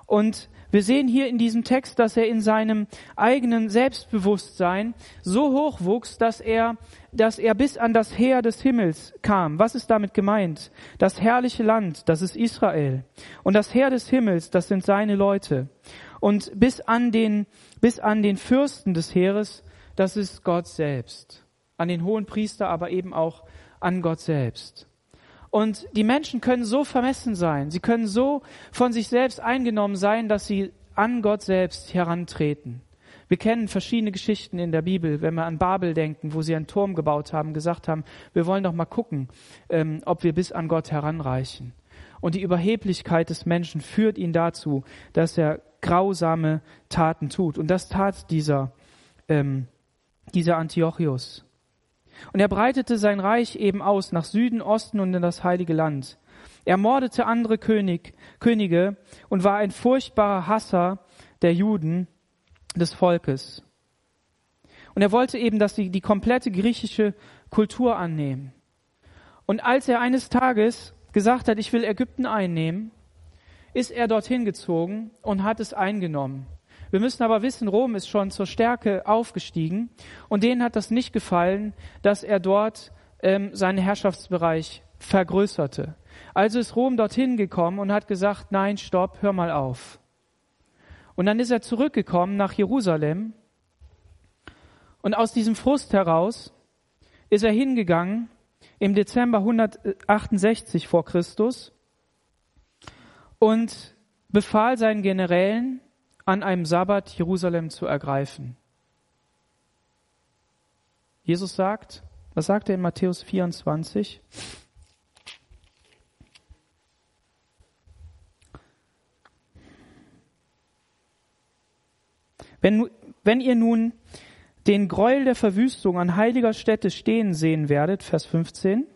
Und 0.07 0.49
wir 0.71 0.81
sehen 0.81 1.07
hier 1.07 1.27
in 1.27 1.37
diesem 1.37 1.63
Text, 1.63 1.99
dass 1.99 2.17
er 2.17 2.27
in 2.27 2.41
seinem 2.41 2.87
eigenen 3.15 3.69
Selbstbewusstsein 3.69 4.95
so 5.21 5.51
hoch 5.51 5.81
wuchs, 5.81 6.17
dass 6.17 6.41
er, 6.41 6.75
dass 7.11 7.37
er 7.37 7.53
bis 7.53 7.77
an 7.77 7.93
das 7.93 8.17
Heer 8.17 8.41
des 8.41 8.63
Himmels 8.63 9.13
kam. 9.21 9.59
Was 9.59 9.75
ist 9.75 9.91
damit 9.91 10.15
gemeint? 10.15 10.71
Das 10.97 11.21
herrliche 11.21 11.61
Land, 11.61 12.09
das 12.09 12.23
ist 12.23 12.35
Israel. 12.35 13.03
Und 13.43 13.53
das 13.53 13.75
Heer 13.75 13.91
des 13.91 14.09
Himmels, 14.09 14.49
das 14.49 14.67
sind 14.67 14.83
seine 14.83 15.13
Leute 15.13 15.69
und 16.19 16.51
bis 16.55 16.81
an 16.81 17.11
den, 17.11 17.45
bis 17.81 17.99
an 17.99 18.23
den 18.23 18.37
Fürsten 18.37 18.93
des 18.93 19.13
Heeres, 19.13 19.63
das 19.95 20.17
ist 20.17 20.43
Gott 20.43 20.67
selbst. 20.67 21.45
An 21.77 21.87
den 21.87 22.03
hohen 22.03 22.25
Priester, 22.25 22.69
aber 22.69 22.89
eben 22.89 23.13
auch 23.13 23.43
an 23.79 24.01
Gott 24.01 24.19
selbst. 24.19 24.87
Und 25.49 25.87
die 25.93 26.03
Menschen 26.03 26.41
können 26.41 26.65
so 26.65 26.83
vermessen 26.83 27.35
sein, 27.35 27.71
sie 27.71 27.79
können 27.79 28.07
so 28.07 28.41
von 28.71 28.91
sich 28.91 29.07
selbst 29.07 29.39
eingenommen 29.39 29.95
sein, 29.95 30.27
dass 30.27 30.47
sie 30.47 30.71
an 30.95 31.21
Gott 31.21 31.43
selbst 31.43 31.93
herantreten. 31.93 32.81
Wir 33.27 33.37
kennen 33.37 33.67
verschiedene 33.67 34.11
Geschichten 34.11 34.59
in 34.59 34.71
der 34.71 34.81
Bibel, 34.81 35.21
wenn 35.21 35.33
wir 35.33 35.45
an 35.45 35.57
Babel 35.57 35.93
denken, 35.93 36.33
wo 36.33 36.41
sie 36.41 36.55
einen 36.55 36.67
Turm 36.67 36.93
gebaut 36.93 37.33
haben, 37.33 37.53
gesagt 37.53 37.87
haben, 37.87 38.03
wir 38.33 38.45
wollen 38.45 38.63
doch 38.63 38.73
mal 38.73 38.85
gucken, 38.85 39.29
ähm, 39.69 40.01
ob 40.05 40.23
wir 40.23 40.33
bis 40.33 40.51
an 40.51 40.67
Gott 40.67 40.91
heranreichen. 40.91 41.73
Und 42.21 42.35
die 42.35 42.41
Überheblichkeit 42.41 43.29
des 43.29 43.45
Menschen 43.45 43.81
führt 43.81 44.17
ihn 44.17 44.33
dazu, 44.33 44.83
dass 45.13 45.37
er 45.37 45.61
grausame 45.85 46.61
Taten 46.89 47.29
tut. 47.29 47.57
Und 47.57 47.67
das 47.67 47.87
tat 47.87 48.29
dieser, 48.31 48.71
ähm, 49.29 49.67
dieser 50.33 50.57
Antiochus. 50.57 51.45
Und 52.33 52.39
er 52.39 52.47
breitete 52.47 52.97
sein 52.97 53.19
Reich 53.19 53.55
eben 53.55 53.81
aus 53.81 54.11
nach 54.11 54.23
Süden, 54.23 54.61
Osten 54.61 54.99
und 54.99 55.13
in 55.13 55.21
das 55.21 55.43
heilige 55.43 55.73
Land. 55.73 56.17
Er 56.65 56.77
mordete 56.77 57.25
andere 57.27 57.57
König, 57.57 58.13
Könige 58.39 58.97
und 59.29 59.43
war 59.43 59.57
ein 59.57 59.71
furchtbarer 59.71 60.47
Hasser 60.47 60.99
der 61.41 61.53
Juden, 61.53 62.07
des 62.75 62.93
Volkes. 62.93 63.63
Und 64.95 65.01
er 65.01 65.11
wollte 65.11 65.37
eben, 65.37 65.59
dass 65.59 65.75
sie 65.75 65.89
die 65.89 66.01
komplette 66.01 66.51
griechische 66.51 67.13
Kultur 67.49 67.97
annehmen. 67.97 68.53
Und 69.45 69.63
als 69.63 69.87
er 69.87 70.01
eines 70.01 70.29
Tages 70.29 70.93
gesagt 71.13 71.47
hat, 71.47 71.57
ich 71.59 71.71
will 71.71 71.83
Ägypten 71.83 72.25
einnehmen, 72.25 72.91
ist 73.75 73.91
er 73.91 74.07
dorthin 74.07 74.45
gezogen 74.45 75.11
und 75.21 75.43
hat 75.43 75.59
es 75.59 75.73
eingenommen. 75.73 76.47
Wir 76.91 77.01
müssen 77.01 77.23
aber 77.23 77.41
wissen, 77.41 77.67
Rom 77.67 77.95
ist 77.95 78.07
schon 78.07 78.31
zur 78.31 78.45
Stärke 78.45 79.05
aufgestiegen 79.05 79.89
und 80.29 80.43
denen 80.43 80.63
hat 80.63 80.77
das 80.77 80.91
nicht 80.91 81.11
gefallen, 81.11 81.73
dass 82.01 82.23
er 82.23 82.39
dort 82.39 82.93
ähm, 83.21 83.53
seinen 83.53 83.77
Herrschaftsbereich 83.77 84.81
vergrößerte. 84.97 85.95
Also 86.33 86.57
ist 86.57 86.77
Rom 86.77 86.95
dorthin 86.95 87.35
gekommen 87.35 87.79
und 87.79 87.91
hat 87.91 88.07
gesagt, 88.07 88.53
nein, 88.53 88.77
stopp, 88.77 89.21
hör 89.21 89.33
mal 89.33 89.51
auf. 89.51 89.99
Und 91.15 91.25
dann 91.25 91.41
ist 91.41 91.51
er 91.51 91.59
zurückgekommen 91.59 92.37
nach 92.37 92.53
Jerusalem 92.53 93.33
und 95.01 95.15
aus 95.15 95.33
diesem 95.33 95.55
Frust 95.55 95.91
heraus 95.91 96.53
ist 97.29 97.43
er 97.43 97.51
hingegangen 97.51 98.29
im 98.79 98.95
Dezember 98.95 99.39
168 99.39 100.87
vor 100.87 101.03
Christus 101.03 101.74
und 103.39 103.95
befahl 104.29 104.77
seinen 104.77 105.01
Generälen, 105.01 105.81
an 106.25 106.41
einem 106.43 106.65
Sabbat 106.65 107.09
Jerusalem 107.17 107.69
zu 107.69 107.85
ergreifen. 107.85 108.57
Jesus 111.23 111.55
sagt, 111.55 112.03
Was 112.33 112.47
sagt 112.47 112.69
er 112.69 112.75
in 112.75 112.81
Matthäus 112.81 113.21
24? 113.23 114.21
Wenn, 122.61 122.89
wenn 123.23 123.41
ihr 123.41 123.55
nun 123.55 123.93
den 124.65 124.87
Gräuel 124.87 125.25
der 125.25 125.35
Verwüstung 125.35 125.99
an 125.99 126.15
heiliger 126.15 126.53
Stätte 126.53 126.89
stehen 126.89 127.35
sehen 127.35 127.69
werdet, 127.69 128.01
Vers 128.01 128.25
15, 128.25 128.87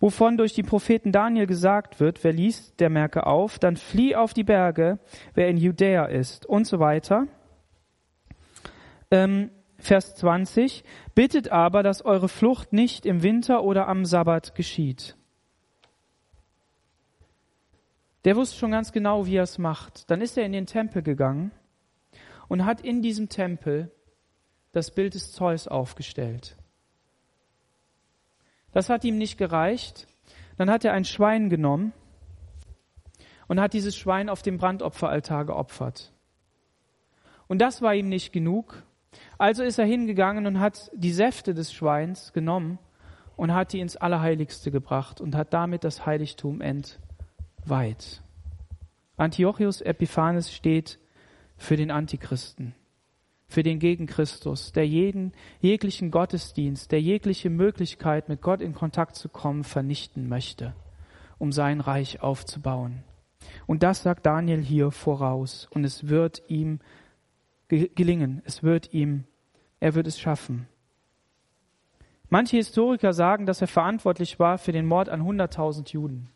wovon 0.00 0.36
durch 0.36 0.52
die 0.52 0.62
Propheten 0.62 1.12
Daniel 1.12 1.46
gesagt 1.46 2.00
wird, 2.00 2.22
wer 2.24 2.32
liest, 2.32 2.80
der 2.80 2.90
merke 2.90 3.26
auf, 3.26 3.58
dann 3.58 3.76
flieh 3.76 4.16
auf 4.16 4.34
die 4.34 4.44
Berge, 4.44 4.98
wer 5.34 5.48
in 5.48 5.56
Judäa 5.56 6.06
ist 6.06 6.46
und 6.46 6.66
so 6.66 6.78
weiter. 6.78 7.26
Ähm, 9.10 9.50
Vers 9.78 10.14
20, 10.16 10.84
bittet 11.14 11.50
aber, 11.50 11.82
dass 11.82 12.02
eure 12.02 12.28
Flucht 12.28 12.72
nicht 12.72 13.06
im 13.06 13.22
Winter 13.22 13.62
oder 13.62 13.88
am 13.88 14.04
Sabbat 14.04 14.54
geschieht. 14.54 15.16
Der 18.24 18.36
wusste 18.36 18.58
schon 18.58 18.72
ganz 18.72 18.90
genau, 18.90 19.26
wie 19.26 19.36
er 19.36 19.44
es 19.44 19.58
macht. 19.58 20.10
Dann 20.10 20.20
ist 20.20 20.36
er 20.36 20.44
in 20.44 20.52
den 20.52 20.66
Tempel 20.66 21.02
gegangen 21.02 21.52
und 22.48 22.64
hat 22.64 22.80
in 22.80 23.02
diesem 23.02 23.28
Tempel 23.28 23.92
das 24.72 24.90
Bild 24.90 25.14
des 25.14 25.32
Zeus 25.32 25.68
aufgestellt. 25.68 26.56
Das 28.76 28.90
hat 28.90 29.04
ihm 29.04 29.16
nicht 29.16 29.38
gereicht. 29.38 30.06
Dann 30.58 30.68
hat 30.68 30.84
er 30.84 30.92
ein 30.92 31.06
Schwein 31.06 31.48
genommen 31.48 31.94
und 33.48 33.58
hat 33.58 33.72
dieses 33.72 33.96
Schwein 33.96 34.28
auf 34.28 34.42
dem 34.42 34.58
Brandopferaltar 34.58 35.46
geopfert. 35.46 36.12
Und 37.48 37.62
das 37.62 37.80
war 37.80 37.94
ihm 37.94 38.10
nicht 38.10 38.34
genug. 38.34 38.82
Also 39.38 39.62
ist 39.62 39.78
er 39.78 39.86
hingegangen 39.86 40.46
und 40.46 40.60
hat 40.60 40.90
die 40.92 41.14
Säfte 41.14 41.54
des 41.54 41.72
Schweins 41.72 42.34
genommen 42.34 42.78
und 43.34 43.54
hat 43.54 43.72
die 43.72 43.80
ins 43.80 43.96
Allerheiligste 43.96 44.70
gebracht 44.70 45.22
und 45.22 45.34
hat 45.36 45.54
damit 45.54 45.82
das 45.82 46.04
Heiligtum 46.04 46.60
entweiht. 46.60 48.20
Antiochus 49.16 49.80
Epiphanes 49.80 50.52
steht 50.52 50.98
für 51.56 51.78
den 51.78 51.90
Antichristen, 51.90 52.74
für 53.48 53.62
den 53.62 53.78
Gegenchristus, 53.78 54.72
der 54.72 54.86
jeden, 54.86 55.32
jeglichen 55.60 56.10
Gottesdienst, 56.10 56.90
der 56.92 57.00
jegliche 57.00 57.50
Möglichkeit, 57.50 58.28
mit 58.28 58.42
Gott 58.42 58.60
in 58.60 58.74
Kontakt 58.74 59.16
zu 59.16 59.28
kommen, 59.28 59.64
vernichten 59.64 60.28
möchte, 60.28 60.74
um 61.38 61.52
sein 61.52 61.80
Reich 61.80 62.22
aufzubauen. 62.22 63.04
Und 63.66 63.82
das 63.82 64.02
sagt 64.02 64.26
Daniel 64.26 64.62
hier 64.62 64.90
voraus. 64.90 65.68
Und 65.70 65.84
es 65.84 66.08
wird 66.08 66.42
ihm 66.48 66.80
gelingen. 67.68 68.42
Es 68.44 68.62
wird 68.62 68.92
ihm, 68.92 69.24
er 69.80 69.94
wird 69.94 70.06
es 70.06 70.18
schaffen. 70.18 70.66
Manche 72.28 72.56
Historiker 72.56 73.12
sagen, 73.12 73.46
dass 73.46 73.60
er 73.60 73.68
verantwortlich 73.68 74.38
war 74.38 74.58
für 74.58 74.72
den 74.72 74.86
Mord 74.86 75.08
an 75.08 75.22
100.000 75.22 75.92
Juden. 75.92 76.28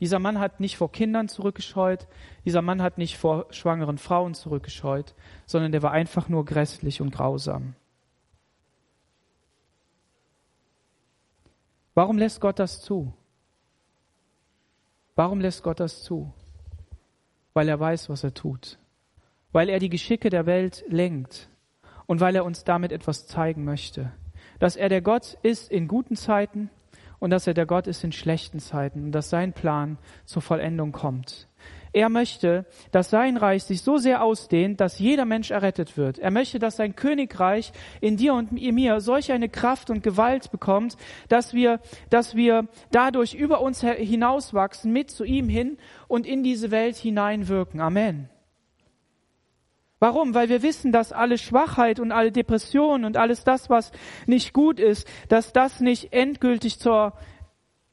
Dieser 0.00 0.18
Mann 0.18 0.38
hat 0.38 0.60
nicht 0.60 0.76
vor 0.76 0.92
Kindern 0.92 1.28
zurückgescheut, 1.28 2.06
dieser 2.44 2.62
Mann 2.62 2.82
hat 2.82 2.98
nicht 2.98 3.16
vor 3.16 3.46
schwangeren 3.50 3.98
Frauen 3.98 4.34
zurückgescheut, 4.34 5.14
sondern 5.46 5.72
der 5.72 5.82
war 5.82 5.92
einfach 5.92 6.28
nur 6.28 6.44
grässlich 6.44 7.00
und 7.00 7.10
grausam. 7.10 7.74
Warum 11.94 12.18
lässt 12.18 12.40
Gott 12.40 12.58
das 12.58 12.82
zu? 12.82 13.12
Warum 15.14 15.40
lässt 15.40 15.62
Gott 15.62 15.80
das 15.80 16.02
zu? 16.02 16.30
Weil 17.54 17.68
er 17.68 17.80
weiß, 17.80 18.10
was 18.10 18.22
er 18.22 18.34
tut 18.34 18.78
weil 19.56 19.70
er 19.70 19.78
die 19.78 19.88
Geschicke 19.88 20.28
der 20.28 20.44
Welt 20.44 20.84
lenkt 20.86 21.48
und 22.04 22.20
weil 22.20 22.36
er 22.36 22.44
uns 22.44 22.64
damit 22.64 22.92
etwas 22.92 23.26
zeigen 23.26 23.64
möchte. 23.64 24.12
Dass 24.58 24.76
er 24.76 24.90
der 24.90 25.00
Gott 25.00 25.38
ist 25.42 25.70
in 25.70 25.88
guten 25.88 26.14
Zeiten 26.14 26.68
und 27.18 27.30
dass 27.30 27.46
er 27.46 27.54
der 27.54 27.66
Gott 27.66 27.86
ist 27.86 28.04
in 28.04 28.12
schlechten 28.12 28.60
Zeiten 28.60 29.04
und 29.04 29.12
dass 29.12 29.30
sein 29.30 29.52
Plan 29.52 29.98
zur 30.24 30.42
Vollendung 30.42 30.92
kommt. 30.92 31.48
Er 31.92 32.10
möchte, 32.10 32.66
dass 32.90 33.08
sein 33.08 33.38
Reich 33.38 33.64
sich 33.64 33.80
so 33.80 33.96
sehr 33.96 34.22
ausdehnt, 34.22 34.82
dass 34.82 34.98
jeder 34.98 35.24
Mensch 35.24 35.50
errettet 35.50 35.96
wird. 35.96 36.18
Er 36.18 36.30
möchte, 36.30 36.58
dass 36.58 36.76
sein 36.76 36.94
Königreich 36.94 37.72
in 38.02 38.18
dir 38.18 38.34
und 38.34 38.52
in 38.52 38.74
mir 38.74 39.00
solch 39.00 39.32
eine 39.32 39.48
Kraft 39.48 39.88
und 39.88 40.02
Gewalt 40.02 40.50
bekommt, 40.50 40.98
dass 41.28 41.54
wir, 41.54 41.80
dass 42.10 42.36
wir 42.36 42.68
dadurch 42.90 43.32
über 43.32 43.62
uns 43.62 43.80
hinauswachsen, 43.80 44.92
mit 44.92 45.10
zu 45.10 45.24
ihm 45.24 45.48
hin 45.48 45.78
und 46.06 46.26
in 46.26 46.42
diese 46.42 46.70
Welt 46.70 46.96
hineinwirken. 46.96 47.80
Amen. 47.80 48.28
Warum? 49.98 50.34
Weil 50.34 50.50
wir 50.50 50.62
wissen, 50.62 50.92
dass 50.92 51.12
alle 51.12 51.38
Schwachheit 51.38 52.00
und 52.00 52.12
alle 52.12 52.30
Depression 52.30 53.04
und 53.04 53.16
alles 53.16 53.44
das, 53.44 53.70
was 53.70 53.92
nicht 54.26 54.52
gut 54.52 54.78
ist, 54.78 55.08
dass 55.28 55.54
das 55.54 55.80
nicht 55.80 56.12
endgültig 56.12 56.78
zur 56.78 57.14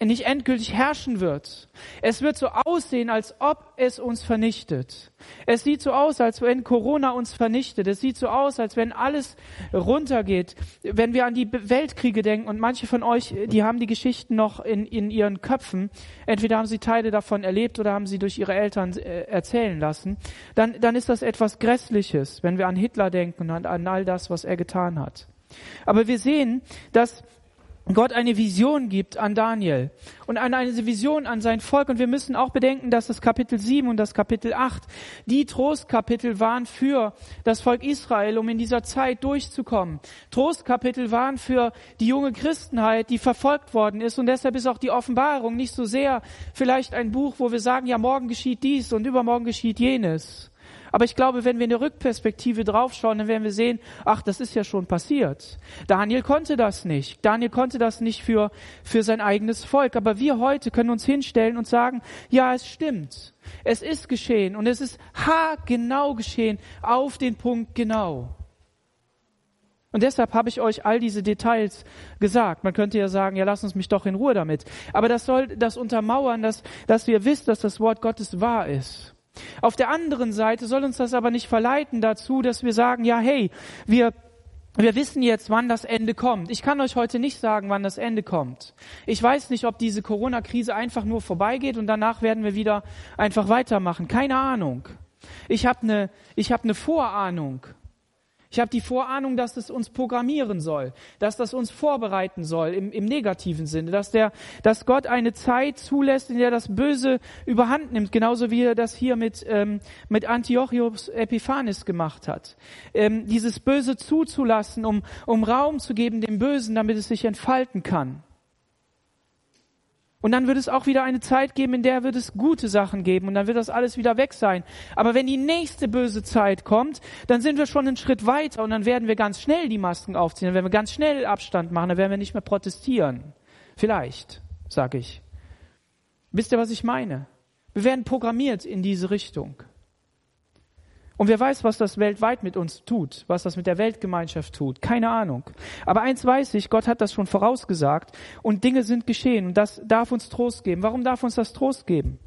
nicht 0.05 0.25
endgültig 0.25 0.73
herrschen 0.73 1.19
wird. 1.19 1.69
Es 2.01 2.21
wird 2.21 2.37
so 2.37 2.47
aussehen, 2.47 3.09
als 3.09 3.35
ob 3.39 3.73
es 3.77 3.99
uns 3.99 4.23
vernichtet. 4.23 5.11
Es 5.45 5.63
sieht 5.63 5.81
so 5.81 5.91
aus, 5.91 6.21
als 6.21 6.41
wenn 6.41 6.63
Corona 6.63 7.11
uns 7.11 7.33
vernichtet. 7.33 7.87
Es 7.87 8.01
sieht 8.01 8.17
so 8.17 8.27
aus, 8.27 8.59
als 8.59 8.75
wenn 8.75 8.91
alles 8.91 9.35
runtergeht. 9.73 10.55
Wenn 10.83 11.13
wir 11.13 11.25
an 11.25 11.33
die 11.33 11.47
Weltkriege 11.51 12.21
denken 12.21 12.47
und 12.47 12.59
manche 12.59 12.87
von 12.87 13.03
euch, 13.03 13.33
die 13.47 13.63
haben 13.63 13.79
die 13.79 13.87
Geschichten 13.87 14.35
noch 14.35 14.59
in, 14.59 14.85
in 14.85 15.11
ihren 15.11 15.41
Köpfen, 15.41 15.89
entweder 16.25 16.57
haben 16.57 16.67
sie 16.67 16.79
Teile 16.79 17.11
davon 17.11 17.43
erlebt 17.43 17.79
oder 17.79 17.93
haben 17.93 18.07
sie 18.07 18.19
durch 18.19 18.37
ihre 18.37 18.53
Eltern 18.53 18.93
äh, 18.97 19.21
erzählen 19.23 19.79
lassen, 19.79 20.17
dann, 20.55 20.79
dann 20.79 20.95
ist 20.95 21.09
das 21.09 21.21
etwas 21.21 21.59
Grässliches, 21.59 22.43
wenn 22.43 22.57
wir 22.57 22.67
an 22.67 22.75
Hitler 22.75 23.09
denken 23.09 23.49
und 23.49 23.65
an 23.65 23.87
all 23.87 24.05
das, 24.05 24.29
was 24.29 24.43
er 24.43 24.57
getan 24.57 24.99
hat. 24.99 25.27
Aber 25.85 26.07
wir 26.07 26.19
sehen, 26.19 26.61
dass 26.91 27.23
Gott 27.91 28.13
eine 28.13 28.37
Vision 28.37 28.87
gibt 28.87 29.17
an 29.17 29.35
Daniel 29.35 29.91
und 30.25 30.37
an 30.37 30.53
eine 30.53 30.85
Vision 30.85 31.27
an 31.27 31.41
sein 31.41 31.59
Volk. 31.59 31.89
Und 31.89 31.99
wir 31.99 32.07
müssen 32.07 32.33
auch 32.33 32.51
bedenken, 32.51 32.89
dass 32.89 33.07
das 33.07 33.19
Kapitel 33.19 33.59
7 33.59 33.89
und 33.89 33.97
das 33.97 34.13
Kapitel 34.13 34.53
8 34.53 34.83
die 35.25 35.45
Trostkapitel 35.45 36.39
waren 36.39 36.65
für 36.65 37.13
das 37.43 37.59
Volk 37.59 37.83
Israel, 37.83 38.37
um 38.37 38.47
in 38.47 38.57
dieser 38.57 38.83
Zeit 38.83 39.21
durchzukommen. 39.25 39.99
Trostkapitel 40.31 41.11
waren 41.11 41.37
für 41.37 41.73
die 41.99 42.07
junge 42.07 42.31
Christenheit, 42.31 43.09
die 43.09 43.17
verfolgt 43.17 43.73
worden 43.73 43.99
ist. 43.99 44.17
Und 44.17 44.27
deshalb 44.27 44.55
ist 44.55 44.65
auch 44.65 44.77
die 44.77 44.91
Offenbarung 44.91 45.57
nicht 45.57 45.73
so 45.73 45.83
sehr 45.83 46.21
vielleicht 46.53 46.93
ein 46.93 47.11
Buch, 47.11 47.35
wo 47.37 47.51
wir 47.51 47.59
sagen, 47.59 47.85
ja, 47.85 47.97
morgen 47.97 48.29
geschieht 48.29 48.63
dies 48.63 48.93
und 48.93 49.05
übermorgen 49.05 49.43
geschieht 49.43 49.79
jenes 49.81 50.52
aber 50.93 51.05
ich 51.05 51.15
glaube, 51.15 51.43
wenn 51.43 51.57
wir 51.57 51.63
in 51.63 51.71
der 51.71 51.81
Rückperspektive 51.81 52.63
draufschauen, 52.63 53.17
dann 53.17 53.27
werden 53.27 53.43
wir 53.43 53.51
sehen, 53.51 53.79
ach, 54.05 54.21
das 54.21 54.39
ist 54.39 54.53
ja 54.53 54.63
schon 54.63 54.85
passiert. 54.85 55.57
Daniel 55.87 56.21
konnte 56.21 56.55
das 56.55 56.85
nicht. 56.85 57.25
Daniel 57.25 57.49
konnte 57.49 57.79
das 57.79 57.99
nicht 57.99 58.21
für, 58.21 58.51
für 58.83 59.01
sein 59.01 59.19
eigenes 59.19 59.65
Volk. 59.65 59.95
Aber 59.95 60.19
wir 60.19 60.37
heute 60.37 60.69
können 60.69 60.91
uns 60.91 61.03
hinstellen 61.03 61.57
und 61.57 61.65
sagen, 61.65 62.03
ja, 62.29 62.53
es 62.53 62.67
stimmt. 62.67 63.33
Es 63.63 63.81
ist 63.81 64.07
geschehen 64.07 64.55
und 64.55 64.67
es 64.67 64.81
ist 64.81 64.99
haargenau 65.15 66.13
geschehen, 66.13 66.59
auf 66.83 67.17
den 67.17 67.37
Punkt 67.37 67.73
genau. 67.73 68.29
Und 69.91 70.03
deshalb 70.03 70.35
habe 70.35 70.49
ich 70.49 70.61
euch 70.61 70.85
all 70.85 70.99
diese 70.99 71.23
Details 71.23 71.85
gesagt. 72.19 72.63
Man 72.63 72.73
könnte 72.73 72.99
ja 72.99 73.07
sagen, 73.07 73.35
ja, 73.35 73.45
lass 73.45 73.63
uns 73.63 73.73
mich 73.73 73.89
doch 73.89 74.05
in 74.05 74.13
Ruhe 74.13 74.35
damit. 74.35 74.63
Aber 74.93 75.09
das 75.09 75.25
soll 75.25 75.47
das 75.47 75.75
untermauern, 75.75 76.43
dass, 76.43 76.61
dass 76.85 77.07
wir 77.07 77.25
wissen, 77.25 77.47
dass 77.47 77.61
das 77.61 77.79
Wort 77.79 77.99
Gottes 77.99 78.39
wahr 78.39 78.67
ist. 78.67 79.12
Auf 79.61 79.75
der 79.75 79.89
anderen 79.89 80.31
Seite 80.33 80.67
soll 80.67 80.83
uns 80.83 80.97
das 80.97 81.13
aber 81.13 81.31
nicht 81.31 81.47
verleiten 81.47 82.01
dazu, 82.01 82.41
dass 82.41 82.63
wir 82.63 82.73
sagen, 82.73 83.03
ja, 83.03 83.19
hey, 83.19 83.49
wir 83.85 84.13
wir 84.75 84.95
wissen 84.95 85.21
jetzt, 85.21 85.51
wann 85.51 85.69
das 85.69 85.85
Ende 85.85 86.15
kommt. 86.15 86.49
Ich 86.49 86.63
kann 86.63 86.81
euch 86.81 86.95
heute 86.95 87.19
nicht 87.19 87.39
sagen, 87.39 87.69
wann 87.69 87.83
das 87.83 87.99
Ende 87.99 88.23
kommt. 88.23 88.73
Ich 89.05 89.21
weiß 89.21 89.51
nicht, 89.51 89.65
ob 89.65 89.77
diese 89.77 90.01
Corona-Krise 90.01 90.73
einfach 90.73 91.03
nur 91.03 91.21
vorbeigeht 91.21 91.77
und 91.77 91.85
danach 91.85 92.23
werden 92.23 92.43
wir 92.43 92.55
wieder 92.55 92.83
einfach 93.15 93.49
weitermachen. 93.49 94.07
Keine 94.07 94.35
Ahnung. 94.35 94.89
Ich 95.47 95.67
habe 95.67 95.81
eine 95.83 96.09
hab 96.39 96.65
ne 96.65 96.73
Vorahnung. 96.73 97.67
Ich 98.53 98.59
habe 98.59 98.69
die 98.69 98.81
Vorahnung, 98.81 99.35
dass 99.35 99.57
es 99.57 99.71
uns 99.71 99.89
programmieren 99.89 100.61
soll, 100.61 100.93
dass 101.17 101.37
das 101.37 101.55
uns 101.55 101.71
vorbereiten 101.71 102.43
soll 102.43 102.75
im, 102.75 102.91
im 102.91 103.05
negativen 103.05 103.65
Sinne, 103.65 103.89
dass 103.89 104.11
der, 104.11 104.31
dass 104.61 104.85
Gott 104.85 105.07
eine 105.07 105.33
Zeit 105.33 105.79
zulässt, 105.79 106.29
in 106.29 106.37
der 106.37 106.51
das 106.51 106.67
Böse 106.73 107.19
überhand 107.47 107.91
nimmt, 107.91 108.11
genauso 108.11 108.51
wie 108.51 108.61
er 108.61 108.75
das 108.75 108.93
hier 108.93 109.15
mit 109.15 109.43
ähm, 109.49 109.79
mit 110.07 110.25
Antiochus 110.25 111.09
Epiphanes 111.09 111.83
gemacht 111.83 112.27
hat. 112.27 112.55
Ähm, 112.93 113.25
dieses 113.25 113.59
Böse 113.59 113.97
zuzulassen, 113.97 114.85
um 114.85 115.01
um 115.25 115.43
Raum 115.43 115.79
zu 115.79 115.95
geben 115.95 116.21
dem 116.21 116.37
Bösen, 116.37 116.75
damit 116.75 116.95
es 116.97 117.07
sich 117.07 117.25
entfalten 117.25 117.81
kann. 117.81 118.21
Und 120.23 120.31
dann 120.31 120.47
wird 120.47 120.57
es 120.57 120.69
auch 120.69 120.85
wieder 120.85 121.03
eine 121.03 121.19
Zeit 121.19 121.53
geben, 121.53 121.73
in 121.73 121.83
der 121.83 122.03
wird 122.03 122.15
es 122.15 122.31
gute 122.31 122.69
Sachen 122.69 123.03
geben 123.03 123.27
und 123.27 123.33
dann 123.33 123.45
wird 123.45 123.57
das 123.57 123.69
alles 123.69 123.97
wieder 123.97 124.15
weg 124.15 124.33
sein. 124.33 124.63
Aber 124.95 125.13
wenn 125.15 125.27
die 125.27 125.35
nächste 125.35 125.89
böse 125.89 126.23
Zeit 126.23 126.63
kommt, 126.63 127.01
dann 127.27 127.41
sind 127.41 127.57
wir 127.57 127.65
schon 127.65 127.85
einen 127.85 127.97
Schritt 127.97 128.25
weiter 128.25 128.63
und 128.63 128.69
dann 128.69 128.85
werden 128.85 129.09
wir 129.09 129.17
ganz 129.17 129.41
schnell 129.41 129.67
die 129.67 129.77
Masken 129.77 130.15
aufziehen, 130.15 130.47
dann 130.47 130.55
werden 130.55 130.65
wir 130.65 130.71
ganz 130.71 130.93
schnell 130.93 131.25
Abstand 131.25 131.73
machen, 131.73 131.89
dann 131.89 131.97
werden 131.97 132.11
wir 132.11 132.17
nicht 132.17 132.33
mehr 132.33 132.39
protestieren. 132.39 133.33
Vielleicht, 133.75 134.41
sage 134.69 134.97
ich. 134.97 135.21
Wisst 136.31 136.53
ihr, 136.53 136.57
was 136.57 136.71
ich 136.71 136.85
meine? 136.85 137.27
Wir 137.73 137.83
werden 137.83 138.05
programmiert 138.05 138.63
in 138.63 138.81
diese 138.81 139.09
Richtung. 139.09 139.55
Und 141.23 141.29
wer 141.29 141.39
weiß, 141.39 141.63
was 141.63 141.77
das 141.77 141.99
weltweit 141.99 142.43
mit 142.43 142.57
uns 142.57 142.83
tut, 142.83 143.23
was 143.27 143.43
das 143.43 143.55
mit 143.55 143.65
der 143.65 143.77
Weltgemeinschaft 143.77 144.53
tut. 144.55 144.81
Keine 144.81 145.09
Ahnung. 145.09 145.45
Aber 145.85 146.01
eins 146.01 146.25
weiß 146.25 146.53
ich, 146.55 146.69
Gott 146.69 146.85
hat 146.85 146.99
das 146.99 147.13
schon 147.13 147.27
vorausgesagt 147.27 148.11
und 148.41 148.65
Dinge 148.65 148.83
sind 148.83 149.07
geschehen 149.07 149.45
und 149.45 149.53
das 149.53 149.81
darf 149.85 150.11
uns 150.11 150.27
Trost 150.27 150.65
geben. 150.65 150.83
Warum 150.83 151.05
darf 151.05 151.23
uns 151.23 151.35
das 151.35 151.53
Trost 151.53 151.87
geben? 151.87 152.19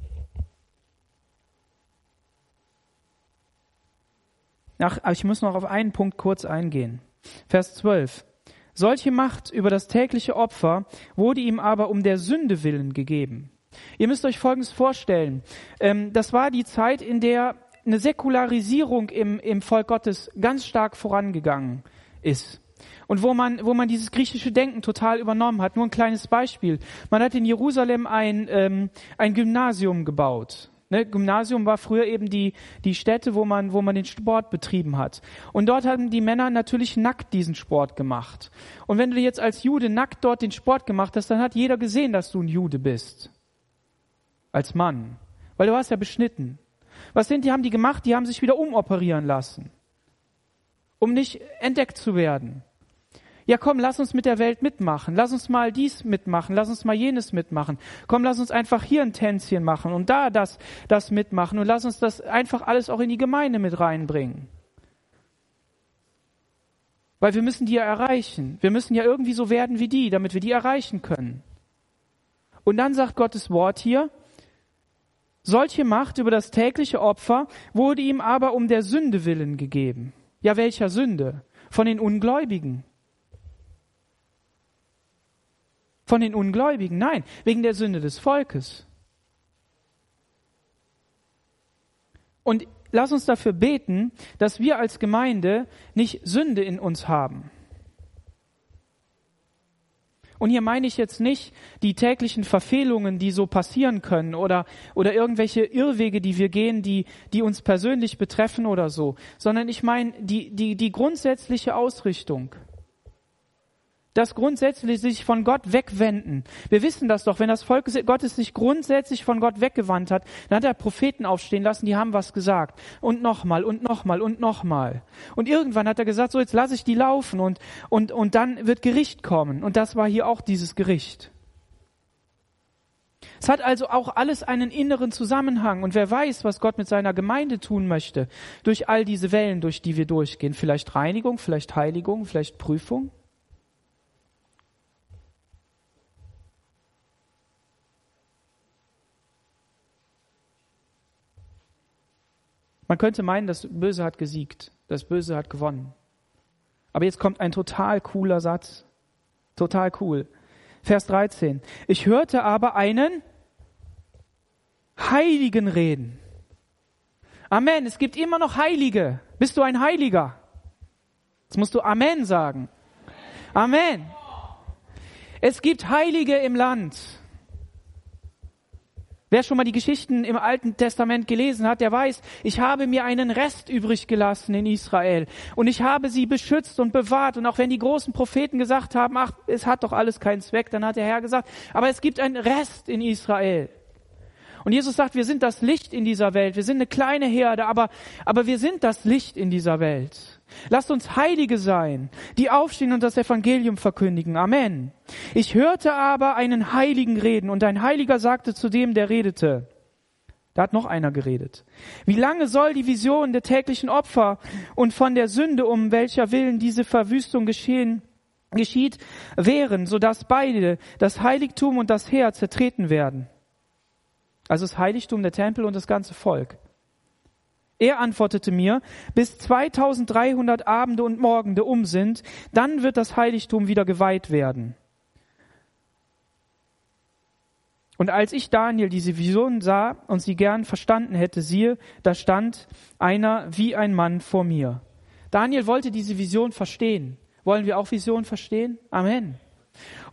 Ach, 4.78 4.98
ich 5.12 5.24
muss 5.24 5.42
noch 5.42 5.56
auf 5.56 5.66
einen 5.66 5.92
Punkt 5.92 6.16
kurz 6.16 6.46
eingehen. 6.46 7.02
Vers 7.50 7.74
12. 7.74 8.24
Solche 8.72 9.10
Macht 9.10 9.50
über 9.50 9.68
das 9.68 9.88
tägliche 9.88 10.36
Opfer 10.36 10.86
wurde 11.16 11.42
ihm 11.42 11.60
aber 11.60 11.90
um 11.90 12.02
der 12.02 12.16
Sünde 12.16 12.64
willen 12.64 12.94
gegeben. 12.94 13.50
Ihr 13.98 14.08
müsst 14.08 14.24
euch 14.24 14.38
Folgendes 14.38 14.72
vorstellen. 14.72 15.42
Ähm, 15.80 16.14
das 16.14 16.32
war 16.32 16.50
die 16.50 16.64
Zeit, 16.64 17.02
in 17.02 17.20
der 17.20 17.56
eine 17.86 17.98
Säkularisierung 17.98 19.08
im, 19.10 19.38
im 19.38 19.62
Volk 19.62 19.88
Gottes 19.88 20.30
ganz 20.38 20.66
stark 20.66 20.96
vorangegangen 20.96 21.82
ist. 22.22 22.60
Und 23.06 23.22
wo 23.22 23.32
man, 23.32 23.64
wo 23.64 23.72
man 23.72 23.88
dieses 23.88 24.10
griechische 24.10 24.52
Denken 24.52 24.82
total 24.82 25.20
übernommen 25.20 25.62
hat. 25.62 25.76
Nur 25.76 25.86
ein 25.86 25.90
kleines 25.90 26.26
Beispiel. 26.26 26.78
Man 27.10 27.22
hat 27.22 27.34
in 27.34 27.44
Jerusalem 27.44 28.06
ein, 28.06 28.48
ähm, 28.50 28.90
ein 29.16 29.34
Gymnasium 29.34 30.04
gebaut. 30.04 30.70
Ne, 30.88 31.04
Gymnasium 31.04 31.66
war 31.66 31.78
früher 31.78 32.04
eben 32.04 32.30
die, 32.30 32.52
die 32.84 32.94
Stätte, 32.94 33.34
wo 33.34 33.44
man, 33.44 33.72
wo 33.72 33.82
man 33.82 33.96
den 33.96 34.04
Sport 34.04 34.50
betrieben 34.50 34.96
hat. 34.98 35.20
Und 35.52 35.66
dort 35.66 35.84
haben 35.84 36.10
die 36.10 36.20
Männer 36.20 36.48
natürlich 36.50 36.96
nackt 36.96 37.32
diesen 37.32 37.56
Sport 37.56 37.96
gemacht. 37.96 38.52
Und 38.86 38.98
wenn 38.98 39.10
du 39.10 39.18
jetzt 39.18 39.40
als 39.40 39.64
Jude 39.64 39.88
nackt 39.88 40.24
dort 40.24 40.42
den 40.42 40.52
Sport 40.52 40.86
gemacht 40.86 41.16
hast, 41.16 41.28
dann 41.28 41.40
hat 41.40 41.56
jeder 41.56 41.76
gesehen, 41.76 42.12
dass 42.12 42.30
du 42.30 42.40
ein 42.40 42.48
Jude 42.48 42.78
bist. 42.78 43.32
Als 44.52 44.76
Mann. 44.76 45.16
Weil 45.56 45.66
du 45.66 45.72
warst 45.72 45.90
ja 45.90 45.96
beschnitten. 45.96 46.58
Was 47.16 47.28
sind 47.28 47.46
die, 47.46 47.52
haben 47.52 47.62
die 47.62 47.70
gemacht? 47.70 48.04
Die 48.04 48.14
haben 48.14 48.26
sich 48.26 48.42
wieder 48.42 48.58
umoperieren 48.58 49.24
lassen. 49.24 49.70
Um 50.98 51.14
nicht 51.14 51.40
entdeckt 51.60 51.96
zu 51.96 52.14
werden 52.14 52.62
ja 53.46 53.56
komm, 53.56 53.78
lass 53.78 54.00
uns 54.00 54.12
mit 54.12 54.26
der 54.26 54.38
Welt 54.38 54.62
mitmachen, 54.62 55.14
lass 55.14 55.32
uns 55.32 55.48
mal 55.48 55.72
dies 55.72 56.04
mitmachen, 56.04 56.54
lass 56.54 56.68
uns 56.68 56.84
mal 56.84 56.94
jenes 56.94 57.32
mitmachen, 57.32 57.78
komm, 58.08 58.24
lass 58.24 58.40
uns 58.40 58.50
einfach 58.50 58.82
hier 58.82 59.02
ein 59.02 59.12
Tänzchen 59.12 59.62
machen 59.62 59.92
und 59.92 60.10
da 60.10 60.30
das, 60.30 60.58
das 60.88 61.10
mitmachen 61.10 61.58
und 61.58 61.66
lass 61.66 61.84
uns 61.84 61.98
das 61.98 62.20
einfach 62.20 62.62
alles 62.62 62.90
auch 62.90 63.00
in 63.00 63.08
die 63.08 63.16
Gemeinde 63.16 63.58
mit 63.58 63.78
reinbringen. 63.78 64.48
Weil 67.20 67.34
wir 67.34 67.42
müssen 67.42 67.66
die 67.66 67.74
ja 67.74 67.82
erreichen. 67.82 68.58
Wir 68.60 68.70
müssen 68.70 68.94
ja 68.94 69.02
irgendwie 69.02 69.32
so 69.32 69.48
werden 69.48 69.78
wie 69.78 69.88
die, 69.88 70.10
damit 70.10 70.34
wir 70.34 70.40
die 70.40 70.50
erreichen 70.50 71.00
können. 71.00 71.42
Und 72.62 72.76
dann 72.76 72.92
sagt 72.92 73.16
Gottes 73.16 73.48
Wort 73.48 73.78
hier, 73.78 74.10
solche 75.46 75.84
Macht 75.84 76.18
über 76.18 76.30
das 76.30 76.50
tägliche 76.50 77.00
Opfer 77.00 77.46
wurde 77.72 78.02
ihm 78.02 78.20
aber 78.20 78.52
um 78.52 78.68
der 78.68 78.82
Sünde 78.82 79.24
willen 79.24 79.56
gegeben. 79.56 80.12
Ja, 80.40 80.56
welcher 80.56 80.88
Sünde? 80.88 81.44
Von 81.70 81.86
den 81.86 82.00
Ungläubigen. 82.00 82.84
Von 86.04 86.20
den 86.20 86.34
Ungläubigen? 86.34 86.98
Nein, 86.98 87.24
wegen 87.44 87.62
der 87.62 87.74
Sünde 87.74 88.00
des 88.00 88.18
Volkes. 88.18 88.86
Und 92.42 92.66
lass 92.92 93.10
uns 93.12 93.24
dafür 93.24 93.52
beten, 93.52 94.12
dass 94.38 94.60
wir 94.60 94.78
als 94.78 94.98
Gemeinde 94.98 95.66
nicht 95.94 96.20
Sünde 96.24 96.62
in 96.62 96.78
uns 96.78 97.08
haben. 97.08 97.50
Und 100.38 100.50
hier 100.50 100.60
meine 100.60 100.86
ich 100.86 100.96
jetzt 100.96 101.20
nicht 101.20 101.52
die 101.82 101.94
täglichen 101.94 102.44
Verfehlungen, 102.44 103.18
die 103.18 103.30
so 103.30 103.46
passieren 103.46 104.02
können 104.02 104.34
oder, 104.34 104.64
oder 104.94 105.14
irgendwelche 105.14 105.64
Irrwege, 105.64 106.20
die 106.20 106.38
wir 106.38 106.48
gehen, 106.48 106.82
die, 106.82 107.06
die 107.32 107.42
uns 107.42 107.62
persönlich 107.62 108.18
betreffen 108.18 108.66
oder 108.66 108.90
so, 108.90 109.16
sondern 109.38 109.68
ich 109.68 109.82
meine 109.82 110.12
die, 110.20 110.50
die, 110.50 110.76
die 110.76 110.92
grundsätzliche 110.92 111.74
Ausrichtung 111.74 112.54
das 114.16 114.34
grundsätzlich 114.34 115.00
sich 115.00 115.24
von 115.24 115.44
Gott 115.44 115.72
wegwenden. 115.72 116.44
Wir 116.68 116.82
wissen 116.82 117.08
das 117.08 117.24
doch, 117.24 117.38
wenn 117.38 117.48
das 117.48 117.62
Volk 117.62 117.86
Gottes 118.06 118.36
sich 118.36 118.54
grundsätzlich 118.54 119.24
von 119.24 119.40
Gott 119.40 119.60
weggewandt 119.60 120.10
hat, 120.10 120.24
dann 120.48 120.56
hat 120.56 120.64
er 120.64 120.74
Propheten 120.74 121.26
aufstehen 121.26 121.62
lassen, 121.62 121.86
die 121.86 121.96
haben 121.96 122.12
was 122.12 122.32
gesagt. 122.32 122.80
Und 123.00 123.22
nochmal 123.22 123.64
und 123.64 123.82
nochmal 123.82 124.20
und 124.20 124.40
nochmal. 124.40 125.02
Und 125.34 125.48
irgendwann 125.48 125.88
hat 125.88 125.98
er 125.98 126.04
gesagt, 126.04 126.32
so 126.32 126.40
jetzt 126.40 126.52
lasse 126.52 126.74
ich 126.74 126.84
die 126.84 126.94
laufen 126.94 127.40
und, 127.40 127.58
und, 127.88 128.12
und 128.12 128.34
dann 128.34 128.66
wird 128.66 128.82
Gericht 128.82 129.22
kommen. 129.22 129.62
Und 129.62 129.76
das 129.76 129.96
war 129.96 130.08
hier 130.08 130.26
auch 130.26 130.40
dieses 130.40 130.74
Gericht. 130.74 131.30
Es 133.40 133.48
hat 133.48 133.60
also 133.60 133.88
auch 133.88 134.16
alles 134.16 134.42
einen 134.42 134.70
inneren 134.70 135.12
Zusammenhang. 135.12 135.82
Und 135.82 135.94
wer 135.94 136.10
weiß, 136.10 136.44
was 136.44 136.60
Gott 136.60 136.78
mit 136.78 136.88
seiner 136.88 137.12
Gemeinde 137.12 137.60
tun 137.60 137.86
möchte, 137.86 138.28
durch 138.62 138.88
all 138.88 139.04
diese 139.04 139.32
Wellen, 139.32 139.60
durch 139.60 139.82
die 139.82 139.96
wir 139.96 140.06
durchgehen. 140.06 140.54
Vielleicht 140.54 140.94
Reinigung, 140.94 141.38
vielleicht 141.38 141.76
Heiligung, 141.76 142.24
vielleicht 142.24 142.58
Prüfung. 142.58 143.10
Man 152.88 152.98
könnte 152.98 153.22
meinen, 153.22 153.46
das 153.46 153.66
Böse 153.70 154.04
hat 154.04 154.18
gesiegt, 154.18 154.72
das 154.88 155.04
Böse 155.04 155.36
hat 155.36 155.50
gewonnen. 155.50 155.92
Aber 156.92 157.04
jetzt 157.04 157.18
kommt 157.18 157.40
ein 157.40 157.52
total 157.52 158.00
cooler 158.00 158.40
Satz. 158.40 158.86
Total 159.56 159.90
cool. 160.00 160.26
Vers 160.82 161.06
13. 161.06 161.60
Ich 161.88 162.06
hörte 162.06 162.42
aber 162.42 162.76
einen 162.76 163.22
Heiligen 164.98 165.68
reden. 165.68 166.18
Amen. 167.50 167.86
Es 167.86 167.98
gibt 167.98 168.16
immer 168.16 168.38
noch 168.38 168.56
Heilige. 168.56 169.20
Bist 169.38 169.56
du 169.56 169.62
ein 169.62 169.80
Heiliger? 169.80 170.38
Jetzt 171.44 171.58
musst 171.58 171.74
du 171.74 171.80
Amen 171.80 172.24
sagen. 172.24 172.68
Amen. 173.52 174.06
Es 175.40 175.62
gibt 175.62 175.88
Heilige 175.88 176.36
im 176.36 176.54
Land. 176.54 176.96
Wer 179.28 179.42
schon 179.42 179.56
mal 179.56 179.64
die 179.64 179.72
Geschichten 179.72 180.22
im 180.22 180.36
Alten 180.36 180.76
Testament 180.76 181.26
gelesen 181.26 181.66
hat, 181.66 181.80
der 181.80 181.90
weiß, 181.90 182.22
ich 182.44 182.60
habe 182.60 182.86
mir 182.86 183.04
einen 183.04 183.32
Rest 183.32 183.68
übrig 183.68 184.06
gelassen 184.06 184.54
in 184.54 184.66
Israel 184.66 185.26
und 185.56 185.66
ich 185.66 185.82
habe 185.82 186.10
sie 186.10 186.26
beschützt 186.26 186.78
und 186.78 186.92
bewahrt. 186.92 187.36
Und 187.36 187.44
auch 187.44 187.58
wenn 187.58 187.68
die 187.68 187.78
großen 187.78 188.12
Propheten 188.12 188.58
gesagt 188.58 188.94
haben, 188.94 189.16
ach, 189.16 189.32
es 189.48 189.66
hat 189.66 189.82
doch 189.82 189.92
alles 189.92 190.20
keinen 190.20 190.42
Zweck, 190.42 190.70
dann 190.70 190.84
hat 190.84 190.94
der 190.94 191.06
Herr 191.06 191.20
gesagt, 191.20 191.48
aber 191.72 191.88
es 191.88 192.00
gibt 192.00 192.20
einen 192.20 192.36
Rest 192.36 192.88
in 192.88 193.00
Israel. 193.00 193.68
Und 194.64 194.72
Jesus 194.72 194.94
sagt, 194.94 195.16
wir 195.16 195.24
sind 195.24 195.42
das 195.42 195.60
Licht 195.60 195.92
in 195.92 196.04
dieser 196.04 196.32
Welt. 196.34 196.54
Wir 196.54 196.62
sind 196.62 196.76
eine 196.76 196.86
kleine 196.86 197.26
Herde, 197.26 197.66
aber, 197.66 197.88
aber 198.24 198.46
wir 198.46 198.58
sind 198.58 198.84
das 198.84 199.04
Licht 199.04 199.36
in 199.36 199.50
dieser 199.50 199.80
Welt. 199.80 200.35
Lasst 200.68 200.90
uns 200.90 201.16
Heilige 201.16 201.58
sein, 201.58 202.10
die 202.38 202.50
aufstehen 202.50 202.92
und 202.92 203.02
das 203.02 203.16
Evangelium 203.16 203.76
verkündigen. 203.76 204.36
Amen. 204.36 204.92
Ich 205.34 205.54
hörte 205.54 205.92
aber 205.92 206.36
einen 206.36 206.72
Heiligen 206.72 207.18
reden 207.18 207.50
und 207.50 207.62
ein 207.64 207.82
Heiliger 207.82 208.18
sagte 208.18 208.54
zu 208.54 208.68
dem, 208.68 208.94
der 208.94 209.10
redete, 209.10 209.68
da 210.54 210.62
hat 210.62 210.72
noch 210.72 210.86
einer 210.86 211.10
geredet. 211.10 211.64
Wie 212.06 212.14
lange 212.14 212.46
soll 212.46 212.72
die 212.72 212.86
Vision 212.86 213.32
der 213.32 213.42
täglichen 213.42 213.90
Opfer 213.90 214.38
und 214.74 214.94
von 214.94 215.14
der 215.14 215.28
Sünde, 215.28 215.66
um 215.66 215.92
welcher 215.92 216.32
Willen 216.32 216.58
diese 216.58 216.84
Verwüstung 216.84 217.44
geschehen, 217.44 218.00
geschieht, 218.52 218.96
währen, 219.36 219.84
sodass 219.84 220.24
beide, 220.24 220.78
das 220.98 221.20
Heiligtum 221.20 221.76
und 221.76 221.90
das 221.90 222.10
Heer, 222.10 222.32
zertreten 222.32 222.88
werden? 222.88 223.28
Also 224.48 224.64
das 224.64 224.78
Heiligtum, 224.78 225.22
der 225.22 225.32
Tempel 225.32 225.64
und 225.64 225.76
das 225.76 225.86
ganze 225.86 226.14
Volk. 226.14 226.56
Er 227.78 228.00
antwortete 228.00 228.52
mir, 228.52 228.80
bis 229.14 229.38
2300 229.38 230.66
Abende 230.66 231.02
und 231.02 231.20
Morgende 231.20 231.64
um 231.64 231.84
sind, 231.84 232.22
dann 232.52 232.82
wird 232.82 232.96
das 232.96 233.16
Heiligtum 233.16 233.68
wieder 233.68 233.84
geweiht 233.84 234.30
werden. 234.30 234.74
Und 237.98 238.10
als 238.10 238.32
ich 238.32 238.50
Daniel 238.50 238.88
diese 238.88 239.16
Vision 239.16 239.60
sah 239.60 239.96
und 240.06 240.20
sie 240.20 240.36
gern 240.36 240.64
verstanden 240.64 241.14
hätte, 241.14 241.40
siehe, 241.40 241.78
da 242.02 242.14
stand 242.14 242.68
einer 242.98 243.46
wie 243.50 243.74
ein 243.74 243.94
Mann 243.94 244.20
vor 244.20 244.44
mir. 244.44 244.82
Daniel 245.30 245.66
wollte 245.66 245.90
diese 245.90 246.18
Vision 246.18 246.52
verstehen. 246.52 247.16
Wollen 247.44 247.66
wir 247.66 247.78
auch 247.78 247.90
Vision 247.90 248.24
verstehen? 248.24 248.78
Amen. 248.90 249.36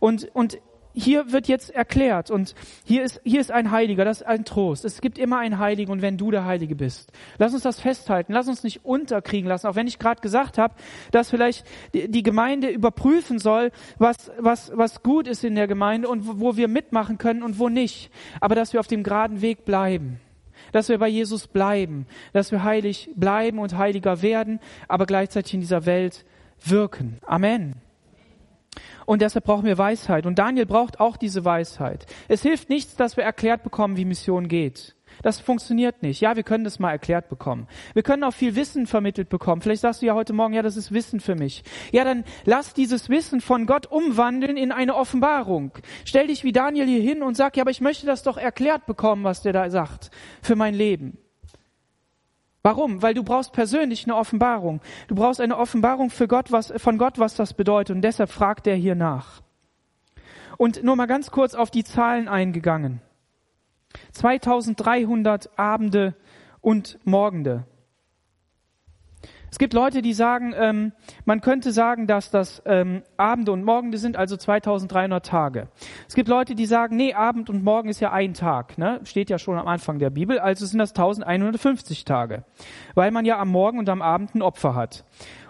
Und, 0.00 0.28
und 0.34 0.58
hier 0.94 1.32
wird 1.32 1.48
jetzt 1.48 1.70
erklärt 1.70 2.30
und 2.30 2.54
hier 2.84 3.02
ist, 3.02 3.20
hier 3.24 3.40
ist 3.40 3.50
ein 3.50 3.70
Heiliger, 3.70 4.04
das 4.04 4.20
ist 4.20 4.26
ein 4.26 4.44
Trost. 4.44 4.84
Es 4.84 5.00
gibt 5.00 5.18
immer 5.18 5.38
einen 5.38 5.58
Heiligen 5.58 5.90
und 5.90 6.02
wenn 6.02 6.16
du 6.16 6.30
der 6.30 6.44
Heilige 6.44 6.76
bist. 6.76 7.12
Lass 7.38 7.52
uns 7.52 7.64
das 7.64 7.80
festhalten, 7.80 8.32
lass 8.32 8.48
uns 8.48 8.62
nicht 8.62 8.84
unterkriegen 8.84 9.48
lassen, 9.48 9.66
auch 9.66 9.74
wenn 9.74 9.88
ich 9.88 9.98
gerade 9.98 10.20
gesagt 10.20 10.56
habe, 10.56 10.74
dass 11.10 11.30
vielleicht 11.30 11.66
die 11.92 12.22
Gemeinde 12.22 12.68
überprüfen 12.68 13.38
soll, 13.38 13.72
was, 13.98 14.30
was, 14.38 14.70
was 14.74 15.02
gut 15.02 15.26
ist 15.26 15.44
in 15.44 15.56
der 15.56 15.66
Gemeinde 15.66 16.08
und 16.08 16.40
wo 16.40 16.56
wir 16.56 16.68
mitmachen 16.68 17.18
können 17.18 17.42
und 17.42 17.58
wo 17.58 17.68
nicht. 17.68 18.10
Aber 18.40 18.54
dass 18.54 18.72
wir 18.72 18.80
auf 18.80 18.86
dem 18.86 19.02
geraden 19.02 19.42
Weg 19.42 19.64
bleiben 19.64 20.20
dass 20.72 20.88
wir 20.88 20.98
bei 20.98 21.08
Jesus 21.08 21.46
bleiben, 21.46 22.06
dass 22.32 22.50
wir 22.50 22.64
heilig 22.64 23.10
bleiben 23.14 23.58
und 23.58 23.76
heiliger 23.76 24.22
werden, 24.22 24.60
aber 24.88 25.06
gleichzeitig 25.06 25.54
in 25.54 25.60
dieser 25.60 25.86
Welt 25.86 26.24
wirken. 26.64 27.18
Amen. 27.26 27.83
Und 29.06 29.22
deshalb 29.22 29.44
brauchen 29.44 29.64
wir 29.64 29.78
Weisheit. 29.78 30.26
Und 30.26 30.38
Daniel 30.38 30.66
braucht 30.66 31.00
auch 31.00 31.16
diese 31.16 31.44
Weisheit. 31.44 32.06
Es 32.28 32.42
hilft 32.42 32.68
nichts, 32.68 32.96
dass 32.96 33.16
wir 33.16 33.24
erklärt 33.24 33.62
bekommen, 33.62 33.96
wie 33.96 34.04
Mission 34.04 34.48
geht. 34.48 34.94
Das 35.22 35.40
funktioniert 35.40 36.02
nicht. 36.02 36.20
Ja, 36.20 36.36
wir 36.36 36.42
können 36.42 36.64
das 36.64 36.78
mal 36.78 36.90
erklärt 36.90 37.28
bekommen. 37.28 37.68
Wir 37.94 38.02
können 38.02 38.24
auch 38.24 38.32
viel 38.32 38.56
Wissen 38.56 38.86
vermittelt 38.86 39.28
bekommen. 39.28 39.62
Vielleicht 39.62 39.82
sagst 39.82 40.02
du 40.02 40.06
ja 40.06 40.14
heute 40.14 40.32
Morgen, 40.32 40.54
ja, 40.54 40.62
das 40.62 40.76
ist 40.76 40.92
Wissen 40.92 41.20
für 41.20 41.34
mich. 41.34 41.62
Ja, 41.92 42.04
dann 42.04 42.24
lass 42.44 42.74
dieses 42.74 43.08
Wissen 43.08 43.40
von 43.40 43.66
Gott 43.66 43.86
umwandeln 43.86 44.56
in 44.56 44.72
eine 44.72 44.94
Offenbarung. 44.94 45.72
Stell 46.04 46.26
dich 46.26 46.44
wie 46.44 46.52
Daniel 46.52 46.86
hier 46.86 47.00
hin 47.00 47.22
und 47.22 47.36
sag, 47.36 47.56
ja, 47.56 47.62
aber 47.62 47.70
ich 47.70 47.80
möchte 47.80 48.06
das 48.06 48.22
doch 48.22 48.36
erklärt 48.36 48.86
bekommen, 48.86 49.24
was 49.24 49.42
der 49.42 49.52
da 49.52 49.70
sagt, 49.70 50.10
für 50.42 50.56
mein 50.56 50.74
Leben. 50.74 51.18
Warum? 52.64 53.02
Weil 53.02 53.12
du 53.12 53.22
brauchst 53.22 53.52
persönlich 53.52 54.04
eine 54.04 54.16
Offenbarung. 54.16 54.80
Du 55.06 55.14
brauchst 55.14 55.38
eine 55.38 55.58
Offenbarung 55.58 56.08
für 56.08 56.26
Gott, 56.26 56.50
was, 56.50 56.72
von 56.78 56.96
Gott, 56.96 57.18
was 57.18 57.34
das 57.34 57.52
bedeutet. 57.52 57.94
Und 57.94 58.00
deshalb 58.00 58.30
fragt 58.30 58.66
er 58.66 58.74
hier 58.74 58.94
nach. 58.94 59.42
Und 60.56 60.82
nur 60.82 60.96
mal 60.96 61.04
ganz 61.04 61.30
kurz 61.30 61.54
auf 61.54 61.70
die 61.70 61.84
Zahlen 61.84 62.26
eingegangen. 62.26 63.02
2300 64.12 65.58
Abende 65.58 66.14
und 66.62 66.98
Morgende. 67.04 67.66
Es 69.54 69.58
gibt 69.58 69.72
Leute, 69.72 70.02
die 70.02 70.14
sagen, 70.14 70.52
ähm, 70.58 70.90
man 71.26 71.40
könnte 71.40 71.70
sagen, 71.70 72.08
dass 72.08 72.28
das 72.28 72.60
ähm, 72.66 73.04
Abende 73.16 73.52
und 73.52 73.62
Morgende 73.62 73.98
sind, 73.98 74.16
also 74.16 74.36
2300 74.36 75.24
Tage. 75.24 75.68
Es 76.08 76.16
gibt 76.16 76.28
Leute, 76.28 76.56
die 76.56 76.66
sagen, 76.66 76.96
nee, 76.96 77.14
Abend 77.14 77.48
und 77.48 77.62
Morgen 77.62 77.88
ist 77.88 78.00
ja 78.00 78.10
ein 78.10 78.34
Tag, 78.34 78.78
ne? 78.78 78.98
steht 79.04 79.30
ja 79.30 79.38
schon 79.38 79.56
am 79.56 79.68
Anfang 79.68 80.00
der 80.00 80.10
Bibel, 80.10 80.40
also 80.40 80.66
sind 80.66 80.80
das 80.80 80.90
1150 80.90 82.04
Tage, 82.04 82.42
weil 82.96 83.12
man 83.12 83.24
ja 83.24 83.38
am 83.38 83.48
Morgen 83.48 83.78
und 83.78 83.88
am 83.88 84.02
Abend 84.02 84.34
ein 84.34 84.42
Opfer 84.42 84.74
hat. 84.74 85.04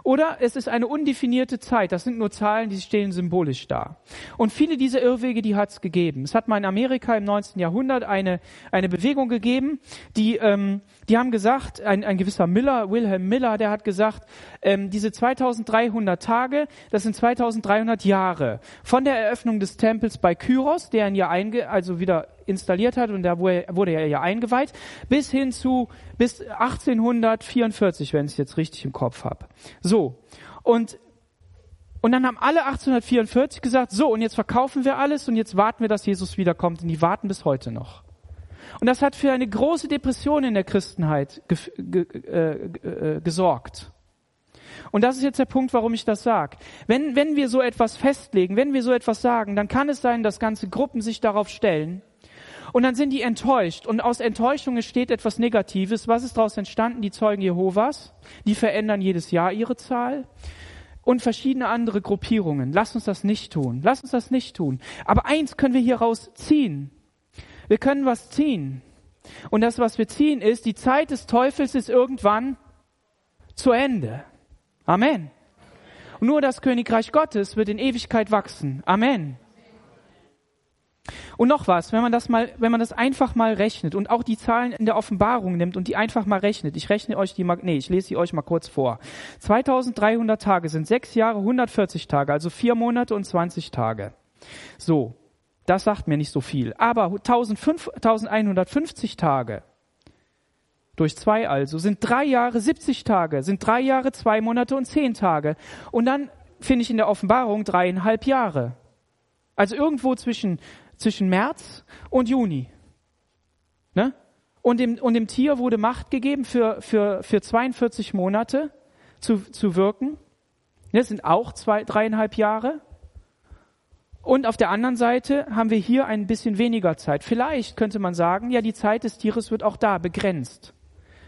Oder 0.05 0.37
es 0.41 0.55
ist 0.55 0.69
eine 0.69 0.87
undefinierte 0.87 1.59
Zeit. 1.59 1.91
Das 1.91 2.05
sind 2.05 2.19
nur 2.19 2.31
Zahlen, 2.31 2.69
die 2.69 2.79
stehen 2.79 3.11
symbolisch 3.11 3.67
da. 3.69 3.97
Und 4.37 4.53
viele 4.53 4.77
dieser 4.77 5.01
Irrwege, 5.01 5.41
die 5.41 5.57
hat 5.57 5.71
es 5.71 5.81
gegeben. 5.81 6.25
Es 6.25 6.35
hat 6.35 6.47
mal 6.47 6.59
in 6.59 6.67
Amerika 6.67 7.17
im 7.17 7.25
19. 7.25 7.59
Jahrhundert 7.59 8.05
eine, 8.05 8.41
eine 8.71 8.91
Bewegung 8.91 9.31
gegeben, 9.31 9.81
die, 10.15 10.37
ähm, 10.37 10.83
die 11.09 11.17
haben 11.17 11.31
gesagt, 11.31 11.81
ein, 11.81 12.05
ein 12.05 12.19
gewisser 12.19 12.47
Miller, 12.47 12.91
Wilhelm 12.91 13.31
Miller, 13.31 13.57
der 13.57 13.71
hat 13.71 13.83
gesagt, 13.83 14.29
ähm, 14.61 14.91
diese 14.91 15.11
2300 15.11 16.23
Tage, 16.23 16.69
das 16.91 17.05
sind 17.05 17.17
2300 17.17 18.05
Jahre. 18.05 18.61
Von 18.83 19.07
der 19.07 19.19
Eröffnung 19.19 19.59
des 19.59 19.79
Tempels 19.79 20.19
bei 20.19 20.35
Kyros, 20.35 20.91
der 20.91 21.09
ihn 21.09 21.15
ja 21.15 21.31
einge, 21.31 21.71
also 21.71 21.99
wieder 21.99 22.29
installiert 22.47 22.97
hat 22.97 23.11
und 23.11 23.22
da 23.22 23.38
wurde 23.38 23.92
er 23.92 24.07
ja 24.07 24.20
eingeweiht, 24.20 24.72
bis 25.09 25.30
hin 25.30 25.53
zu 25.53 25.88
bis 26.18 26.40
1844, 26.40 28.12
wenn 28.12 28.26
ich 28.26 28.32
es 28.32 28.38
jetzt 28.38 28.57
richtig 28.57 28.84
im 28.84 28.92
Kopf 28.92 29.24
habe. 29.24 29.47
So. 29.80 30.18
Und 30.62 30.99
und 32.01 32.12
dann 32.12 32.26
haben 32.26 32.36
alle 32.36 32.66
1844 32.66 33.62
gesagt, 33.62 33.90
so, 33.90 34.12
und 34.12 34.20
jetzt 34.20 34.34
verkaufen 34.34 34.84
wir 34.84 34.99
alles 34.99 35.26
und 35.26 35.36
jetzt 35.36 35.57
warten 35.57 35.80
wir, 35.80 35.88
dass 35.88 36.05
Jesus 36.05 36.36
wiederkommt. 36.36 36.82
Und 36.82 36.88
die 36.88 37.01
warten 37.01 37.28
bis 37.28 37.47
heute 37.47 37.72
noch. 37.72 38.05
Und 38.78 38.88
das 38.88 39.01
hat 39.01 39.16
für 39.16 39.32
eine 39.32 39.49
große 39.49 39.88
Depression 39.88 40.45
in 40.45 40.53
der 40.53 40.64
Christenheit 40.64 41.40
ge 41.49 41.57
ge 41.78 42.07
äh, 42.26 43.16
äh, 43.16 43.20
gesorgt. 43.22 43.90
Und 44.90 45.03
das 45.03 45.16
ist 45.16 45.22
jetzt 45.22 45.38
der 45.38 45.47
Punkt, 45.47 45.72
warum 45.72 45.95
ich 45.95 46.05
das 46.05 46.22
sage. 46.22 46.57
Wenn, 46.86 47.16
wenn 47.16 47.36
wir 47.36 47.49
so 47.49 47.62
etwas 47.62 47.97
festlegen, 47.97 48.57
wenn 48.57 48.74
wir 48.74 48.82
so 48.82 48.92
etwas 48.92 49.22
sagen, 49.22 49.57
dann 49.57 49.68
kann 49.68 49.88
es 49.88 50.03
sein, 50.03 50.22
dass 50.22 50.38
ganze 50.38 50.68
Gruppen 50.68 51.01
sich 51.01 51.20
darauf 51.20 51.49
stellen 51.49 52.03
und 52.75 52.83
dann 52.83 52.97
sind 52.97 53.11
die 53.11 53.22
enttäuscht. 53.22 53.87
Und 53.87 54.01
aus 54.01 54.18
Enttäuschung 54.18 54.75
entsteht 54.75 55.12
etwas 55.12 55.39
Negatives. 55.39 56.09
Was 56.09 56.25
ist 56.25 56.37
daraus 56.37 56.57
entstanden? 56.57 57.03
Die 57.03 57.12
Zeugen 57.12 57.41
Jehovas. 57.41 58.12
Die 58.47 58.57
verändern 58.57 59.01
jedes 59.01 59.31
Jahr 59.31 59.53
ihre 59.53 59.77
Zahl. 59.77 60.27
Und 61.03 61.22
verschiedene 61.22 61.68
andere 61.68 62.03
Gruppierungen. 62.03 62.72
Lass 62.72 62.97
uns 62.97 63.05
das 63.05 63.22
nicht 63.22 63.53
tun. 63.53 63.81
Lass 63.85 64.01
uns 64.01 64.11
das 64.11 64.33
nicht 64.33 64.57
tun. 64.57 64.81
Aber 65.05 65.25
eins 65.25 65.57
können 65.57 65.72
wir 65.72 65.81
hieraus 65.81 66.33
ziehen. 66.35 66.91
Wir 67.68 67.79
können 67.79 68.07
was 68.07 68.31
ziehen. 68.31 68.83
Und 69.51 69.61
das, 69.61 69.79
was 69.79 69.97
wir 69.97 70.09
ziehen, 70.09 70.41
ist, 70.41 70.66
die 70.66 70.75
Zeit 70.75 71.12
des 71.12 71.27
Teufels 71.27 71.77
ist 71.77 71.89
irgendwann 71.89 72.57
zu 73.55 73.70
Ende. 73.70 74.25
Amen. 74.85 75.31
Und 76.18 76.27
nur 76.27 76.41
das 76.41 76.61
Königreich 76.61 77.12
Gottes 77.12 77.57
wird 77.57 77.68
in 77.68 77.79
Ewigkeit 77.79 78.33
wachsen. 78.33 78.83
Amen. 78.85 79.39
Und 81.37 81.49
noch 81.49 81.69
was, 81.69 81.93
wenn 81.93 82.01
man 82.01 82.13
das 82.13 82.29
mal, 82.29 82.51
wenn 82.59 82.71
man 82.71 82.81
das 82.81 82.93
einfach 82.93 83.35
mal 83.35 83.55
rechnet 83.55 83.95
und 83.95 84.09
auch 84.09 84.23
die 84.23 84.39
Zahlen 84.39 84.73
in 84.73 84.87
der 84.87 84.97
Offenbarung 84.97 85.57
nimmt 85.57 85.77
und 85.77 85.89
die 85.89 85.97
einfach 85.97 86.25
mal 86.25 86.39
rechnet. 86.39 86.77
Ich 86.77 86.89
rechne 86.89 87.19
euch 87.19 87.35
die 87.35 87.45
mal, 87.45 87.59
nee, 87.61 87.77
ich 87.77 87.91
lese 87.91 88.09
sie 88.09 88.17
euch 88.17 88.33
mal 88.33 88.43
kurz 88.43 88.69
vor. 88.69 88.99
2300 89.41 90.41
Tage 90.41 90.69
sind 90.69 90.87
sechs 90.87 91.15
Jahre, 91.15 91.39
140 91.39 92.09
Tage, 92.09 92.33
also 92.33 92.49
vier 92.49 92.75
Monate 92.75 93.15
und 93.15 93.25
20 93.25 93.71
Tage. 93.71 94.13
So. 94.79 95.15
Das 95.67 95.85
sagt 95.85 96.09
mir 96.09 96.19
nicht 96.19 96.31
so 96.31 96.43
viel. 96.43 96.75
Aber 96.77 97.05
1150 97.05 99.17
Tage 99.17 99.63
durch 100.97 101.17
zwei 101.17 101.49
also 101.49 101.79
sind 101.79 101.99
drei 102.01 102.25
Jahre 102.25 102.61
70 102.61 103.05
Tage, 103.05 103.43
sind 103.43 103.67
drei 103.67 103.81
Jahre 103.81 104.13
zwei 104.13 104.41
Monate 104.41 104.77
und 104.77 104.85
zehn 104.85 105.15
Tage. 105.15 105.57
Und 105.91 106.07
dann 106.07 106.31
finde 106.61 106.83
ich 106.83 106.91
in 106.91 106.97
der 106.97 107.09
Offenbarung 107.09 107.65
dreieinhalb 107.65 108.27
Jahre. 108.27 108.73
Also 109.57 109.77
irgendwo 109.77 110.15
zwischen 110.15 110.61
zwischen 110.97 111.28
März 111.28 111.84
und 112.11 112.28
Juni. 112.28 112.68
Ne? 113.95 114.12
Und, 114.62 114.80
dem, 114.80 114.99
und 114.99 115.14
dem 115.14 115.26
Tier 115.26 115.59
wurde 115.59 115.78
Macht 115.78 116.11
gegeben, 116.11 116.45
für, 116.45 116.80
für, 116.80 117.22
für 117.22 117.40
42 117.40 118.14
Monate 118.14 118.70
zu, 119.20 119.38
zu 119.38 119.76
wirken. 119.76 120.16
Das 120.92 121.09
sind 121.09 121.24
auch 121.24 121.53
zwei, 121.53 121.84
dreieinhalb 121.84 122.36
Jahre. 122.36 122.80
Und 124.22 124.47
auf 124.47 124.57
der 124.57 124.70
anderen 124.70 124.97
Seite 124.97 125.47
haben 125.51 125.68
wir 125.68 125.78
hier 125.78 126.07
ein 126.07 126.26
bisschen 126.26 126.57
weniger 126.57 126.97
Zeit. 126.97 127.24
Vielleicht 127.24 127.76
könnte 127.76 127.99
man 127.99 128.14
sagen, 128.14 128.51
ja, 128.51 128.62
die 128.62 128.72
Zeit 128.72 129.05
des 129.05 129.18
Tieres 129.18 129.51
wird 129.51 129.62
auch 129.62 129.76
da 129.76 129.99
begrenzt. 129.99 130.72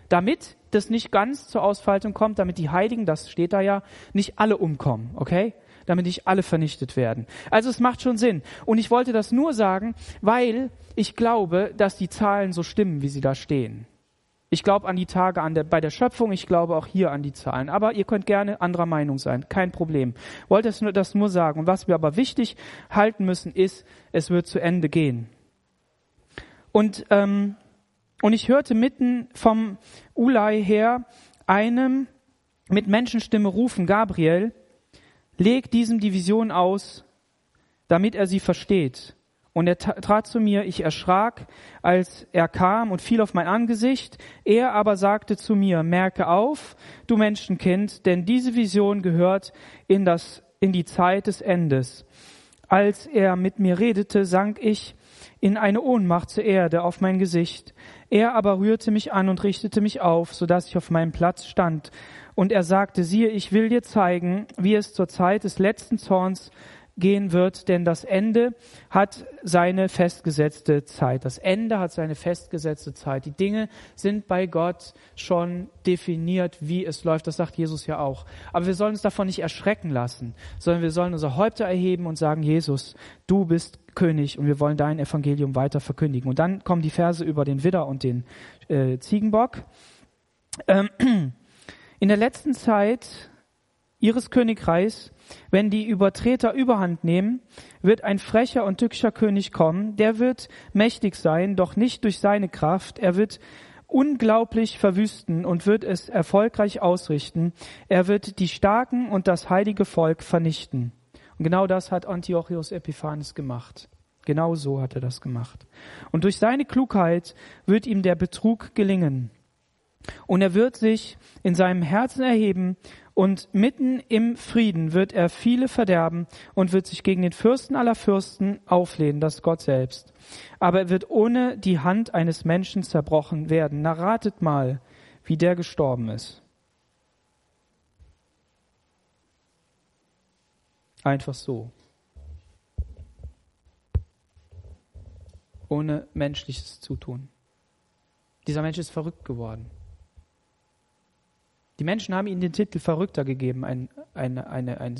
Damit 0.08 0.56
das 0.70 0.88
nicht 0.88 1.10
ganz 1.10 1.48
zur 1.48 1.62
Ausfaltung 1.62 2.14
kommt, 2.14 2.38
damit 2.38 2.58
die 2.58 2.70
Heiligen, 2.70 3.04
das 3.04 3.30
steht 3.30 3.52
da 3.52 3.60
ja, 3.60 3.82
nicht 4.12 4.38
alle 4.38 4.56
umkommen, 4.56 5.10
okay? 5.14 5.52
Damit 5.86 6.06
nicht 6.06 6.26
alle 6.26 6.42
vernichtet 6.42 6.96
werden. 6.96 7.26
Also 7.50 7.70
es 7.70 7.80
macht 7.80 8.02
schon 8.02 8.16
Sinn. 8.16 8.42
Und 8.64 8.78
ich 8.78 8.90
wollte 8.90 9.12
das 9.12 9.32
nur 9.32 9.54
sagen, 9.54 9.94
weil 10.20 10.70
ich 10.94 11.16
glaube, 11.16 11.72
dass 11.76 11.96
die 11.96 12.08
Zahlen 12.08 12.52
so 12.52 12.62
stimmen, 12.62 13.02
wie 13.02 13.08
sie 13.08 13.20
da 13.20 13.34
stehen. 13.34 13.86
Ich 14.48 14.62
glaube 14.62 14.86
an 14.88 14.96
die 14.96 15.06
Tage 15.06 15.42
an 15.42 15.54
der, 15.54 15.64
bei 15.64 15.80
der 15.80 15.90
Schöpfung, 15.90 16.30
ich 16.30 16.46
glaube 16.46 16.76
auch 16.76 16.86
hier 16.86 17.10
an 17.10 17.22
die 17.22 17.32
Zahlen. 17.32 17.68
Aber 17.68 17.94
ihr 17.94 18.04
könnt 18.04 18.26
gerne 18.26 18.60
anderer 18.60 18.86
Meinung 18.86 19.18
sein, 19.18 19.48
kein 19.48 19.72
Problem. 19.72 20.14
Wollte 20.48 20.68
das 20.68 20.80
nur, 20.80 20.92
das 20.92 21.14
nur 21.14 21.28
sagen. 21.28 21.60
Und 21.60 21.66
was 21.66 21.88
wir 21.88 21.94
aber 21.94 22.16
wichtig 22.16 22.56
halten 22.88 23.24
müssen, 23.24 23.52
ist, 23.52 23.84
es 24.12 24.30
wird 24.30 24.46
zu 24.46 24.60
Ende 24.60 24.88
gehen. 24.88 25.28
Und, 26.70 27.06
ähm, 27.10 27.56
und 28.22 28.32
ich 28.32 28.48
hörte 28.48 28.74
mitten 28.74 29.28
vom 29.34 29.78
Ulai 30.14 30.62
her 30.62 31.06
einem 31.46 32.06
mit 32.68 32.86
Menschenstimme 32.86 33.48
rufen, 33.48 33.86
Gabriel, 33.86 34.52
Leg 35.38 35.70
diesem 35.70 36.00
die 36.00 36.12
Vision 36.12 36.50
aus, 36.50 37.04
damit 37.88 38.14
er 38.14 38.26
sie 38.26 38.40
versteht. 38.40 39.16
Und 39.52 39.66
er 39.68 39.78
trat 39.78 40.26
zu 40.26 40.38
mir, 40.38 40.64
ich 40.64 40.82
erschrak, 40.82 41.46
als 41.80 42.26
er 42.32 42.46
kam 42.46 42.92
und 42.92 43.00
fiel 43.00 43.22
auf 43.22 43.32
mein 43.32 43.46
Angesicht. 43.46 44.18
Er 44.44 44.74
aber 44.74 44.98
sagte 44.98 45.38
zu 45.38 45.56
mir, 45.56 45.82
merke 45.82 46.26
auf, 46.26 46.76
du 47.06 47.16
Menschenkind, 47.16 48.04
denn 48.04 48.26
diese 48.26 48.54
Vision 48.54 49.00
gehört 49.00 49.54
in 49.88 50.04
das, 50.04 50.42
in 50.60 50.72
die 50.72 50.84
Zeit 50.84 51.26
des 51.26 51.40
Endes. 51.40 52.04
Als 52.68 53.06
er 53.06 53.36
mit 53.36 53.58
mir 53.58 53.78
redete, 53.78 54.26
sank 54.26 54.58
ich 54.60 54.94
in 55.40 55.56
eine 55.56 55.80
Ohnmacht 55.80 56.28
zur 56.28 56.44
Erde 56.44 56.82
auf 56.82 57.00
mein 57.00 57.18
Gesicht. 57.18 57.74
Er 58.10 58.34
aber 58.34 58.58
rührte 58.58 58.90
mich 58.90 59.12
an 59.12 59.30
und 59.30 59.42
richtete 59.42 59.80
mich 59.80 60.00
auf, 60.00 60.34
so 60.34 60.44
dass 60.44 60.68
ich 60.68 60.76
auf 60.76 60.90
meinem 60.90 61.12
Platz 61.12 61.46
stand. 61.46 61.90
Und 62.36 62.52
er 62.52 62.62
sagte, 62.62 63.02
siehe, 63.02 63.28
ich 63.28 63.50
will 63.52 63.70
dir 63.70 63.82
zeigen, 63.82 64.46
wie 64.58 64.76
es 64.76 64.92
zur 64.92 65.08
Zeit 65.08 65.42
des 65.42 65.58
letzten 65.58 65.98
Zorns 65.98 66.52
gehen 66.98 67.32
wird, 67.32 67.68
denn 67.68 67.84
das 67.84 68.04
Ende 68.04 68.54
hat 68.90 69.26
seine 69.42 69.88
festgesetzte 69.88 70.84
Zeit. 70.84 71.24
Das 71.24 71.38
Ende 71.38 71.78
hat 71.78 71.92
seine 71.92 72.14
festgesetzte 72.14 72.94
Zeit. 72.94 73.26
Die 73.26 73.32
Dinge 73.32 73.68
sind 73.94 74.26
bei 74.28 74.46
Gott 74.46 74.94
schon 75.14 75.68
definiert, 75.86 76.58
wie 76.60 76.86
es 76.86 77.04
läuft. 77.04 77.26
Das 77.26 77.36
sagt 77.36 77.56
Jesus 77.56 77.86
ja 77.86 77.98
auch. 77.98 78.24
Aber 78.52 78.66
wir 78.66 78.74
sollen 78.74 78.92
uns 78.92 79.02
davon 79.02 79.26
nicht 79.26 79.40
erschrecken 79.40 79.90
lassen, 79.90 80.34
sondern 80.58 80.82
wir 80.82 80.90
sollen 80.90 81.12
unsere 81.12 81.36
Häupter 81.36 81.64
erheben 81.64 82.06
und 82.06 82.16
sagen, 82.16 82.42
Jesus, 82.42 82.94
du 83.26 83.46
bist 83.46 83.78
König 83.94 84.38
und 84.38 84.46
wir 84.46 84.60
wollen 84.60 84.76
dein 84.76 84.98
Evangelium 84.98 85.54
weiter 85.54 85.80
verkündigen. 85.80 86.28
Und 86.28 86.38
dann 86.38 86.64
kommen 86.64 86.82
die 86.82 86.90
Verse 86.90 87.24
über 87.24 87.44
den 87.44 87.64
Widder 87.64 87.86
und 87.86 88.02
den 88.02 88.24
äh, 88.68 88.98
Ziegenbock. 88.98 89.64
Ähm, 90.66 90.88
in 92.00 92.08
der 92.08 92.16
letzten 92.16 92.54
Zeit 92.54 93.30
ihres 93.98 94.30
Königreichs, 94.30 95.12
wenn 95.50 95.70
die 95.70 95.86
Übertreter 95.86 96.52
Überhand 96.52 97.02
nehmen, 97.04 97.40
wird 97.82 98.04
ein 98.04 98.18
frecher 98.18 98.64
und 98.64 98.78
tückischer 98.78 99.12
König 99.12 99.52
kommen, 99.52 99.96
der 99.96 100.18
wird 100.18 100.48
mächtig 100.72 101.16
sein, 101.16 101.56
doch 101.56 101.76
nicht 101.76 102.04
durch 102.04 102.18
seine 102.18 102.48
Kraft, 102.48 102.98
er 102.98 103.16
wird 103.16 103.40
unglaublich 103.86 104.78
verwüsten 104.78 105.44
und 105.44 105.66
wird 105.66 105.84
es 105.84 106.08
erfolgreich 106.08 106.82
ausrichten, 106.82 107.52
er 107.88 108.08
wird 108.08 108.38
die 108.38 108.48
Starken 108.48 109.08
und 109.10 109.28
das 109.28 109.48
heilige 109.48 109.84
Volk 109.84 110.22
vernichten. 110.22 110.92
Und 111.38 111.44
genau 111.44 111.66
das 111.66 111.92
hat 111.92 112.06
Antiochus 112.06 112.72
Epiphanes 112.72 113.34
gemacht. 113.34 113.88
Genau 114.24 114.56
so 114.56 114.80
hat 114.80 114.94
er 114.94 115.00
das 115.00 115.20
gemacht. 115.20 115.66
Und 116.10 116.24
durch 116.24 116.36
seine 116.38 116.64
Klugheit 116.64 117.34
wird 117.64 117.86
ihm 117.86 118.02
der 118.02 118.16
Betrug 118.16 118.74
gelingen. 118.74 119.30
Und 120.26 120.42
er 120.42 120.54
wird 120.54 120.76
sich 120.76 121.18
in 121.42 121.54
seinem 121.54 121.82
Herzen 121.82 122.22
erheben 122.22 122.76
und 123.14 123.48
mitten 123.52 124.00
im 124.08 124.36
Frieden 124.36 124.92
wird 124.92 125.14
er 125.14 125.30
viele 125.30 125.68
verderben 125.68 126.26
und 126.54 126.72
wird 126.72 126.86
sich 126.86 127.02
gegen 127.02 127.22
den 127.22 127.32
Fürsten 127.32 127.74
aller 127.74 127.94
Fürsten 127.94 128.60
auflehnen, 128.66 129.20
das 129.20 129.40
Gott 129.40 129.62
selbst. 129.62 130.12
Aber 130.60 130.80
er 130.80 130.88
wird 130.90 131.08
ohne 131.08 131.56
die 131.56 131.78
Hand 131.78 132.14
eines 132.14 132.44
Menschen 132.44 132.82
zerbrochen 132.82 133.48
werden. 133.48 133.80
Na 133.80 133.92
ratet 133.92 134.42
mal, 134.42 134.82
wie 135.24 135.38
der 135.38 135.56
gestorben 135.56 136.10
ist. 136.10 136.42
Einfach 141.02 141.34
so. 141.34 141.70
Ohne 145.68 146.06
menschliches 146.14 146.80
Zutun. 146.80 147.28
Dieser 148.46 148.60
Mensch 148.60 148.76
ist 148.76 148.90
verrückt 148.90 149.24
geworden. 149.24 149.70
Die 151.78 151.84
Menschen 151.84 152.14
haben 152.14 152.26
ihm 152.26 152.40
den 152.40 152.52
Titel 152.52 152.78
Verrückter 152.78 153.24
gegeben, 153.24 153.64
ein, 153.64 153.88
eine, 154.14 154.48
eine, 154.48 154.80
ein, 154.80 154.96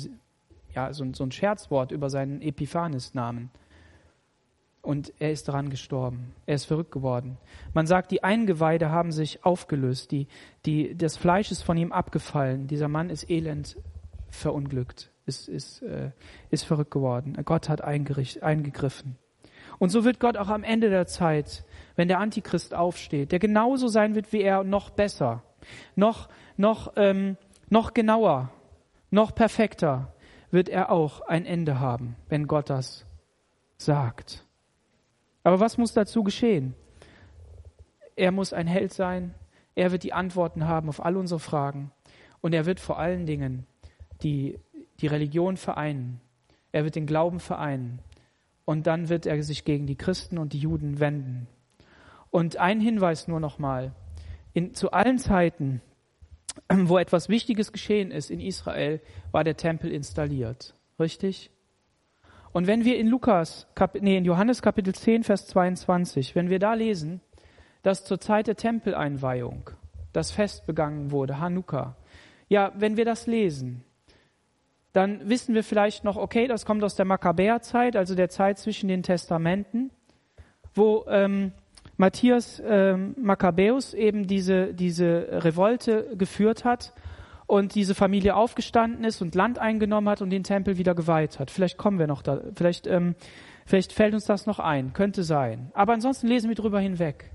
ja, 0.73 0.93
so, 0.93 1.05
so 1.13 1.23
ein 1.23 1.31
Scherzwort 1.31 1.91
über 1.91 2.09
seinen 2.09 2.41
Epiphanes-Namen. 2.41 3.49
Und 4.81 5.11
er 5.19 5.31
ist 5.31 5.47
daran 5.47 5.69
gestorben. 5.69 6.33
Er 6.45 6.55
ist 6.55 6.65
verrückt 6.65 6.91
geworden. 6.91 7.37
Man 7.73 7.87
sagt, 7.87 8.11
die 8.11 8.23
Eingeweide 8.23 8.89
haben 8.89 9.11
sich 9.11 9.43
aufgelöst. 9.43 10.11
Die, 10.11 10.27
die, 10.65 10.95
das 10.95 11.17
Fleisch 11.17 11.51
ist 11.51 11.63
von 11.63 11.75
ihm 11.75 11.91
abgefallen. 11.91 12.67
Dieser 12.67 12.87
Mann 12.87 13.09
ist 13.09 13.29
elend 13.29 13.75
verunglückt, 14.29 15.11
ist, 15.25 15.49
ist, 15.49 15.81
äh, 15.81 16.11
ist 16.51 16.63
verrückt 16.63 16.91
geworden. 16.91 17.37
Gott 17.43 17.69
hat 17.69 17.81
eingegriffen. 17.81 19.17
Und 19.79 19.89
so 19.89 20.05
wird 20.05 20.19
Gott 20.19 20.37
auch 20.37 20.47
am 20.47 20.63
Ende 20.63 20.89
der 20.89 21.05
Zeit, 21.05 21.65
wenn 21.95 22.07
der 22.07 22.19
Antichrist 22.19 22.73
aufsteht, 22.73 23.31
der 23.31 23.39
genauso 23.39 23.87
sein 23.87 24.15
wird 24.15 24.31
wie 24.33 24.41
er, 24.41 24.63
noch 24.63 24.89
besser, 24.89 25.43
noch, 25.95 26.29
noch, 26.57 26.93
ähm, 26.95 27.37
noch 27.69 27.93
genauer, 27.93 28.51
noch 29.09 29.33
perfekter 29.33 30.13
wird 30.51 30.69
er 30.69 30.91
auch 30.91 31.21
ein 31.21 31.45
Ende 31.45 31.79
haben, 31.79 32.15
wenn 32.29 32.47
Gott 32.47 32.69
das 32.69 33.05
sagt. 33.77 34.45
Aber 35.43 35.59
was 35.59 35.77
muss 35.77 35.93
dazu 35.93 36.23
geschehen? 36.23 36.73
Er 38.15 38.31
muss 38.31 38.53
ein 38.53 38.67
Held 38.67 38.93
sein, 38.93 39.33
er 39.75 39.91
wird 39.91 40.03
die 40.03 40.13
Antworten 40.13 40.67
haben 40.67 40.89
auf 40.89 41.03
all 41.05 41.17
unsere 41.17 41.39
Fragen 41.39 41.91
und 42.41 42.53
er 42.53 42.65
wird 42.65 42.79
vor 42.79 42.97
allen 42.97 43.25
Dingen 43.25 43.67
die, 44.21 44.59
die 44.99 45.07
Religion 45.07 45.57
vereinen. 45.57 46.19
Er 46.71 46.83
wird 46.83 46.95
den 46.95 47.05
Glauben 47.05 47.39
vereinen 47.39 47.99
und 48.65 48.87
dann 48.87 49.09
wird 49.09 49.25
er 49.25 49.41
sich 49.43 49.65
gegen 49.65 49.85
die 49.85 49.95
Christen 49.95 50.37
und 50.37 50.53
die 50.53 50.59
Juden 50.59 50.99
wenden. 50.99 51.47
Und 52.31 52.57
ein 52.57 52.79
Hinweis 52.79 53.27
nur 53.27 53.39
nochmal. 53.39 53.93
Zu 54.73 54.91
allen 54.91 55.19
Zeiten 55.19 55.81
wo 56.69 56.97
etwas 56.97 57.29
Wichtiges 57.29 57.71
geschehen 57.71 58.11
ist 58.11 58.29
in 58.29 58.39
Israel, 58.39 59.01
war 59.31 59.43
der 59.43 59.57
Tempel 59.57 59.91
installiert. 59.91 60.75
Richtig? 60.99 61.51
Und 62.51 62.67
wenn 62.67 62.85
wir 62.85 62.97
in 62.97 63.07
Lukas, 63.07 63.67
nee, 63.99 64.17
in 64.17 64.25
Johannes 64.25 64.61
Kapitel 64.61 64.95
10, 64.95 65.23
Vers 65.23 65.47
22, 65.47 66.35
wenn 66.35 66.49
wir 66.49 66.59
da 66.59 66.73
lesen, 66.73 67.21
dass 67.83 68.03
zur 68.03 68.19
Zeit 68.19 68.47
der 68.47 68.55
Tempeleinweihung 68.55 69.69
das 70.13 70.31
Fest 70.31 70.65
begangen 70.65 71.11
wurde, 71.11 71.39
Hanukkah, 71.39 71.95
ja, 72.49 72.71
wenn 72.75 72.97
wir 72.97 73.05
das 73.05 73.27
lesen, 73.27 73.83
dann 74.93 75.29
wissen 75.29 75.53
wir 75.53 75.63
vielleicht 75.63 76.03
noch, 76.03 76.17
okay, 76.17 76.47
das 76.47 76.65
kommt 76.65 76.83
aus 76.83 76.95
der 76.95 77.05
Makkabäerzeit, 77.05 77.95
also 77.95 78.15
der 78.15 78.29
Zeit 78.29 78.57
zwischen 78.57 78.87
den 78.87 79.03
Testamenten, 79.03 79.91
wo 80.73 81.05
ähm, 81.07 81.51
Matthias 81.97 82.61
ähm, 82.65 83.15
Makkabäus 83.19 83.93
eben 83.93 84.27
diese, 84.27 84.73
diese 84.73 85.43
Revolte 85.43 86.15
geführt 86.15 86.63
hat 86.63 86.93
und 87.47 87.75
diese 87.75 87.95
Familie 87.95 88.35
aufgestanden 88.35 89.03
ist 89.03 89.21
und 89.21 89.33
Land 89.33 89.57
eingenommen 89.57 90.07
hat 90.07 90.21
und 90.21 90.29
den 90.29 90.43
Tempel 90.43 90.77
wieder 90.77 90.93
geweiht 90.93 91.39
hat. 91.39 91.49
Vielleicht 91.49 91.77
kommen 91.77 91.97
wir 91.97 92.07
noch 92.07 92.21
da, 92.21 92.41
vielleicht, 92.55 92.85
ähm, 92.85 93.15
vielleicht 93.65 93.93
fällt 93.93 94.13
uns 94.13 94.25
das 94.25 94.45
noch 94.45 94.59
ein, 94.59 94.93
könnte 94.93 95.23
sein. 95.23 95.71
Aber 95.73 95.93
ansonsten 95.93 96.27
lesen 96.27 96.49
wir 96.49 96.55
drüber 96.55 96.79
hinweg. 96.79 97.31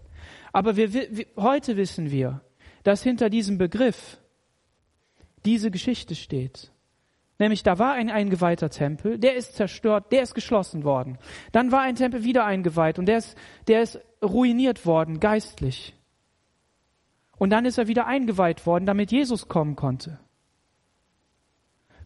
Aber 0.53 0.77
wir, 0.77 0.93
wir, 0.93 1.27
heute 1.37 1.77
wissen 1.77 2.11
wir, 2.11 2.41
dass 2.85 3.03
hinter 3.03 3.31
diesem 3.31 3.59
Begriff 3.59 4.19
diese 5.45 5.71
Geschichte 5.71 6.15
steht. 6.15 6.71
Nämlich 7.39 7.65
da 7.65 7.79
war 7.79 7.95
ein 7.95 8.11
eingeweihter 8.11 8.71
Tempel, 8.71 9.19
der 9.19 9.35
ist 9.35 9.57
zerstört, 9.57 10.13
der 10.13 10.23
ist 10.23 10.35
geschlossen 10.35 10.85
worden. 10.85 11.19
Dann 11.51 11.73
war 11.73 11.81
ein 11.81 11.97
Tempel 11.97 12.23
wieder 12.23 12.45
eingeweiht 12.45 13.01
und 13.01 13.07
der 13.07 13.19
ist, 13.19 13.37
der 13.67 13.83
ist 13.83 14.01
ruiniert 14.23 14.87
worden, 14.87 15.21
geistlich. 15.21 15.95
Und 17.37 17.51
dann 17.51 17.65
ist 17.65 17.79
er 17.79 17.89
wieder 17.89 18.07
eingeweiht 18.07 18.67
worden, 18.67 18.87
damit 18.87 19.11
Jesus 19.11 19.49
kommen 19.49 19.77
konnte. 19.77 20.21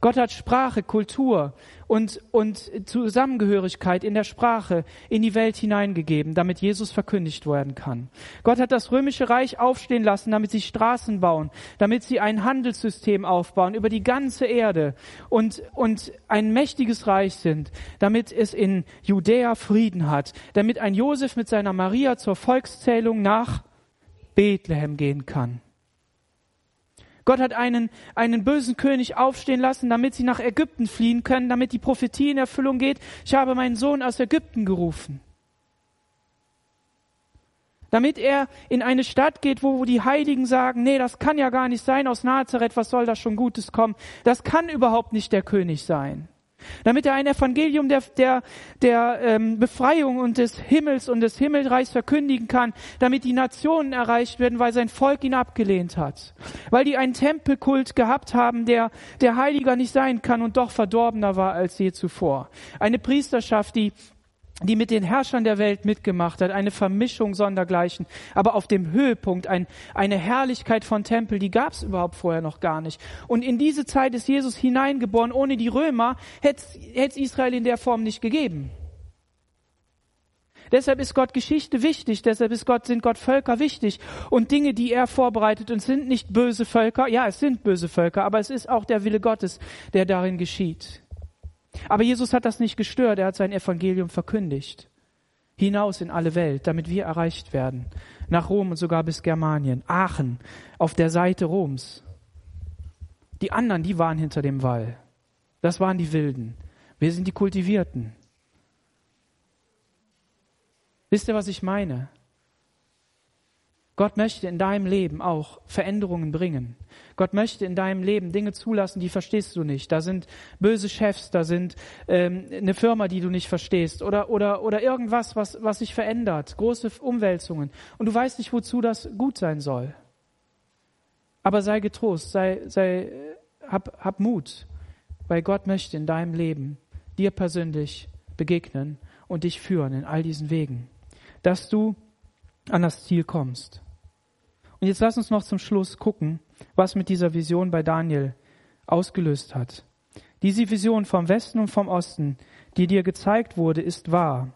Gott 0.00 0.16
hat 0.16 0.32
Sprache, 0.32 0.82
Kultur 0.82 1.54
und, 1.86 2.20
und 2.30 2.70
Zusammengehörigkeit 2.88 4.04
in 4.04 4.14
der 4.14 4.24
Sprache 4.24 4.84
in 5.08 5.22
die 5.22 5.34
Welt 5.34 5.56
hineingegeben, 5.56 6.34
damit 6.34 6.60
Jesus 6.60 6.92
verkündigt 6.92 7.46
werden 7.46 7.74
kann. 7.74 8.08
Gott 8.42 8.58
hat 8.58 8.72
das 8.72 8.92
römische 8.92 9.28
Reich 9.28 9.58
aufstehen 9.58 10.04
lassen, 10.04 10.30
damit 10.30 10.50
sie 10.50 10.60
Straßen 10.60 11.20
bauen, 11.20 11.50
damit 11.78 12.02
sie 12.02 12.20
ein 12.20 12.44
Handelssystem 12.44 13.24
aufbauen 13.24 13.74
über 13.74 13.88
die 13.88 14.02
ganze 14.02 14.46
Erde 14.46 14.94
und, 15.28 15.62
und 15.74 16.12
ein 16.28 16.52
mächtiges 16.52 17.06
Reich 17.06 17.36
sind, 17.36 17.70
damit 17.98 18.32
es 18.32 18.54
in 18.54 18.84
Judäa 19.02 19.54
Frieden 19.54 20.10
hat, 20.10 20.32
damit 20.54 20.78
ein 20.78 20.94
Josef 20.94 21.36
mit 21.36 21.48
seiner 21.48 21.72
Maria 21.72 22.16
zur 22.16 22.36
Volkszählung 22.36 23.22
nach 23.22 23.62
Bethlehem 24.34 24.96
gehen 24.96 25.26
kann. 25.26 25.60
Gott 27.26 27.40
hat 27.40 27.52
einen, 27.52 27.90
einen 28.14 28.44
bösen 28.44 28.76
König 28.76 29.16
aufstehen 29.16 29.60
lassen, 29.60 29.90
damit 29.90 30.14
sie 30.14 30.22
nach 30.22 30.40
Ägypten 30.40 30.86
fliehen 30.86 31.24
können, 31.24 31.50
damit 31.50 31.72
die 31.72 31.78
Prophetie 31.78 32.30
in 32.30 32.38
Erfüllung 32.38 32.78
geht. 32.78 33.00
Ich 33.24 33.34
habe 33.34 33.54
meinen 33.54 33.76
Sohn 33.76 34.00
aus 34.00 34.18
Ägypten 34.20 34.64
gerufen. 34.64 35.20
Damit 37.90 38.16
er 38.16 38.48
in 38.68 38.82
eine 38.82 39.04
Stadt 39.04 39.42
geht, 39.42 39.62
wo 39.62 39.84
die 39.84 40.02
Heiligen 40.02 40.46
sagen, 40.46 40.84
nee, 40.84 40.98
das 40.98 41.18
kann 41.18 41.36
ja 41.36 41.50
gar 41.50 41.68
nicht 41.68 41.84
sein, 41.84 42.06
aus 42.06 42.24
Nazareth, 42.24 42.76
was 42.76 42.90
soll 42.90 43.06
da 43.06 43.16
schon 43.16 43.36
Gutes 43.36 43.72
kommen? 43.72 43.96
Das 44.24 44.44
kann 44.44 44.68
überhaupt 44.68 45.12
nicht 45.12 45.32
der 45.32 45.42
König 45.42 45.84
sein 45.84 46.28
damit 46.84 47.06
er 47.06 47.14
ein 47.14 47.26
Evangelium 47.26 47.88
der, 47.88 48.02
der, 48.16 48.42
der 48.82 49.18
ähm, 49.22 49.58
Befreiung 49.58 50.18
und 50.18 50.38
des 50.38 50.58
Himmels 50.58 51.08
und 51.08 51.20
des 51.20 51.38
Himmelreichs 51.38 51.90
verkündigen 51.90 52.48
kann, 52.48 52.72
damit 52.98 53.24
die 53.24 53.32
Nationen 53.32 53.92
erreicht 53.92 54.38
werden, 54.40 54.58
weil 54.58 54.72
sein 54.72 54.88
Volk 54.88 55.24
ihn 55.24 55.34
abgelehnt 55.34 55.96
hat, 55.96 56.34
weil 56.70 56.84
die 56.84 56.96
einen 56.96 57.12
Tempelkult 57.12 57.96
gehabt 57.96 58.34
haben, 58.34 58.64
der 58.64 58.90
der 59.20 59.36
Heiliger 59.36 59.76
nicht 59.76 59.92
sein 59.92 60.22
kann 60.22 60.42
und 60.42 60.56
doch 60.56 60.70
verdorbener 60.70 61.36
war 61.36 61.52
als 61.52 61.78
je 61.78 61.92
zuvor. 61.92 62.50
Eine 62.78 62.98
Priesterschaft, 62.98 63.74
die 63.76 63.92
die 64.62 64.76
mit 64.76 64.90
den 64.90 65.02
Herrschern 65.02 65.44
der 65.44 65.58
Welt 65.58 65.84
mitgemacht 65.84 66.40
hat, 66.40 66.50
eine 66.50 66.70
Vermischung 66.70 67.34
sondergleichen, 67.34 68.06
aber 68.34 68.54
auf 68.54 68.66
dem 68.66 68.90
Höhepunkt 68.90 69.46
ein, 69.46 69.66
eine 69.94 70.16
Herrlichkeit 70.16 70.84
von 70.84 71.04
Tempel, 71.04 71.38
die 71.38 71.50
gab 71.50 71.72
es 71.72 71.82
überhaupt 71.82 72.14
vorher 72.14 72.40
noch 72.40 72.60
gar 72.60 72.80
nicht. 72.80 73.00
Und 73.28 73.42
in 73.42 73.58
diese 73.58 73.84
Zeit 73.84 74.14
ist 74.14 74.28
Jesus 74.28 74.56
hineingeboren. 74.56 75.32
Ohne 75.32 75.56
die 75.56 75.68
Römer 75.68 76.16
hätte 76.40 76.62
es 76.94 77.16
Israel 77.16 77.52
in 77.52 77.64
der 77.64 77.76
Form 77.76 78.02
nicht 78.02 78.22
gegeben. 78.22 78.70
Deshalb 80.72 81.00
ist 81.00 81.14
Gott 81.14 81.32
Geschichte 81.32 81.82
wichtig, 81.82 82.22
deshalb 82.22 82.50
ist 82.50 82.66
Gott, 82.66 82.86
sind 82.86 83.02
Gott 83.02 83.18
Völker 83.18 83.60
wichtig 83.60 84.00
und 84.30 84.50
Dinge, 84.50 84.74
die 84.74 84.92
er 84.92 85.06
vorbereitet 85.06 85.70
und 85.70 85.80
sind 85.80 86.08
nicht 86.08 86.32
böse 86.32 86.64
Völker. 86.64 87.06
Ja, 87.06 87.28
es 87.28 87.38
sind 87.38 87.62
böse 87.62 87.88
Völker, 87.88 88.24
aber 88.24 88.40
es 88.40 88.50
ist 88.50 88.68
auch 88.68 88.84
der 88.84 89.04
Wille 89.04 89.20
Gottes, 89.20 89.60
der 89.92 90.06
darin 90.06 90.38
geschieht. 90.38 91.05
Aber 91.88 92.02
Jesus 92.02 92.32
hat 92.32 92.44
das 92.44 92.60
nicht 92.60 92.76
gestört, 92.76 93.18
er 93.18 93.26
hat 93.26 93.36
sein 93.36 93.52
Evangelium 93.52 94.08
verkündigt. 94.08 94.90
Hinaus 95.58 96.00
in 96.00 96.10
alle 96.10 96.34
Welt, 96.34 96.66
damit 96.66 96.90
wir 96.90 97.04
erreicht 97.04 97.52
werden. 97.52 97.86
Nach 98.28 98.50
Rom 98.50 98.70
und 98.70 98.76
sogar 98.76 99.02
bis 99.04 99.22
Germanien. 99.22 99.82
Aachen, 99.86 100.38
auf 100.78 100.94
der 100.94 101.08
Seite 101.08 101.46
Roms. 101.46 102.04
Die 103.40 103.52
anderen, 103.52 103.82
die 103.82 103.98
waren 103.98 104.18
hinter 104.18 104.42
dem 104.42 104.62
Wall. 104.62 104.98
Das 105.62 105.80
waren 105.80 105.98
die 105.98 106.12
Wilden. 106.12 106.54
Wir 106.98 107.12
sind 107.12 107.26
die 107.26 107.32
Kultivierten. 107.32 108.12
Wisst 111.10 111.28
ihr, 111.28 111.34
was 111.34 111.48
ich 111.48 111.62
meine? 111.62 112.08
Gott 113.96 114.18
möchte 114.18 114.46
in 114.46 114.58
deinem 114.58 114.84
Leben 114.84 115.22
auch 115.22 115.58
Veränderungen 115.64 116.30
bringen. 116.30 116.76
Gott 117.16 117.32
möchte 117.32 117.64
in 117.64 117.74
deinem 117.74 118.02
Leben 118.02 118.30
Dinge 118.30 118.52
zulassen, 118.52 119.00
die 119.00 119.08
verstehst 119.08 119.56
du 119.56 119.64
nicht. 119.64 119.90
Da 119.90 120.02
sind 120.02 120.26
böse 120.60 120.90
Chefs, 120.90 121.30
da 121.30 121.44
sind 121.44 121.76
ähm, 122.06 122.46
eine 122.52 122.74
Firma, 122.74 123.08
die 123.08 123.20
du 123.20 123.30
nicht 123.30 123.48
verstehst 123.48 124.02
oder 124.02 124.28
oder 124.28 124.62
oder 124.62 124.82
irgendwas, 124.82 125.34
was 125.34 125.62
was 125.62 125.78
sich 125.78 125.94
verändert, 125.94 126.58
große 126.58 126.90
Umwälzungen 127.00 127.70
und 127.96 128.06
du 128.06 128.12
weißt 128.12 128.38
nicht, 128.38 128.52
wozu 128.52 128.82
das 128.82 129.08
gut 129.16 129.38
sein 129.38 129.60
soll. 129.60 129.94
Aber 131.42 131.62
sei 131.62 131.80
getrost, 131.80 132.32
sei 132.32 132.60
sei 132.66 133.10
hab 133.66 133.98
hab 134.04 134.20
Mut, 134.20 134.66
weil 135.26 135.40
Gott 135.40 135.66
möchte 135.66 135.96
in 135.96 136.04
deinem 136.04 136.34
Leben 136.34 136.76
dir 137.16 137.30
persönlich 137.30 138.10
begegnen 138.36 138.98
und 139.26 139.44
dich 139.44 139.58
führen 139.58 139.94
in 139.94 140.04
all 140.04 140.22
diesen 140.22 140.50
Wegen, 140.50 140.90
dass 141.42 141.70
du 141.70 141.96
an 142.68 142.82
das 142.82 143.04
Ziel 143.04 143.24
kommst. 143.24 143.80
Und 144.80 144.88
jetzt 144.88 145.00
lass 145.00 145.16
uns 145.16 145.30
noch 145.30 145.42
zum 145.42 145.58
Schluss 145.58 145.98
gucken, 145.98 146.40
was 146.74 146.94
mit 146.94 147.08
dieser 147.08 147.34
Vision 147.34 147.70
bei 147.70 147.82
Daniel 147.82 148.34
ausgelöst 148.86 149.54
hat. 149.54 149.84
Diese 150.42 150.70
Vision 150.70 151.04
vom 151.04 151.28
Westen 151.28 151.58
und 151.58 151.68
vom 151.68 151.88
Osten, 151.88 152.36
die 152.76 152.86
dir 152.86 153.02
gezeigt 153.02 153.56
wurde, 153.56 153.80
ist 153.80 154.12
wahr. 154.12 154.52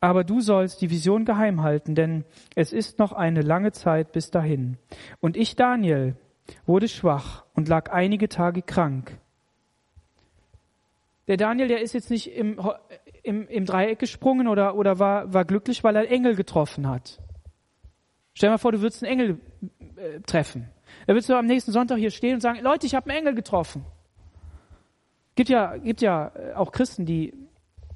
Aber 0.00 0.24
du 0.24 0.40
sollst 0.40 0.80
die 0.82 0.90
Vision 0.90 1.24
geheim 1.24 1.62
halten, 1.62 1.94
denn 1.94 2.24
es 2.54 2.72
ist 2.72 2.98
noch 2.98 3.12
eine 3.12 3.40
lange 3.40 3.72
Zeit 3.72 4.12
bis 4.12 4.30
dahin. 4.30 4.78
Und 5.20 5.36
ich, 5.36 5.56
Daniel, 5.56 6.16
wurde 6.64 6.88
schwach 6.88 7.44
und 7.54 7.68
lag 7.68 7.90
einige 7.90 8.28
Tage 8.28 8.62
krank. 8.62 9.18
Der 11.26 11.36
Daniel, 11.36 11.66
der 11.66 11.80
ist 11.80 11.92
jetzt 11.92 12.10
nicht 12.10 12.32
im, 12.32 12.60
im, 13.24 13.48
im 13.48 13.64
Dreieck 13.66 13.98
gesprungen 13.98 14.46
oder, 14.46 14.76
oder 14.76 15.00
war, 15.00 15.32
war 15.32 15.44
glücklich, 15.44 15.82
weil 15.82 15.96
er 15.96 16.08
Engel 16.08 16.36
getroffen 16.36 16.88
hat. 16.88 17.20
Stell 18.36 18.48
dir 18.48 18.52
mal 18.52 18.58
vor, 18.58 18.72
du 18.72 18.82
würdest 18.82 19.02
einen 19.02 19.18
Engel 19.18 19.40
äh, 19.96 20.20
treffen. 20.20 20.68
Da 21.06 21.14
würdest 21.14 21.30
du 21.30 21.34
am 21.34 21.46
nächsten 21.46 21.72
Sonntag 21.72 21.96
hier 21.96 22.10
stehen 22.10 22.34
und 22.34 22.42
sagen, 22.42 22.60
Leute, 22.60 22.84
ich 22.84 22.94
habe 22.94 23.08
einen 23.08 23.20
Engel 23.20 23.34
getroffen. 23.34 23.86
Gibt 25.36 25.48
ja, 25.48 25.78
gibt 25.78 26.02
ja 26.02 26.32
äh, 26.34 26.52
auch 26.52 26.70
Christen, 26.70 27.06
die 27.06 27.32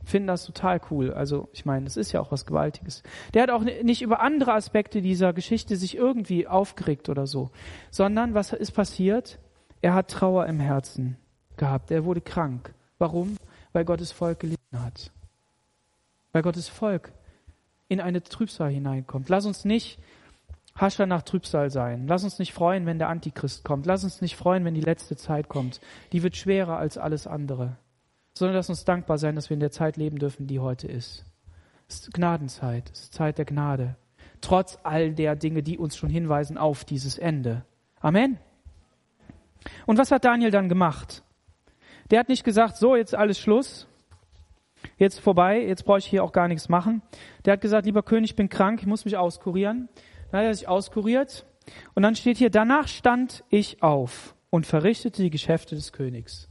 finden 0.03 0.29
das 0.29 0.47
total 0.47 0.81
cool. 0.91 1.13
Also 1.13 1.51
ich 1.53 1.67
meine, 1.67 1.85
das 1.85 1.99
ist 1.99 2.13
ja 2.13 2.21
auch 2.23 2.33
was 2.33 2.47
Gewaltiges. 2.47 3.03
Der 3.35 3.43
hat 3.43 3.51
auch 3.51 3.63
nicht 3.63 4.01
über 4.01 4.21
andere 4.21 4.55
Aspekte 4.55 5.03
dieser 5.03 5.35
Geschichte 5.35 5.77
sich 5.77 5.95
irgendwie 5.95 6.49
aufgeregt 6.49 7.11
oder 7.11 7.27
so, 7.27 7.51
sondern 7.91 8.33
was 8.33 8.55
ist 8.55 8.71
passiert? 8.71 9.39
Er 9.83 9.93
hat 9.93 10.11
Trauer 10.11 10.47
im 10.47 10.59
Herzen 10.59 11.19
gehabt. 11.59 11.91
Er 11.91 12.07
wurde 12.07 12.23
krank. 12.23 12.73
Warum? 12.97 13.37
Weil 13.75 13.85
Gottes 13.85 14.11
Volk 14.11 14.41
gelitten 14.41 14.83
hat. 14.83 15.13
Weil 16.33 16.41
Gottes 16.41 16.69
Volk 16.69 17.13
in 17.89 18.01
eine 18.01 18.23
Trübsal 18.23 18.71
hineinkommt. 18.71 19.29
Lass 19.29 19.45
uns 19.45 19.67
nicht 19.67 19.99
Hascher 20.81 21.07
nach 21.07 21.23
Trübsal 21.23 21.71
sein. 21.71 22.07
Lass 22.07 22.25
uns 22.25 22.39
nicht 22.39 22.53
freuen, 22.53 22.87
wenn 22.87 22.99
der 22.99 23.09
Antichrist 23.09 23.65
kommt. 23.65 23.87
Lass 23.87 24.05
uns 24.05 24.21
nicht 24.21 24.37
freuen, 24.37 24.65
wenn 24.65 24.75
die 24.75 24.81
letzte 24.81 25.17
Zeit 25.17 25.49
kommt. 25.49 25.81
Die 26.13 26.23
wird 26.23 26.37
schwerer 26.37 26.79
als 26.79 26.99
alles 26.99 27.27
andere 27.27 27.77
sondern 28.35 28.57
lass 28.57 28.71
uns 28.71 28.85
dankbar 28.85 29.19
sein, 29.19 29.35
dass 29.35 29.51
wir 29.51 29.55
in 29.55 29.61
der 29.61 29.71
Zeit 29.71 29.97
leben 29.97 30.19
dürfen, 30.19 30.47
die 30.47 30.61
heute 30.61 30.89
ist. 30.89 31.25
Es 31.89 31.97
ist 31.97 32.15
Gnadenzeit, 32.15 32.91
es 32.91 33.03
ist 33.03 33.15
Zeit 33.15 33.39
der 33.39 33.45
Gnade. 33.45 33.97
Trotz 34.41 34.79
all 34.83 35.13
der 35.13 35.37
Dinge, 35.37 35.63
die 35.63 35.77
uns 35.77 35.97
schon 35.97 36.09
hinweisen 36.09 36.57
auf 36.57 36.85
dieses 36.85 37.19
Ende. 37.19 37.65
Amen. 38.01 38.39
Und 39.87 39.99
was 39.99 40.11
hat 40.11 40.25
Daniel 40.25 40.51
dann 40.51 40.69
gemacht? 40.69 41.23
Der 42.11 42.21
hat 42.21 42.29
nicht 42.29 42.45
gesagt, 42.45 42.77
so, 42.77 42.97
jetzt 42.97 43.15
alles 43.15 43.39
Schluss, 43.39 43.87
jetzt 44.97 45.21
vorbei, 45.21 45.61
jetzt 45.61 45.85
brauche 45.85 45.99
ich 45.99 46.07
hier 46.07 46.25
auch 46.25 46.33
gar 46.33 46.49
nichts 46.49 46.69
machen. 46.69 47.03
Der 47.45 47.53
hat 47.53 47.61
gesagt, 47.61 47.85
lieber 47.85 48.03
König, 48.03 48.31
ich 48.31 48.37
bin 48.37 48.49
krank, 48.49 48.81
ich 48.81 48.87
muss 48.87 49.05
mich 49.05 49.17
auskurieren. 49.17 49.89
Dann 50.31 50.41
hat 50.41 50.47
er 50.47 50.55
sich 50.55 50.69
auskuriert 50.69 51.47
und 51.95 52.03
dann 52.03 52.17
steht 52.17 52.39
hier, 52.39 52.51
danach 52.51 52.89
stand 52.89 53.45
ich 53.49 53.83
auf 53.83 54.35
und 54.51 54.67
verrichtete 54.67 55.23
die 55.23 55.31
Geschäfte 55.31 55.75
des 55.75 55.93
Königs. 55.93 56.49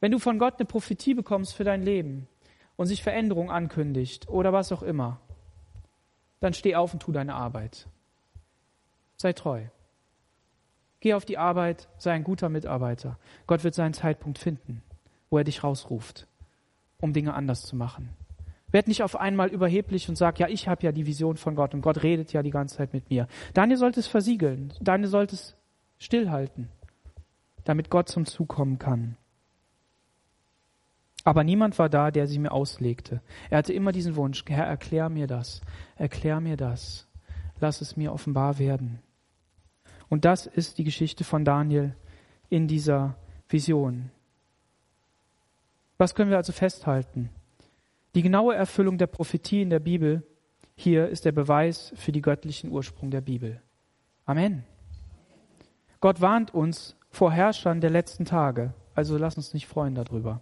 Wenn 0.00 0.12
du 0.12 0.18
von 0.18 0.38
Gott 0.38 0.56
eine 0.58 0.66
Prophetie 0.66 1.14
bekommst 1.14 1.54
für 1.54 1.64
dein 1.64 1.82
Leben 1.82 2.28
und 2.76 2.86
sich 2.86 3.02
Veränderung 3.02 3.50
ankündigt 3.50 4.28
oder 4.28 4.52
was 4.52 4.72
auch 4.72 4.82
immer, 4.82 5.20
dann 6.40 6.52
steh 6.52 6.76
auf 6.76 6.92
und 6.92 7.00
tu 7.00 7.12
deine 7.12 7.34
Arbeit. 7.34 7.88
Sei 9.16 9.32
treu. 9.32 9.62
Geh 11.00 11.14
auf 11.14 11.24
die 11.24 11.38
Arbeit, 11.38 11.88
sei 11.98 12.12
ein 12.12 12.24
guter 12.24 12.48
Mitarbeiter. 12.48 13.18
Gott 13.46 13.64
wird 13.64 13.74
seinen 13.74 13.94
Zeitpunkt 13.94 14.38
finden, 14.38 14.82
wo 15.30 15.38
er 15.38 15.44
dich 15.44 15.64
rausruft, 15.64 16.26
um 17.00 17.12
Dinge 17.12 17.34
anders 17.34 17.62
zu 17.62 17.76
machen. 17.76 18.10
Werd 18.70 18.88
nicht 18.88 19.02
auf 19.02 19.16
einmal 19.16 19.48
überheblich 19.48 20.08
und 20.08 20.16
sag, 20.16 20.38
ja, 20.38 20.48
ich 20.48 20.68
habe 20.68 20.82
ja 20.82 20.92
die 20.92 21.06
Vision 21.06 21.36
von 21.36 21.54
Gott 21.54 21.74
und 21.74 21.82
Gott 21.82 22.02
redet 22.02 22.32
ja 22.32 22.42
die 22.42 22.50
ganze 22.50 22.76
Zeit 22.76 22.92
mit 22.92 23.10
mir. 23.10 23.28
Daniel 23.54 23.78
sollte 23.78 24.00
es 24.00 24.06
versiegeln, 24.06 24.72
Daniel 24.80 25.08
sollte 25.08 25.36
es 25.36 25.56
stillhalten, 25.98 26.68
damit 27.64 27.90
Gott 27.90 28.08
zum 28.08 28.26
Zug 28.26 28.48
kommen 28.48 28.78
kann. 28.78 29.16
Aber 31.24 31.42
niemand 31.42 31.78
war 31.78 31.88
da, 31.88 32.12
der 32.12 32.28
sie 32.28 32.38
mir 32.38 32.52
auslegte. 32.52 33.20
Er 33.50 33.58
hatte 33.58 33.72
immer 33.72 33.90
diesen 33.90 34.14
Wunsch, 34.14 34.44
Herr, 34.46 34.66
erklär 34.66 35.08
mir 35.08 35.26
das, 35.26 35.60
erklär 35.96 36.40
mir 36.40 36.56
das, 36.56 37.08
lass 37.58 37.80
es 37.80 37.96
mir 37.96 38.12
offenbar 38.12 38.58
werden. 38.58 39.00
Und 40.08 40.24
das 40.24 40.46
ist 40.46 40.78
die 40.78 40.84
Geschichte 40.84 41.24
von 41.24 41.44
Daniel 41.44 41.96
in 42.48 42.68
dieser 42.68 43.16
Vision. 43.48 44.10
Was 45.98 46.14
können 46.14 46.30
wir 46.30 46.36
also 46.36 46.52
festhalten? 46.52 47.30
Die 48.16 48.22
genaue 48.22 48.54
Erfüllung 48.54 48.96
der 48.96 49.08
Prophetie 49.08 49.60
in 49.60 49.68
der 49.68 49.78
Bibel 49.78 50.22
hier 50.74 51.06
ist 51.06 51.26
der 51.26 51.32
Beweis 51.32 51.92
für 51.96 52.12
die 52.12 52.22
göttlichen 52.22 52.70
Ursprung 52.70 53.10
der 53.10 53.20
Bibel. 53.20 53.60
Amen. 54.24 54.64
Gott 56.00 56.22
warnt 56.22 56.54
uns 56.54 56.96
vor 57.10 57.30
Herrschern 57.30 57.82
der 57.82 57.90
letzten 57.90 58.24
Tage, 58.24 58.72
also 58.94 59.18
lass 59.18 59.36
uns 59.36 59.52
nicht 59.52 59.66
freuen 59.66 59.94
darüber. 59.94 60.40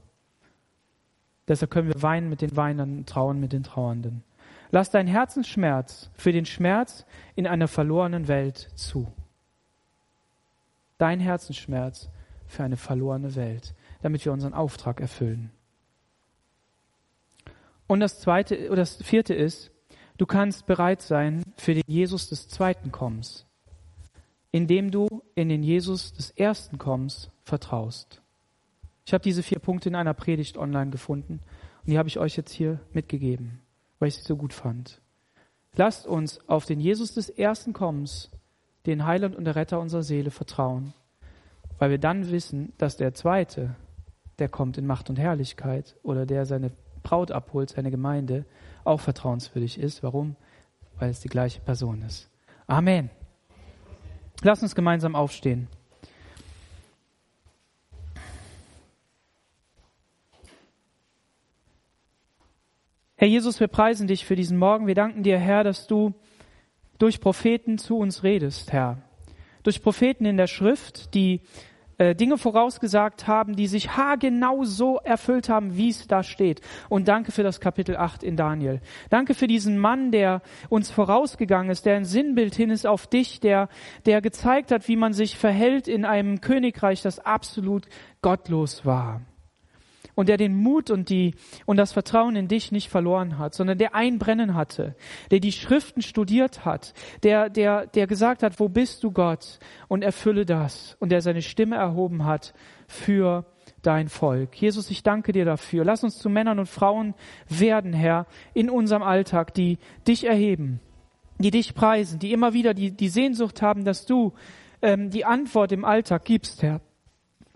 Deshalb 1.48 1.72
können 1.72 1.88
wir 1.88 2.00
weinen 2.00 2.28
mit 2.28 2.42
den 2.42 2.56
Weinern, 2.56 3.06
trauen 3.06 3.40
mit 3.40 3.52
den 3.52 3.64
Trauernden. 3.64 4.22
Lass 4.70 4.92
dein 4.92 5.08
Herzensschmerz 5.08 6.10
für 6.14 6.30
den 6.30 6.46
Schmerz 6.46 7.04
in 7.34 7.48
einer 7.48 7.66
verlorenen 7.66 8.28
Welt 8.28 8.70
zu. 8.76 9.12
Dein 10.98 11.18
Herzensschmerz 11.18 12.08
für 12.46 12.62
eine 12.62 12.76
verlorene 12.76 13.34
Welt, 13.34 13.74
damit 14.00 14.24
wir 14.24 14.32
unseren 14.32 14.54
Auftrag 14.54 15.00
erfüllen. 15.00 15.50
Und 17.94 18.00
das 18.00 18.18
zweite 18.18 18.70
oder 18.70 18.82
das 18.82 18.96
vierte 18.96 19.34
ist, 19.34 19.70
du 20.18 20.26
kannst 20.26 20.66
bereit 20.66 21.00
sein 21.00 21.44
für 21.56 21.74
den 21.74 21.84
Jesus 21.86 22.28
des 22.28 22.48
zweiten 22.48 22.90
Kommens, 22.90 23.46
indem 24.50 24.90
du 24.90 25.22
in 25.36 25.48
den 25.48 25.62
Jesus 25.62 26.12
des 26.12 26.32
ersten 26.32 26.76
Kommens 26.76 27.30
vertraust. 27.44 28.20
Ich 29.06 29.14
habe 29.14 29.22
diese 29.22 29.44
vier 29.44 29.60
Punkte 29.60 29.90
in 29.90 29.94
einer 29.94 30.12
Predigt 30.12 30.58
online 30.58 30.90
gefunden 30.90 31.34
und 31.82 31.86
die 31.86 31.96
habe 31.96 32.08
ich 32.08 32.18
euch 32.18 32.36
jetzt 32.36 32.50
hier 32.50 32.80
mitgegeben, 32.92 33.60
weil 34.00 34.08
ich 34.08 34.16
sie 34.16 34.22
so 34.22 34.34
gut 34.34 34.54
fand. 34.54 35.00
Lasst 35.76 36.04
uns 36.04 36.40
auf 36.48 36.66
den 36.66 36.80
Jesus 36.80 37.14
des 37.14 37.30
ersten 37.30 37.74
Kommens, 37.74 38.28
den 38.86 39.06
Heiland 39.06 39.36
und 39.36 39.44
der 39.44 39.54
Retter 39.54 39.78
unserer 39.78 40.02
Seele, 40.02 40.32
vertrauen, 40.32 40.94
weil 41.78 41.90
wir 41.90 41.98
dann 41.98 42.32
wissen, 42.32 42.72
dass 42.76 42.96
der 42.96 43.14
zweite, 43.14 43.76
der 44.40 44.48
kommt 44.48 44.78
in 44.78 44.86
Macht 44.88 45.10
und 45.10 45.16
Herrlichkeit 45.16 45.94
oder 46.02 46.26
der 46.26 46.44
seine 46.44 46.72
Braut 47.04 47.30
abholt, 47.30 47.70
seine 47.70 47.92
Gemeinde, 47.92 48.44
auch 48.82 48.98
vertrauenswürdig 48.98 49.78
ist. 49.78 50.02
Warum? 50.02 50.34
Weil 50.98 51.10
es 51.10 51.20
die 51.20 51.28
gleiche 51.28 51.60
Person 51.60 52.02
ist. 52.02 52.28
Amen. 52.66 53.10
Lasst 54.42 54.64
uns 54.64 54.74
gemeinsam 54.74 55.14
aufstehen. 55.14 55.68
Herr 63.16 63.28
Jesus, 63.28 63.60
wir 63.60 63.68
preisen 63.68 64.06
dich 64.06 64.26
für 64.26 64.34
diesen 64.34 64.58
Morgen. 64.58 64.86
Wir 64.86 64.94
danken 64.94 65.22
dir, 65.22 65.38
Herr, 65.38 65.62
dass 65.62 65.86
du 65.86 66.14
durch 66.98 67.20
Propheten 67.20 67.78
zu 67.78 67.96
uns 67.96 68.22
redest, 68.22 68.72
Herr. 68.72 69.02
Durch 69.62 69.82
Propheten 69.82 70.26
in 70.26 70.36
der 70.36 70.46
Schrift, 70.46 71.14
die 71.14 71.42
äh, 71.98 72.14
Dinge 72.14 72.38
vorausgesagt 72.38 73.26
haben, 73.26 73.56
die 73.56 73.66
sich 73.66 73.96
haargenau 73.96 74.64
so 74.64 74.98
erfüllt 74.98 75.48
haben, 75.48 75.76
wie 75.76 75.90
es 75.90 76.06
da 76.06 76.22
steht. 76.22 76.60
Und 76.88 77.08
danke 77.08 77.32
für 77.32 77.42
das 77.42 77.60
Kapitel 77.60 77.96
8 77.96 78.22
in 78.22 78.36
Daniel. 78.36 78.80
Danke 79.10 79.34
für 79.34 79.46
diesen 79.46 79.78
Mann, 79.78 80.10
der 80.10 80.42
uns 80.68 80.90
vorausgegangen 80.90 81.70
ist, 81.70 81.86
der 81.86 81.96
ein 81.96 82.04
Sinnbild 82.04 82.54
hin 82.54 82.70
ist 82.70 82.86
auf 82.86 83.06
dich, 83.06 83.40
der, 83.40 83.68
der 84.06 84.20
gezeigt 84.20 84.70
hat, 84.70 84.88
wie 84.88 84.96
man 84.96 85.12
sich 85.12 85.36
verhält 85.36 85.88
in 85.88 86.04
einem 86.04 86.40
Königreich, 86.40 87.02
das 87.02 87.18
absolut 87.18 87.86
gottlos 88.22 88.84
war 88.84 89.20
und 90.14 90.28
der 90.28 90.36
den 90.36 90.56
Mut 90.56 90.90
und 90.90 91.08
die 91.08 91.34
und 91.66 91.76
das 91.76 91.92
Vertrauen 91.92 92.36
in 92.36 92.48
dich 92.48 92.72
nicht 92.72 92.88
verloren 92.88 93.38
hat, 93.38 93.54
sondern 93.54 93.78
der 93.78 93.94
ein 93.94 94.18
Brennen 94.18 94.54
hatte, 94.54 94.94
der 95.30 95.40
die 95.40 95.52
Schriften 95.52 96.02
studiert 96.02 96.64
hat, 96.64 96.94
der 97.22 97.48
der 97.50 97.86
der 97.86 98.06
gesagt 98.06 98.42
hat, 98.42 98.60
wo 98.60 98.68
bist 98.68 99.02
du 99.04 99.10
Gott 99.10 99.58
und 99.88 100.02
erfülle 100.02 100.44
das 100.44 100.96
und 101.00 101.10
der 101.10 101.20
seine 101.20 101.42
Stimme 101.42 101.76
erhoben 101.76 102.24
hat 102.24 102.54
für 102.86 103.46
dein 103.82 104.08
Volk. 104.08 104.60
Jesus, 104.60 104.90
ich 104.90 105.02
danke 105.02 105.32
dir 105.32 105.44
dafür. 105.44 105.84
Lass 105.84 106.04
uns 106.04 106.18
zu 106.18 106.28
Männern 106.28 106.58
und 106.58 106.68
Frauen 106.68 107.14
werden, 107.48 107.92
Herr, 107.92 108.26
in 108.54 108.70
unserem 108.70 109.02
Alltag, 109.02 109.54
die 109.54 109.78
dich 110.06 110.24
erheben, 110.24 110.80
die 111.38 111.50
dich 111.50 111.74
preisen, 111.74 112.18
die 112.18 112.32
immer 112.32 112.52
wieder 112.52 112.74
die, 112.74 112.90
die 112.92 113.08
Sehnsucht 113.08 113.62
haben, 113.62 113.84
dass 113.84 114.06
du 114.06 114.32
ähm, 114.82 115.10
die 115.10 115.24
Antwort 115.24 115.72
im 115.72 115.84
Alltag 115.84 116.24
gibst, 116.24 116.62
Herr 116.62 116.80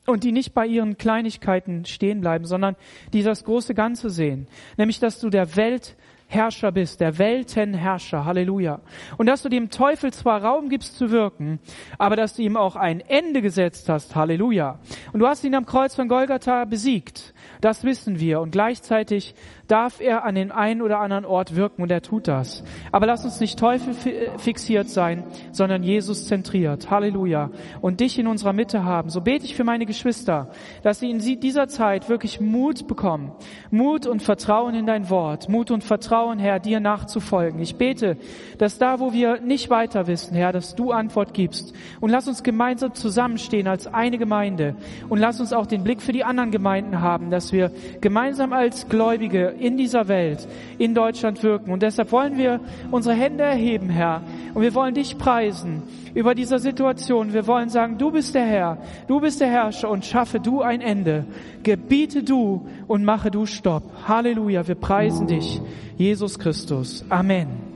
und 0.09 0.25
die 0.25 0.33
nicht 0.33 0.55
bei 0.55 0.67
ihren 0.67 0.97
Kleinigkeiten 0.97 1.85
stehen 1.85 2.21
bleiben, 2.21 2.47
sondern 2.47 2.77
die 3.13 3.23
das 3.23 3.45
große 3.45 3.75
Ganze 3.75 4.11
sehen, 4.11 4.47
nämlich 4.77 5.01
dass 5.01 5.21
du 5.21 5.29
der 5.29 5.55
Weltherrscher 5.55 6.73
bist, 6.73 7.01
der 7.01 7.19
Weltenherrscher, 7.19 8.25
Halleluja. 8.25 8.81
Und 9.19 9.27
dass 9.27 9.43
du 9.43 9.49
dem 9.49 9.71
Teufel 9.71 10.13
zwar 10.13 10.43
Raum 10.43 10.71
gibst 10.71 10.97
zu 10.97 11.11
wirken, 11.11 11.61
aber 11.99 12.17
dass 12.17 12.37
du 12.37 12.43
ihm 12.43 12.57
auch 12.57 12.77
ein 12.77 13.01
Ende 13.01 13.43
gesetzt 13.43 13.89
hast, 13.89 14.17
Halleluja. 14.17 14.79
Und 15.13 15.21
du 15.21 15.27
hast 15.27 15.45
ihn 15.45 15.55
am 15.55 15.67
Kreuz 15.67 15.95
von 15.95 16.09
Golgatha 16.09 16.65
besiegt. 16.65 17.35
Das 17.61 17.85
wissen 17.85 18.21
wir. 18.21 18.41
Und 18.41 18.51
gleichzeitig 18.51 19.35
darf 19.67 20.01
er 20.01 20.25
an 20.25 20.35
den 20.35 20.51
einen 20.51 20.83
oder 20.83 21.01
anderen 21.01 21.25
Ort 21.25 21.57
wirken 21.57 21.83
und 21.83 21.91
er 21.91 22.03
tut 22.03 22.29
das. 22.29 22.65
Aber 22.93 23.07
lass 23.07 23.25
uns 23.25 23.41
nicht 23.41 23.59
Teufel 23.59 23.95
fixiert 24.39 24.89
sein, 24.89 25.25
sondern 25.53 25.83
Jesus 25.83 26.27
zentriert. 26.27 26.91
Halleluja. 26.91 27.51
Und 27.81 28.01
dich 28.01 28.19
in 28.19 28.27
unserer 28.27 28.53
Mitte 28.53 28.85
haben. 28.85 29.11
So 29.11 29.21
bete 29.21 29.45
ich 29.45 29.55
für 29.55 29.65
meine 29.65 29.87
Geschwister, 29.87 30.51
dass 30.83 31.01
sie 31.01 31.11
in 31.11 31.19
dieser 31.41 31.69
Zeit 31.69 32.09
wirklich 32.09 32.41
Mut 32.41 32.87
bekommen. 32.87 33.33
Mut 33.71 34.07
und 34.07 34.23
Vertrauen 34.23 34.75
in 34.75 34.87
dein 34.87 35.11
Wort. 35.11 35.49
Mut 35.49 35.71
und 35.71 35.85
Vertrauen, 35.85 36.39
Herr, 36.39 36.61
dir 36.61 36.81
nachzufolgen. 36.81 37.61
Ich 37.61 37.77
bete, 37.77 38.17
dass 38.59 38.79
da, 38.79 39.01
wo 39.01 39.13
wir 39.13 39.41
nicht 39.41 39.71
weiter 39.71 40.07
wissen, 40.07 40.35
Herr, 40.35 40.53
dass 40.53 40.75
du 40.75 40.93
Antwort 40.93 41.35
gibst. 41.35 41.75
Und 42.01 42.11
lass 42.11 42.29
uns 42.29 42.43
gemeinsam 42.43 42.95
zusammenstehen 42.95 43.67
als 43.67 43.87
eine 43.87 44.19
Gemeinde. 44.19 44.77
Und 45.09 45.19
lass 45.19 45.41
uns 45.41 45.53
auch 45.53 45.67
den 45.67 45.85
Blick 45.85 46.01
für 46.01 46.13
die 46.13 46.25
anderen 46.25 46.51
Gemeinden 46.51 47.01
haben, 47.01 47.31
dass 47.39 47.53
wir 47.53 47.71
gemeinsam 48.01 48.53
als 48.53 48.89
Gläubige 48.89 49.55
in 49.61 49.77
dieser 49.77 50.09
Welt, 50.09 50.49
in 50.77 50.93
Deutschland 50.93 51.41
wirken. 51.45 51.71
Und 51.71 51.85
deshalb 51.85 52.11
wollen 52.11 52.37
wir 52.37 52.59
unsere 52.91 53.15
Hände 53.15 53.45
erheben, 53.45 53.91
Herr. 53.91 54.23
Und 54.55 54.63
wir 54.63 54.75
wollen 54.75 54.95
dich 54.95 55.19
preisen 55.19 55.85
über 56.15 56.35
dieser 56.35 56.59
Situation. 56.59 57.33
Wir 57.33 57.47
wollen 57.47 57.69
sagen, 57.69 57.97
du 57.97 58.11
bist 58.11 58.35
der 58.35 58.45
Herr, 58.45 58.79
du 59.07 59.21
bist 59.21 59.41
der 59.41 59.51
Herrscher 59.51 59.89
und 59.89 60.05
schaffe 60.05 60.41
du 60.41 60.63
ein 60.63 60.81
Ende. 60.81 61.27
Gebiete 61.63 62.25
du 62.25 62.67
und 62.89 63.05
mache 63.05 63.31
du 63.31 63.47
Stopp. 63.47 63.85
Halleluja, 64.09 64.67
wir 64.67 64.75
preisen 64.75 65.29
dich, 65.29 65.61
Jesus 65.97 66.41
Christus. 66.41 67.05
Amen. 67.09 67.68